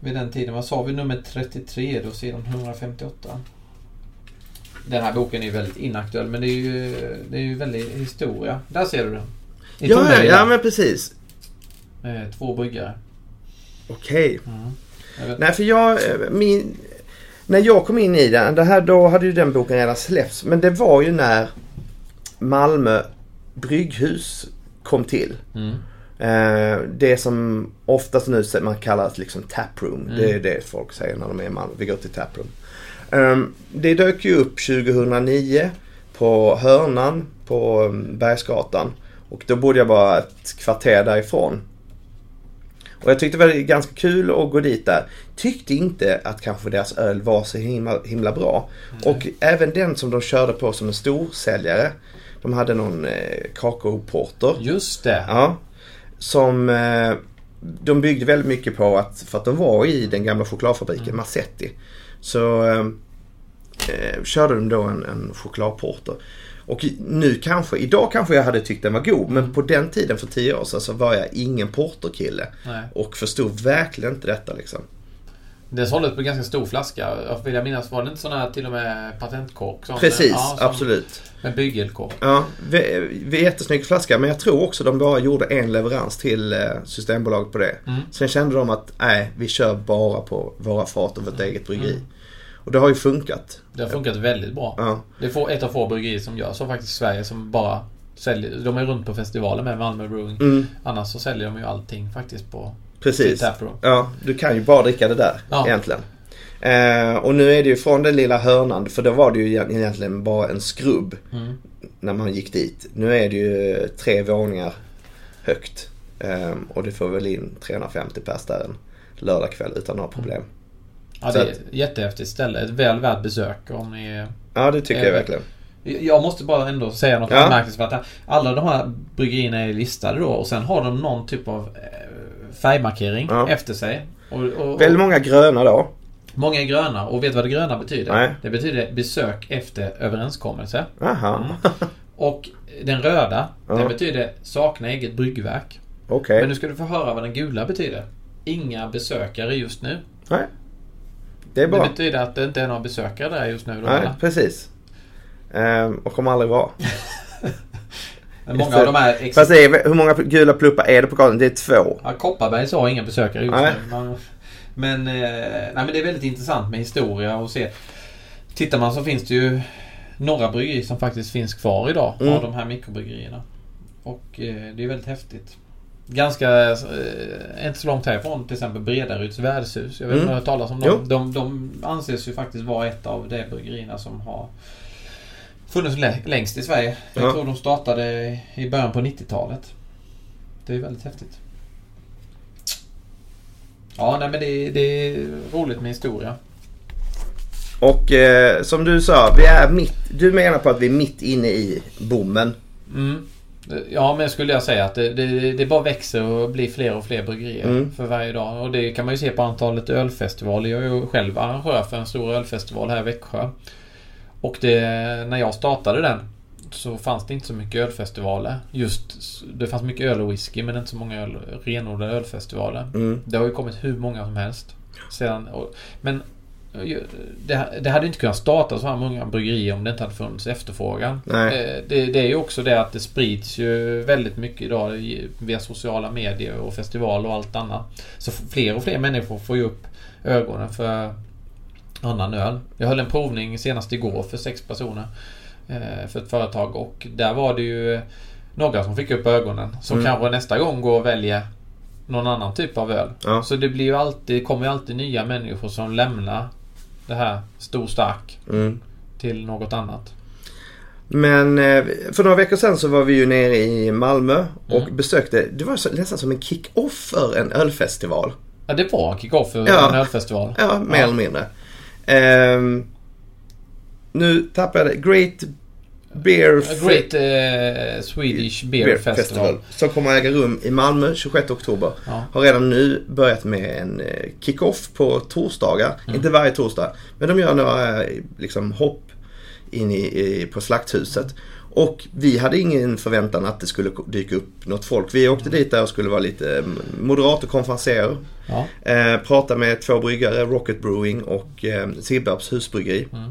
vid 0.00 0.14
den 0.14 0.30
tiden. 0.30 0.54
Vad 0.54 0.64
sa 0.64 0.82
vi? 0.82 0.92
Nummer 0.92 1.22
33 1.32 2.00
då, 2.04 2.10
sidan 2.10 2.44
158. 2.46 3.40
Den 4.86 5.02
här 5.02 5.12
boken 5.12 5.42
är 5.42 5.50
väldigt 5.50 5.76
inaktuell 5.76 6.26
men 6.26 6.40
det 6.40 6.46
är 6.46 6.56
ju, 6.56 6.94
det 7.30 7.36
är 7.36 7.42
ju 7.42 7.54
väldigt 7.54 7.90
historia. 7.94 8.60
Där 8.68 8.84
ser 8.84 9.04
du 9.04 9.10
den. 9.10 9.22
ja, 9.78 10.14
ja, 10.14 10.24
ja, 10.24 10.44
men 10.44 10.58
precis. 10.58 11.14
Eh, 12.04 12.30
två 12.38 12.54
bryggare. 12.54 12.92
Okej. 13.88 14.40
Okay. 14.40 14.54
Mm. 14.54 15.38
Nej, 15.38 15.52
för 15.52 15.62
jag... 15.62 15.92
Eh, 15.92 16.30
min, 16.30 16.76
när 17.46 17.58
jag 17.58 17.86
kom 17.86 17.98
in 17.98 18.14
i 18.14 18.28
den, 18.28 18.54
det 18.54 18.64
här, 18.64 18.80
då 18.80 19.08
hade 19.08 19.26
ju 19.26 19.32
den 19.32 19.52
boken 19.52 19.76
redan 19.76 19.96
släppts. 19.96 20.44
Men 20.44 20.60
det 20.60 20.70
var 20.70 21.02
ju 21.02 21.12
när 21.12 21.48
Malmö 22.38 23.02
brygghus 23.54 24.46
kom 24.82 25.04
till. 25.04 25.36
Mm. 25.54 25.74
Eh, 26.18 26.80
det 26.98 27.16
som 27.16 27.66
oftast 27.86 28.28
nu 28.28 28.44
man 28.62 28.76
kallar 28.76 29.12
liksom 29.14 29.42
taproom. 29.42 30.00
Mm. 30.00 30.16
Det 30.16 30.30
är 30.30 30.40
det 30.40 30.64
folk 30.64 30.92
säger 30.92 31.16
när 31.16 31.28
de 31.28 31.40
är 31.40 31.44
i 31.44 31.50
Malmö. 31.50 31.74
Vi 31.78 31.86
går 31.86 31.96
till 31.96 32.10
taproom. 32.10 32.46
Eh, 33.10 33.38
det 33.72 33.94
dök 33.94 34.24
ju 34.24 34.34
upp 34.34 34.66
2009 34.66 35.70
på 36.18 36.56
Hörnan 36.56 37.26
på 37.46 37.82
um, 37.82 38.18
Bergsgatan. 38.18 38.92
Och 39.28 39.44
då 39.46 39.56
bodde 39.56 39.78
jag 39.78 39.88
bara 39.88 40.18
ett 40.18 40.56
kvarter 40.58 41.04
därifrån. 41.04 41.60
Och 43.02 43.10
jag 43.10 43.18
tyckte 43.18 43.38
det 43.38 43.46
var 43.46 43.52
ganska 43.52 43.94
kul 43.94 44.30
att 44.30 44.50
gå 44.50 44.60
dit 44.60 44.86
där. 44.86 45.06
Tyckte 45.36 45.74
inte 45.74 46.20
att 46.24 46.40
kanske 46.40 46.70
deras 46.70 46.98
öl 46.98 47.22
var 47.22 47.44
så 47.44 47.58
himla, 47.58 48.02
himla 48.04 48.32
bra. 48.32 48.68
Mm. 48.90 49.14
Och 49.14 49.26
även 49.40 49.70
den 49.70 49.96
som 49.96 50.10
de 50.10 50.20
körde 50.20 50.52
på 50.52 50.72
som 50.72 50.88
en 50.88 50.94
storsäljare. 50.94 51.92
De 52.42 52.52
hade 52.52 52.74
någon 52.74 53.04
eh, 53.04 53.46
kakaoporter. 53.54 54.56
Just 54.60 55.04
det. 55.04 55.24
Ja. 55.28 55.56
Som 56.18 56.68
eh, 56.68 57.12
de 57.60 58.00
byggde 58.00 58.24
väldigt 58.24 58.48
mycket 58.48 58.76
på 58.76 58.98
att, 58.98 59.18
för 59.18 59.38
att 59.38 59.44
de 59.44 59.56
var 59.56 59.86
i 59.86 60.06
den 60.06 60.24
gamla 60.24 60.44
chokladfabriken 60.44 61.04
mm. 61.04 61.16
Massetti. 61.16 61.72
Så 62.20 62.64
eh, 62.64 62.86
eh 63.88 64.22
körde 64.24 64.54
de 64.54 64.68
då 64.68 64.82
en, 64.82 65.04
en 65.04 65.32
chokladporter. 65.34 66.14
Och 66.72 66.84
nu 66.98 67.34
kanske, 67.34 67.76
idag 67.76 68.12
kanske 68.12 68.34
jag 68.34 68.42
hade 68.42 68.60
tyckt 68.60 68.82
den 68.82 68.92
var 68.92 69.00
god. 69.00 69.30
Men 69.30 69.42
mm. 69.42 69.54
på 69.54 69.62
den 69.62 69.90
tiden 69.90 70.18
för 70.18 70.26
tio 70.26 70.54
år 70.54 70.64
sedan 70.64 70.80
så 70.80 70.92
var 70.92 71.14
jag 71.14 71.28
ingen 71.32 71.68
porterkille. 71.68 72.46
Och 72.94 73.16
förstod 73.16 73.60
verkligen 73.60 74.14
inte 74.14 74.26
detta 74.26 74.54
liksom. 74.54 74.82
Det 75.70 75.86
såldes 75.86 76.14
på 76.14 76.22
ganska 76.22 76.44
stor 76.44 76.66
flaska. 76.66 77.08
Jag 77.28 77.44
vill 77.44 77.54
jag 77.54 77.64
minnas, 77.64 77.90
var 77.90 78.02
det 78.02 78.10
inte 78.10 78.28
här 78.28 78.50
till 78.50 78.66
och 78.66 78.72
med 78.72 79.20
patentkork? 79.20 79.86
Sånt 79.86 80.00
Precis, 80.00 80.30
ja, 80.30 80.56
absolut. 80.60 81.22
Med 81.42 81.54
bygelkork. 81.54 82.12
Ja, 82.20 82.44
jättesnygg 83.30 83.86
flaska. 83.86 84.18
Men 84.18 84.28
jag 84.28 84.40
tror 84.40 84.62
också 84.62 84.84
de 84.84 84.98
bara 84.98 85.18
gjorde 85.18 85.44
en 85.44 85.72
leverans 85.72 86.18
till 86.18 86.52
eh, 86.52 86.58
Systembolaget 86.84 87.52
på 87.52 87.58
det. 87.58 87.76
Mm. 87.86 88.00
Sen 88.10 88.28
kände 88.28 88.54
de 88.54 88.70
att, 88.70 88.92
nej, 88.98 89.30
vi 89.36 89.48
kör 89.48 89.74
bara 89.74 90.20
på 90.20 90.52
våra 90.58 90.86
fat 90.86 91.18
och 91.18 91.24
vårt 91.24 91.34
mm. 91.34 91.48
eget 91.48 91.66
bryggeri. 91.66 91.92
Mm. 91.92 92.06
Och 92.64 92.72
det 92.72 92.78
har 92.78 92.88
ju 92.88 92.94
funkat. 92.94 93.60
Det 93.72 93.82
har 93.82 93.90
funkat 93.90 94.16
väldigt 94.16 94.54
bra. 94.54 94.74
Ja. 94.78 95.00
Det 95.20 95.36
är 95.36 95.50
ett 95.50 95.62
av 95.62 95.68
få 95.68 95.86
bryggerier 95.86 96.18
som 96.18 96.38
gör 96.38 96.52
så 96.52 96.66
faktiskt 96.66 96.92
i 96.92 96.94
Sverige 96.94 97.24
som 97.24 97.50
bara 97.50 97.86
säljer. 98.14 98.58
De 98.64 98.76
är 98.76 98.84
runt 98.84 99.06
på 99.06 99.14
festivaler 99.14 99.62
med 99.62 99.78
Malmö 99.78 100.08
Brewing. 100.08 100.36
Mm. 100.36 100.66
Annars 100.82 101.08
så 101.08 101.18
säljer 101.18 101.46
de 101.46 101.58
ju 101.58 101.64
allting 101.64 102.10
faktiskt 102.10 102.50
på 102.50 102.74
Precis. 103.00 103.44
Ja, 103.80 104.12
du 104.24 104.34
kan 104.34 104.54
ju 104.54 104.60
bara 104.60 104.82
dricka 104.82 105.08
det 105.08 105.14
där 105.14 105.40
ja. 105.50 105.66
egentligen. 105.66 106.00
Eh, 106.60 107.16
och 107.16 107.34
nu 107.34 107.52
är 107.52 107.62
det 107.62 107.68
ju 107.68 107.76
från 107.76 108.02
den 108.02 108.16
lilla 108.16 108.38
hörnan, 108.38 108.86
för 108.86 109.02
då 109.02 109.10
var 109.10 109.32
det 109.32 109.38
ju 109.38 109.52
egentligen 109.52 110.24
bara 110.24 110.48
en 110.48 110.60
skrubb 110.60 111.16
mm. 111.32 111.54
när 112.00 112.12
man 112.12 112.32
gick 112.32 112.52
dit. 112.52 112.86
Nu 112.94 113.16
är 113.16 113.28
det 113.28 113.36
ju 113.36 113.88
tre 113.88 114.22
våningar 114.22 114.74
högt. 115.42 115.88
Eh, 116.18 116.54
och 116.68 116.82
det 116.82 116.92
får 116.92 117.08
väl 117.08 117.26
in 117.26 117.56
350 117.60 118.20
pers 118.20 118.44
där 118.44 118.64
en 118.64 118.76
lördagkväll 119.16 119.72
utan 119.76 119.96
några 119.96 120.10
problem. 120.10 120.42
Mm. 120.42 120.48
Ja, 121.22 121.32
det 121.32 121.40
är 121.40 121.46
ett 121.46 121.60
jättehäftigt 121.70 122.28
ställe. 122.28 122.60
Ett 122.60 122.70
väl 122.70 123.00
värt 123.00 123.22
besök 123.22 123.70
om 123.70 123.92
ni... 123.92 124.26
Ja, 124.54 124.70
det 124.70 124.80
tycker 124.80 125.04
jag 125.04 125.12
verkligen. 125.12 125.42
Jag 125.84 126.22
måste 126.22 126.44
bara 126.44 126.68
ändå 126.68 126.90
säga 126.90 127.18
något 127.18 127.30
ja. 127.30 127.44
anmärkningsvärt. 127.44 128.04
Alla 128.26 128.54
de 128.54 128.68
här 128.68 128.92
bryggerierna 129.16 129.60
är 129.60 129.72
listade 129.72 130.20
då 130.20 130.28
och 130.28 130.46
sen 130.46 130.62
har 130.62 130.84
de 130.84 130.96
någon 130.96 131.26
typ 131.26 131.48
av 131.48 131.60
eh, 131.60 132.54
färgmarkering 132.54 133.26
ja. 133.30 133.48
efter 133.48 133.74
sig. 133.74 134.06
Och, 134.30 134.42
och, 134.42 134.74
och, 134.74 134.80
Väldigt 134.80 134.98
många 134.98 135.18
gröna 135.18 135.64
då. 135.64 135.88
Många 136.34 136.60
är 136.60 136.64
gröna 136.64 137.06
och 137.06 137.24
vet 137.24 137.34
vad 137.34 137.44
det 137.44 137.48
gröna 137.48 137.78
betyder? 137.78 138.12
Nej. 138.12 138.34
Det 138.42 138.50
betyder 138.50 138.92
besök 138.92 139.50
efter 139.50 140.02
överenskommelse. 140.02 140.84
Mm. 141.00 141.42
Och 142.16 142.48
den 142.84 143.02
röda, 143.02 143.48
ja. 143.68 143.74
den 143.74 143.88
betyder 143.88 144.32
sakna 144.42 144.88
eget 144.88 145.14
bryggverk. 145.14 145.80
Okay. 146.08 146.40
Men 146.40 146.48
nu 146.48 146.54
ska 146.54 146.68
du 146.68 146.76
få 146.76 146.84
höra 146.84 147.14
vad 147.14 147.22
den 147.22 147.32
gula 147.32 147.66
betyder. 147.66 148.04
Inga 148.44 148.88
besökare 148.88 149.54
just 149.54 149.82
nu. 149.82 149.98
Nej. 150.28 150.46
Det 151.54 151.62
är 151.62 151.68
bra. 151.68 151.82
Det 151.82 151.88
betyder 151.88 152.18
att 152.18 152.34
det 152.34 152.44
inte 152.44 152.60
är 152.60 152.68
några 152.68 152.80
besökare 152.80 153.28
där 153.28 153.46
just 153.46 153.66
nu. 153.66 153.74
Då, 153.74 153.86
Nej, 153.86 154.00
eller? 154.00 154.14
precis. 154.20 154.68
Ehm, 155.54 155.94
och 155.94 156.12
kommer 156.12 156.30
aldrig 156.30 156.50
vara. 156.50 156.68
Men 158.44 158.56
många 158.56 158.76
av 158.76 158.86
de 158.86 158.94
här... 158.94 159.16
Ex- 159.20 159.34
Fast 159.34 159.50
är, 159.50 159.84
hur 159.84 159.94
många 159.94 160.14
gula 160.14 160.52
pluppar 160.52 160.84
är 160.84 161.02
det 161.02 161.08
på 161.08 161.16
kartan? 161.16 161.38
Det 161.38 161.46
är 161.46 161.50
två. 161.50 162.00
Ja, 162.04 162.12
Kopparberg 162.12 162.68
har 162.72 162.88
inga 162.88 163.02
besökare 163.02 163.44
just 163.44 163.56
nej. 163.56 163.72
nu. 163.84 163.90
Man, 163.90 164.16
men, 164.74 165.06
eh, 165.06 165.14
nej, 165.14 165.72
men 165.74 165.86
det 165.86 165.98
är 165.98 166.04
väldigt 166.04 166.24
intressant 166.24 166.70
med 166.70 166.78
historia 166.78 167.36
och 167.36 167.50
se. 167.50 167.70
Tittar 168.54 168.78
man 168.78 168.92
så 168.92 169.04
finns 169.04 169.22
det 169.22 169.34
ju 169.34 169.60
några 170.16 170.50
bryggerier 170.50 170.82
som 170.82 170.98
faktiskt 170.98 171.32
finns 171.32 171.54
kvar 171.54 171.90
idag 171.90 172.14
mm. 172.20 172.32
av 172.32 172.42
de 172.42 172.54
här 172.54 172.64
mikrobryggerierna. 172.64 173.42
Och 174.02 174.40
eh, 174.40 174.74
det 174.74 174.84
är 174.84 174.88
väldigt 174.88 175.06
häftigt 175.06 175.56
ganska, 176.06 176.70
eh, 176.70 177.66
inte 177.66 177.78
så 177.78 177.86
långt 177.86 178.06
härifrån, 178.06 178.46
till 178.46 178.54
exempel 178.54 178.82
Bredaryds 178.82 179.38
värdshus. 179.38 180.00
Jag 180.00 180.08
vet 180.08 180.16
inte 180.16 180.22
mm. 180.22 180.22
om 180.22 180.26
du 180.26 180.28
har 180.28 180.34
hört 180.34 180.44
talas 180.44 180.70
om 180.70 180.80
dem. 180.80 181.08
De, 181.08 181.32
de 181.32 181.72
anses 181.82 182.28
ju 182.28 182.32
faktiskt 182.32 182.64
vara 182.64 182.86
ett 182.86 183.06
av 183.06 183.28
de 183.28 183.44
bryggerierna 183.50 183.98
som 183.98 184.20
har 184.20 184.48
funnits 185.68 185.96
längst 186.26 186.58
i 186.58 186.62
Sverige. 186.62 186.96
Jag 187.14 187.24
ja. 187.24 187.32
tror 187.32 187.44
de 187.44 187.56
startade 187.56 188.38
i 188.54 188.70
början 188.70 188.92
på 188.92 189.00
90-talet. 189.00 189.72
Det 190.66 190.74
är 190.74 190.78
väldigt 190.78 191.04
häftigt. 191.04 191.38
Ja, 193.96 194.16
nej 194.20 194.28
men 194.28 194.40
det, 194.40 194.70
det 194.70 194.80
är 194.80 195.28
roligt 195.52 195.80
med 195.80 195.90
historia. 195.90 196.34
Och 197.80 198.12
eh, 198.12 198.62
som 198.62 198.84
du 198.84 199.00
sa, 199.00 199.34
vi 199.36 199.44
är 199.44 199.70
mitt, 199.70 199.94
du 200.18 200.32
menar 200.32 200.58
på 200.58 200.70
att 200.70 200.80
vi 200.80 200.86
är 200.86 200.90
mitt 200.90 201.22
inne 201.22 201.48
i 201.48 201.82
bommen. 201.98 202.54
Mm. 202.94 203.26
Ja, 203.90 204.14
men 204.18 204.30
skulle 204.30 204.52
jag 204.52 204.62
säga 204.62 204.84
att 204.84 204.94
det, 204.94 205.12
det, 205.12 205.52
det, 205.52 205.66
bara 205.66 205.82
växer 205.82 206.22
och 206.22 206.50
blir 206.50 206.68
fler 206.68 206.94
och 206.94 207.04
fler 207.04 207.22
bryggerier 207.22 207.64
mm. 207.64 207.92
för 207.92 208.06
varje 208.06 208.32
dag. 208.32 208.62
Och 208.62 208.72
det 208.72 208.92
kan 208.92 209.04
man 209.04 209.14
ju 209.14 209.18
se 209.18 209.30
på 209.30 209.42
antalet 209.42 209.90
ölfestivaler. 209.90 210.70
Jag 210.70 210.84
är 210.84 210.88
ju 210.88 211.06
själv 211.06 211.38
arrangör 211.38 211.82
för 211.82 211.96
en 211.96 212.06
stor 212.06 212.34
ölfestival 212.34 212.90
här 212.90 213.00
i 213.00 213.02
Växjö. 213.02 213.48
Och 214.40 214.56
det, 214.60 214.80
när 215.28 215.36
jag 215.36 215.54
startade 215.54 216.00
den 216.00 216.18
så 216.70 216.98
fanns 216.98 217.26
det 217.26 217.34
inte 217.34 217.46
så 217.46 217.54
mycket 217.54 217.80
ölfestivaler. 217.80 218.58
Just, 218.70 219.18
det 219.54 219.66
fanns 219.66 219.82
mycket 219.82 220.06
öl 220.06 220.20
och 220.20 220.32
whisky 220.32 220.62
men 220.62 220.76
inte 220.76 220.90
så 220.90 220.96
många 220.96 221.22
öl, 221.22 221.36
renodlade 221.64 222.12
ölfestivaler. 222.12 222.82
Mm. 222.94 223.20
Det 223.24 223.38
har 223.38 223.44
ju 223.44 223.52
kommit 223.52 223.84
hur 223.84 223.96
många 223.96 224.24
som 224.24 224.36
helst. 224.36 224.76
Sedan, 225.10 225.48
och, 225.48 225.74
men 226.00 226.22
det, 227.46 227.80
det 227.80 227.90
hade 227.90 228.06
inte 228.06 228.18
kunnat 228.18 228.36
starta 228.36 228.78
så 228.78 228.86
här 228.86 228.96
många 228.96 229.26
bryggerier 229.26 229.74
om 229.74 229.84
det 229.84 229.90
inte 229.90 230.02
hade 230.02 230.14
funnits 230.14 230.46
efterfrågan. 230.46 231.20
Nej. 231.24 231.84
Det, 231.88 232.06
det 232.06 232.18
är 232.18 232.28
ju 232.28 232.34
också 232.34 232.62
det 232.62 232.80
att 232.80 232.92
det 232.92 233.00
sprids 233.00 233.58
ju 233.58 234.02
väldigt 234.02 234.36
mycket 234.36 234.62
idag 234.62 234.90
via 235.38 235.58
sociala 235.58 236.10
medier 236.10 236.56
och 236.56 236.74
festivaler 236.74 237.28
och 237.28 237.34
allt 237.34 237.56
annat. 237.56 238.02
Så 238.18 238.30
fler 238.30 238.76
och 238.76 238.84
fler 238.84 238.98
människor 238.98 239.38
får 239.38 239.56
ju 239.56 239.62
upp 239.62 239.86
ögonen 240.24 240.68
för 240.68 241.14
annan 242.00 242.34
öl. 242.34 242.60
Jag 242.76 242.88
höll 242.88 243.00
en 243.00 243.10
provning 243.10 243.58
senast 243.58 243.92
igår 243.92 244.22
för 244.22 244.36
sex 244.36 244.62
personer. 244.62 245.06
Eh, 245.68 246.08
för 246.08 246.20
ett 246.20 246.30
företag 246.30 246.76
och 246.76 247.06
där 247.14 247.34
var 247.34 247.54
det 247.54 247.62
ju 247.62 248.00
några 248.54 248.84
som 248.84 248.96
fick 248.96 249.10
upp 249.10 249.26
ögonen. 249.26 249.76
Som 249.82 249.98
mm. 249.98 250.12
kanske 250.12 250.30
nästa 250.30 250.58
gång 250.58 250.80
går 250.80 251.00
och 251.00 251.06
väljer 251.06 251.42
någon 252.06 252.26
annan 252.26 252.54
typ 252.54 252.78
av 252.78 252.92
öl. 252.92 253.08
Ja. 253.24 253.42
Så 253.42 253.56
det 253.56 253.68
blir 253.68 253.84
ju 253.84 253.96
alltid, 253.96 254.44
kommer 254.44 254.66
ju 254.66 254.72
alltid 254.72 254.96
nya 254.96 255.24
människor 255.24 255.68
som 255.68 255.92
lämnar 255.92 256.48
det 257.12 257.18
här 257.18 257.40
stor 257.58 257.86
stark 257.86 258.38
mm. 258.50 258.80
till 259.18 259.46
något 259.46 259.72
annat. 259.72 260.14
Men 261.08 261.58
eh, 261.58 261.84
för 262.12 262.24
några 262.24 262.36
veckor 262.36 262.56
sedan 262.56 262.78
så 262.78 262.88
var 262.88 263.04
vi 263.04 263.14
ju 263.14 263.26
nere 263.26 263.56
i 263.56 263.92
Malmö 263.92 264.46
och 264.68 264.82
mm. 264.82 264.96
besökte, 264.96 265.46
det 265.52 265.64
var 265.64 265.96
nästan 265.96 266.18
som 266.18 266.30
en 266.30 266.40
kick-off 266.40 266.92
för 266.92 267.36
en 267.36 267.52
ölfestival. 267.52 268.32
Ja 268.66 268.74
det 268.74 268.92
var 268.92 269.12
en 269.12 269.18
kick-off 269.18 269.52
för 269.52 269.68
ja. 269.68 269.88
en 269.88 269.94
ölfestival. 269.94 270.54
Ja, 270.58 270.78
mer 270.78 270.98
ja. 270.98 271.04
eller 271.04 271.14
mindre. 271.14 271.46
Um, 272.56 272.86
nu 274.12 274.42
tappade 274.54 274.84
jag 274.84 274.96
det. 274.96 275.10
Great 275.10 275.44
Beer... 276.12 276.58
A 276.58 276.74
Great 276.82 277.14
uh, 277.14 278.02
Swedish 278.02 278.64
Beer, 278.64 278.84
Beer 278.84 278.98
Festival. 278.98 279.16
Festival. 279.16 279.58
Som 279.70 279.88
kommer 279.88 280.10
att 280.10 280.16
äga 280.16 280.30
rum 280.30 280.60
i 280.62 280.70
Malmö 280.70 281.14
26 281.14 281.50
oktober. 281.50 281.92
Ja. 282.06 282.24
Har 282.32 282.42
redan 282.42 282.70
nu 282.70 283.04
börjat 283.08 283.44
med 283.44 283.78
en 283.82 284.00
eh, 284.00 284.28
kick-off 284.40 284.90
på 284.94 285.20
torsdagar. 285.20 286.00
Mm. 286.04 286.16
Inte 286.16 286.30
varje 286.30 286.50
torsdag. 286.50 286.92
Men 287.18 287.28
de 287.28 287.38
gör 287.38 287.54
några 287.54 288.04
eh, 288.04 288.18
liksom, 288.38 288.72
hopp 288.72 289.02
in 289.70 289.90
i, 289.90 290.20
i, 290.20 290.46
på 290.46 290.60
Slakthuset. 290.60 291.34
Och 291.74 292.08
vi 292.16 292.38
hade 292.38 292.58
ingen 292.58 292.96
förväntan 292.96 293.44
att 293.44 293.60
det 293.60 293.66
skulle 293.66 293.90
dyka 294.06 294.36
upp 294.36 294.66
något 294.66 294.84
folk. 294.84 295.14
Vi 295.14 295.28
åkte 295.28 295.50
dit 295.50 295.70
där 295.70 295.82
och 295.82 295.88
skulle 295.88 296.08
vara 296.08 296.20
lite 296.20 296.58
mm, 296.58 296.78
moderat 297.00 297.44
och 297.44 297.50
konferenser. 297.50 298.16
Ja. 298.46 298.66
Eh, 298.92 299.18
prata 299.18 299.56
med 299.56 299.80
två 299.80 300.00
bryggare, 300.00 300.44
Rocket 300.44 300.82
Brewing 300.82 301.22
och 301.22 301.64
eh, 301.64 301.88
Sibbarps 302.00 302.52
husbryggeri. 302.52 303.08
Mm. 303.12 303.30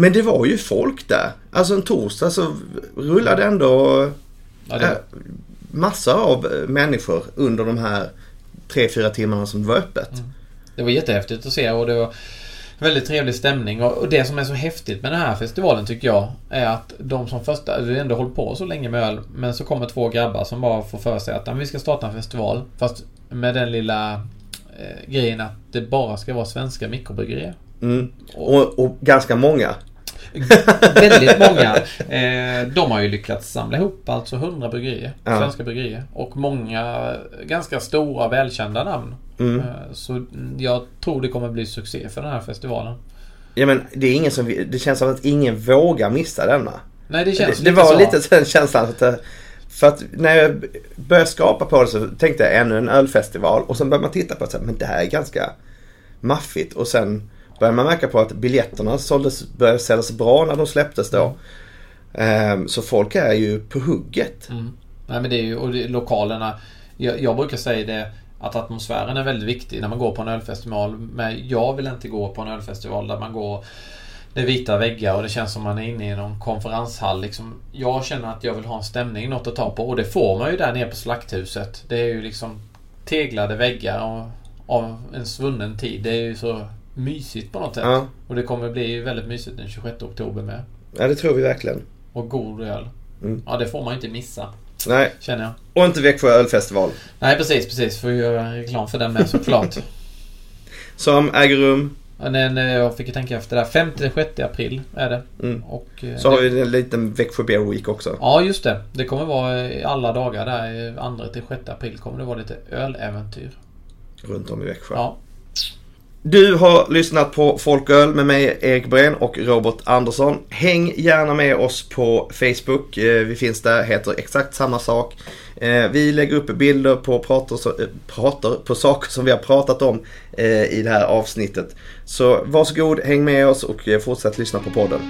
Men 0.00 0.12
det 0.12 0.22
var 0.22 0.46
ju 0.46 0.58
folk 0.58 1.08
där. 1.08 1.32
Alltså 1.50 1.74
en 1.74 1.82
torsdag 1.82 2.30
så 2.30 2.56
rullade 2.96 3.44
ändå 3.44 4.10
ja, 4.68 4.78
det... 4.78 4.86
äh, 4.86 4.96
massor 5.70 6.12
av 6.12 6.46
eh, 6.46 6.68
människor 6.68 7.22
under 7.34 7.64
de 7.64 7.78
här 7.78 8.08
tre, 8.68 8.88
fyra 8.88 9.10
timmarna 9.10 9.46
som 9.46 9.62
det 9.62 9.68
var 9.68 9.76
öppet. 9.76 10.12
Mm. 10.12 10.32
Det 10.76 10.82
var 10.82 10.90
jättehäftigt 10.90 11.46
att 11.46 11.52
se 11.52 11.70
och 11.70 11.86
det 11.86 11.94
var 11.94 12.14
väldigt 12.78 13.06
trevlig 13.06 13.34
stämning. 13.34 13.82
Och 13.82 14.08
det 14.08 14.24
som 14.24 14.38
är 14.38 14.44
så 14.44 14.52
häftigt 14.52 15.02
med 15.02 15.12
den 15.12 15.20
här 15.20 15.36
festivalen 15.36 15.86
tycker 15.86 16.08
jag 16.08 16.32
är 16.50 16.66
att 16.66 16.92
de 16.98 17.28
som 17.28 17.44
första, 17.44 17.80
vi 17.80 17.98
ändå 17.98 18.14
hållit 18.14 18.34
på 18.34 18.54
så 18.54 18.64
länge 18.64 18.88
med 18.88 19.02
öl, 19.02 19.20
men 19.34 19.54
så 19.54 19.64
kommer 19.64 19.86
två 19.86 20.08
grabbar 20.08 20.44
som 20.44 20.60
bara 20.60 20.82
får 20.82 20.98
för 20.98 21.18
sig 21.18 21.34
att 21.34 21.56
vi 21.56 21.66
ska 21.66 21.78
starta 21.78 22.06
en 22.06 22.14
festival. 22.14 22.62
Fast 22.76 23.04
med 23.28 23.54
den 23.54 23.72
lilla 23.72 24.12
eh, 24.78 25.10
grejen 25.12 25.40
att 25.40 25.54
det 25.72 25.80
bara 25.80 26.16
ska 26.16 26.34
vara 26.34 26.44
svenska 26.44 26.88
mikrobryggerier. 26.88 27.54
Mm. 27.82 28.12
Och, 28.34 28.78
och, 28.78 28.96
ganska 29.00 29.36
många. 29.36 29.74
Väldigt 30.94 31.38
många. 31.38 31.76
Eh, 32.08 32.68
de 32.68 32.90
har 32.90 33.00
ju 33.00 33.08
lyckats 33.08 33.52
samla 33.52 33.76
ihop 33.76 34.08
alltså 34.08 34.36
100 34.36 34.68
bryggerier. 34.68 35.12
Ja. 35.24 35.38
Svenska 35.38 35.64
bryggerier. 35.64 36.04
Och 36.12 36.36
många 36.36 37.14
ganska 37.44 37.80
stora 37.80 38.28
välkända 38.28 38.84
namn. 38.84 39.14
Mm. 39.38 39.58
Eh, 39.60 39.64
så 39.92 40.26
jag 40.58 40.82
tror 41.04 41.22
det 41.22 41.28
kommer 41.28 41.48
bli 41.48 41.66
succé 41.66 42.08
för 42.08 42.22
den 42.22 42.30
här 42.30 42.40
festivalen. 42.40 42.94
Ja 43.54 43.66
men 43.66 43.82
det 43.94 44.06
är 44.06 44.14
ingen 44.14 44.30
som, 44.30 44.54
det 44.68 44.78
känns 44.78 44.98
som 44.98 45.10
att 45.10 45.24
ingen 45.24 45.56
vågar 45.56 46.10
missa 46.10 46.46
denna. 46.46 46.72
Nej 47.08 47.24
det 47.24 47.32
känns 47.32 47.58
det, 47.58 47.64
lite 47.64 47.70
Det 47.70 47.76
var 47.76 47.92
så. 47.92 47.98
lite 47.98 48.36
den 48.36 48.44
känslan 48.44 48.84
att 48.84 49.02
eh, 49.02 49.14
för 49.68 49.86
att 49.86 50.04
när 50.12 50.36
jag 50.36 50.64
började 50.96 51.28
skapa 51.30 51.64
på 51.64 51.82
det 51.82 51.88
så 51.88 52.06
tänkte 52.18 52.44
jag 52.44 52.56
ännu 52.56 52.78
en 52.78 52.88
ölfestival 52.88 53.62
och 53.66 53.76
sen 53.76 53.90
började 53.90 54.02
man 54.02 54.12
titta 54.12 54.34
på 54.34 54.46
det 54.46 54.58
men 54.60 54.78
det 54.78 54.86
här 54.86 55.02
är 55.02 55.06
ganska 55.06 55.50
maffigt 56.20 56.72
och 56.72 56.88
sen 56.88 57.30
började 57.58 57.76
man 57.76 57.86
märka 57.86 58.08
på 58.08 58.18
att 58.18 58.32
biljetterna 58.32 58.98
såldes, 58.98 59.52
började 59.56 59.78
säljas 59.78 60.12
bra 60.12 60.44
när 60.44 60.56
de 60.56 60.66
släpptes 60.66 61.10
då. 61.10 61.36
Mm. 62.12 62.68
Så 62.68 62.82
folk 62.82 63.14
är 63.14 63.32
ju 63.32 63.60
på 63.60 63.78
hugget. 63.78 64.48
Mm. 64.50 64.72
Nej 65.06 65.20
men 65.20 65.30
det 65.30 65.36
är 65.36 65.44
ju, 65.44 65.56
och 65.56 65.72
det, 65.72 65.88
lokalerna. 65.88 66.54
Jag, 66.96 67.22
jag, 67.22 67.36
brukar 67.36 67.56
säga 67.56 67.86
det 67.86 68.10
att 68.40 68.56
atmosfären 68.56 69.16
är 69.16 69.24
väldigt 69.24 69.48
viktig 69.48 69.80
när 69.80 69.88
man 69.88 69.98
går 69.98 70.14
på 70.14 70.22
en 70.22 70.28
ölfestival. 70.28 70.98
Men 70.98 71.48
jag 71.48 71.76
vill 71.76 71.86
inte 71.86 72.08
gå 72.08 72.28
på 72.28 72.42
en 72.42 72.48
ölfestival 72.48 73.08
där 73.08 73.18
man 73.18 73.32
går 73.32 73.64
det 74.34 74.40
är 74.40 74.46
vita 74.46 74.78
väggar 74.78 75.14
och 75.14 75.22
det 75.22 75.28
känns 75.28 75.52
som 75.52 75.62
man 75.62 75.78
är 75.78 75.82
inne 75.82 76.12
i 76.12 76.16
någon 76.16 76.40
konferenshall. 76.40 77.20
Liksom, 77.20 77.54
jag 77.72 78.04
känner 78.04 78.28
att 78.28 78.44
jag 78.44 78.54
vill 78.54 78.64
ha 78.64 78.76
en 78.76 78.82
stämning, 78.82 79.30
något 79.30 79.46
att 79.46 79.56
ta 79.56 79.70
på. 79.70 79.88
Och 79.88 79.96
det 79.96 80.04
får 80.04 80.38
man 80.38 80.50
ju 80.50 80.56
där 80.56 80.72
nere 80.72 80.88
på 80.88 80.96
Slakthuset. 80.96 81.84
Det 81.88 82.00
är 82.00 82.06
ju 82.06 82.22
liksom 82.22 82.60
teglade 83.04 83.56
väggar 83.56 84.28
av 84.66 85.02
en 85.14 85.26
svunnen 85.26 85.78
tid. 85.78 86.02
Det 86.02 86.10
är 86.10 86.22
ju 86.22 86.34
så 86.36 86.68
mysigt 86.98 87.52
på 87.52 87.60
något 87.60 87.74
sätt. 87.74 87.84
Ja. 87.84 88.06
Och 88.28 88.34
det 88.34 88.42
kommer 88.42 88.70
bli 88.70 89.00
väldigt 89.00 89.26
mysigt 89.26 89.56
den 89.56 89.68
26 89.68 90.02
oktober 90.02 90.42
med. 90.42 90.62
Ja, 90.98 91.08
det 91.08 91.14
tror 91.14 91.34
vi 91.34 91.42
verkligen. 91.42 91.82
Och 92.12 92.28
god 92.28 92.60
öl. 92.60 92.88
Mm. 93.22 93.42
Ja, 93.46 93.56
det 93.56 93.66
får 93.66 93.84
man 93.84 93.94
inte 93.94 94.08
missa. 94.08 94.54
Nej. 94.88 95.12
Känner 95.20 95.42
jag. 95.44 95.52
Och 95.72 95.86
inte 95.86 96.00
Växjö 96.00 96.28
ölfestival. 96.28 96.90
Nej, 97.18 97.36
precis, 97.36 97.66
precis. 97.66 98.00
Får 98.00 98.12
göra 98.12 98.56
reklam 98.56 98.88
för 98.88 98.98
den 98.98 99.12
med 99.12 99.28
såklart. 99.28 99.78
Som 100.96 101.34
äger 101.34 101.56
rum? 101.56 101.96
Den, 102.18 102.56
jag 102.56 102.96
fick 102.96 103.06
ju 103.06 103.12
tänka 103.12 103.36
efter 103.36 103.56
där. 103.56 103.64
5-6 103.64 104.44
april 104.44 104.80
är 104.96 105.10
det. 105.10 105.22
Mm. 105.42 105.64
Och, 105.64 105.88
eh, 106.04 106.16
Så 106.16 106.28
det... 106.30 106.34
har 106.34 106.42
vi 106.42 106.60
en 106.60 106.70
liten 106.70 107.12
Växjö 107.12 107.42
Beer 107.42 107.70
Week 107.70 107.88
också. 107.88 108.16
Ja, 108.20 108.42
just 108.42 108.64
det. 108.64 108.82
Det 108.92 109.04
kommer 109.04 109.24
vara 109.24 109.84
alla 109.84 110.12
dagar 110.12 110.46
där. 110.46 110.92
2-6 110.92 111.70
april 111.70 111.98
kommer 111.98 112.18
det 112.18 112.24
vara 112.24 112.38
lite 112.38 112.56
öläventyr. 112.70 113.50
Runt 114.22 114.50
om 114.50 114.62
i 114.62 114.64
Växjö. 114.64 114.94
Ja. 114.94 115.16
Du 116.30 116.54
har 116.54 116.86
lyssnat 116.90 117.32
på 117.32 117.58
Folköl 117.58 118.14
med 118.14 118.26
mig 118.26 118.58
Erik 118.60 118.86
Breen 118.86 119.14
och 119.14 119.38
Robert 119.38 119.76
Andersson. 119.84 120.38
Häng 120.48 120.94
gärna 120.96 121.34
med 121.34 121.56
oss 121.56 121.88
på 121.88 122.30
Facebook. 122.32 122.98
Eh, 122.98 123.26
vi 123.26 123.36
finns 123.36 123.62
där, 123.62 123.82
heter 123.82 124.14
exakt 124.18 124.54
samma 124.54 124.78
sak. 124.78 125.16
Eh, 125.56 125.90
vi 125.92 126.12
lägger 126.12 126.36
upp 126.36 126.46
bilder 126.46 126.96
på, 126.96 127.18
prater, 127.18 127.82
eh, 127.82 127.86
prater, 128.06 128.50
på 128.64 128.74
saker 128.74 129.10
som 129.10 129.24
vi 129.24 129.30
har 129.30 129.38
pratat 129.38 129.82
om 129.82 130.00
i 130.70 130.82
det 130.82 130.90
här 130.90 131.04
avsnittet. 131.04 131.76
Så 132.04 132.44
varsågod, 132.44 133.00
häng 133.00 133.24
med 133.24 133.46
oss 133.46 133.64
och 133.64 133.88
fortsätt 134.04 134.38
lyssna 134.38 134.58
på 134.58 134.70
podden. 134.70 135.00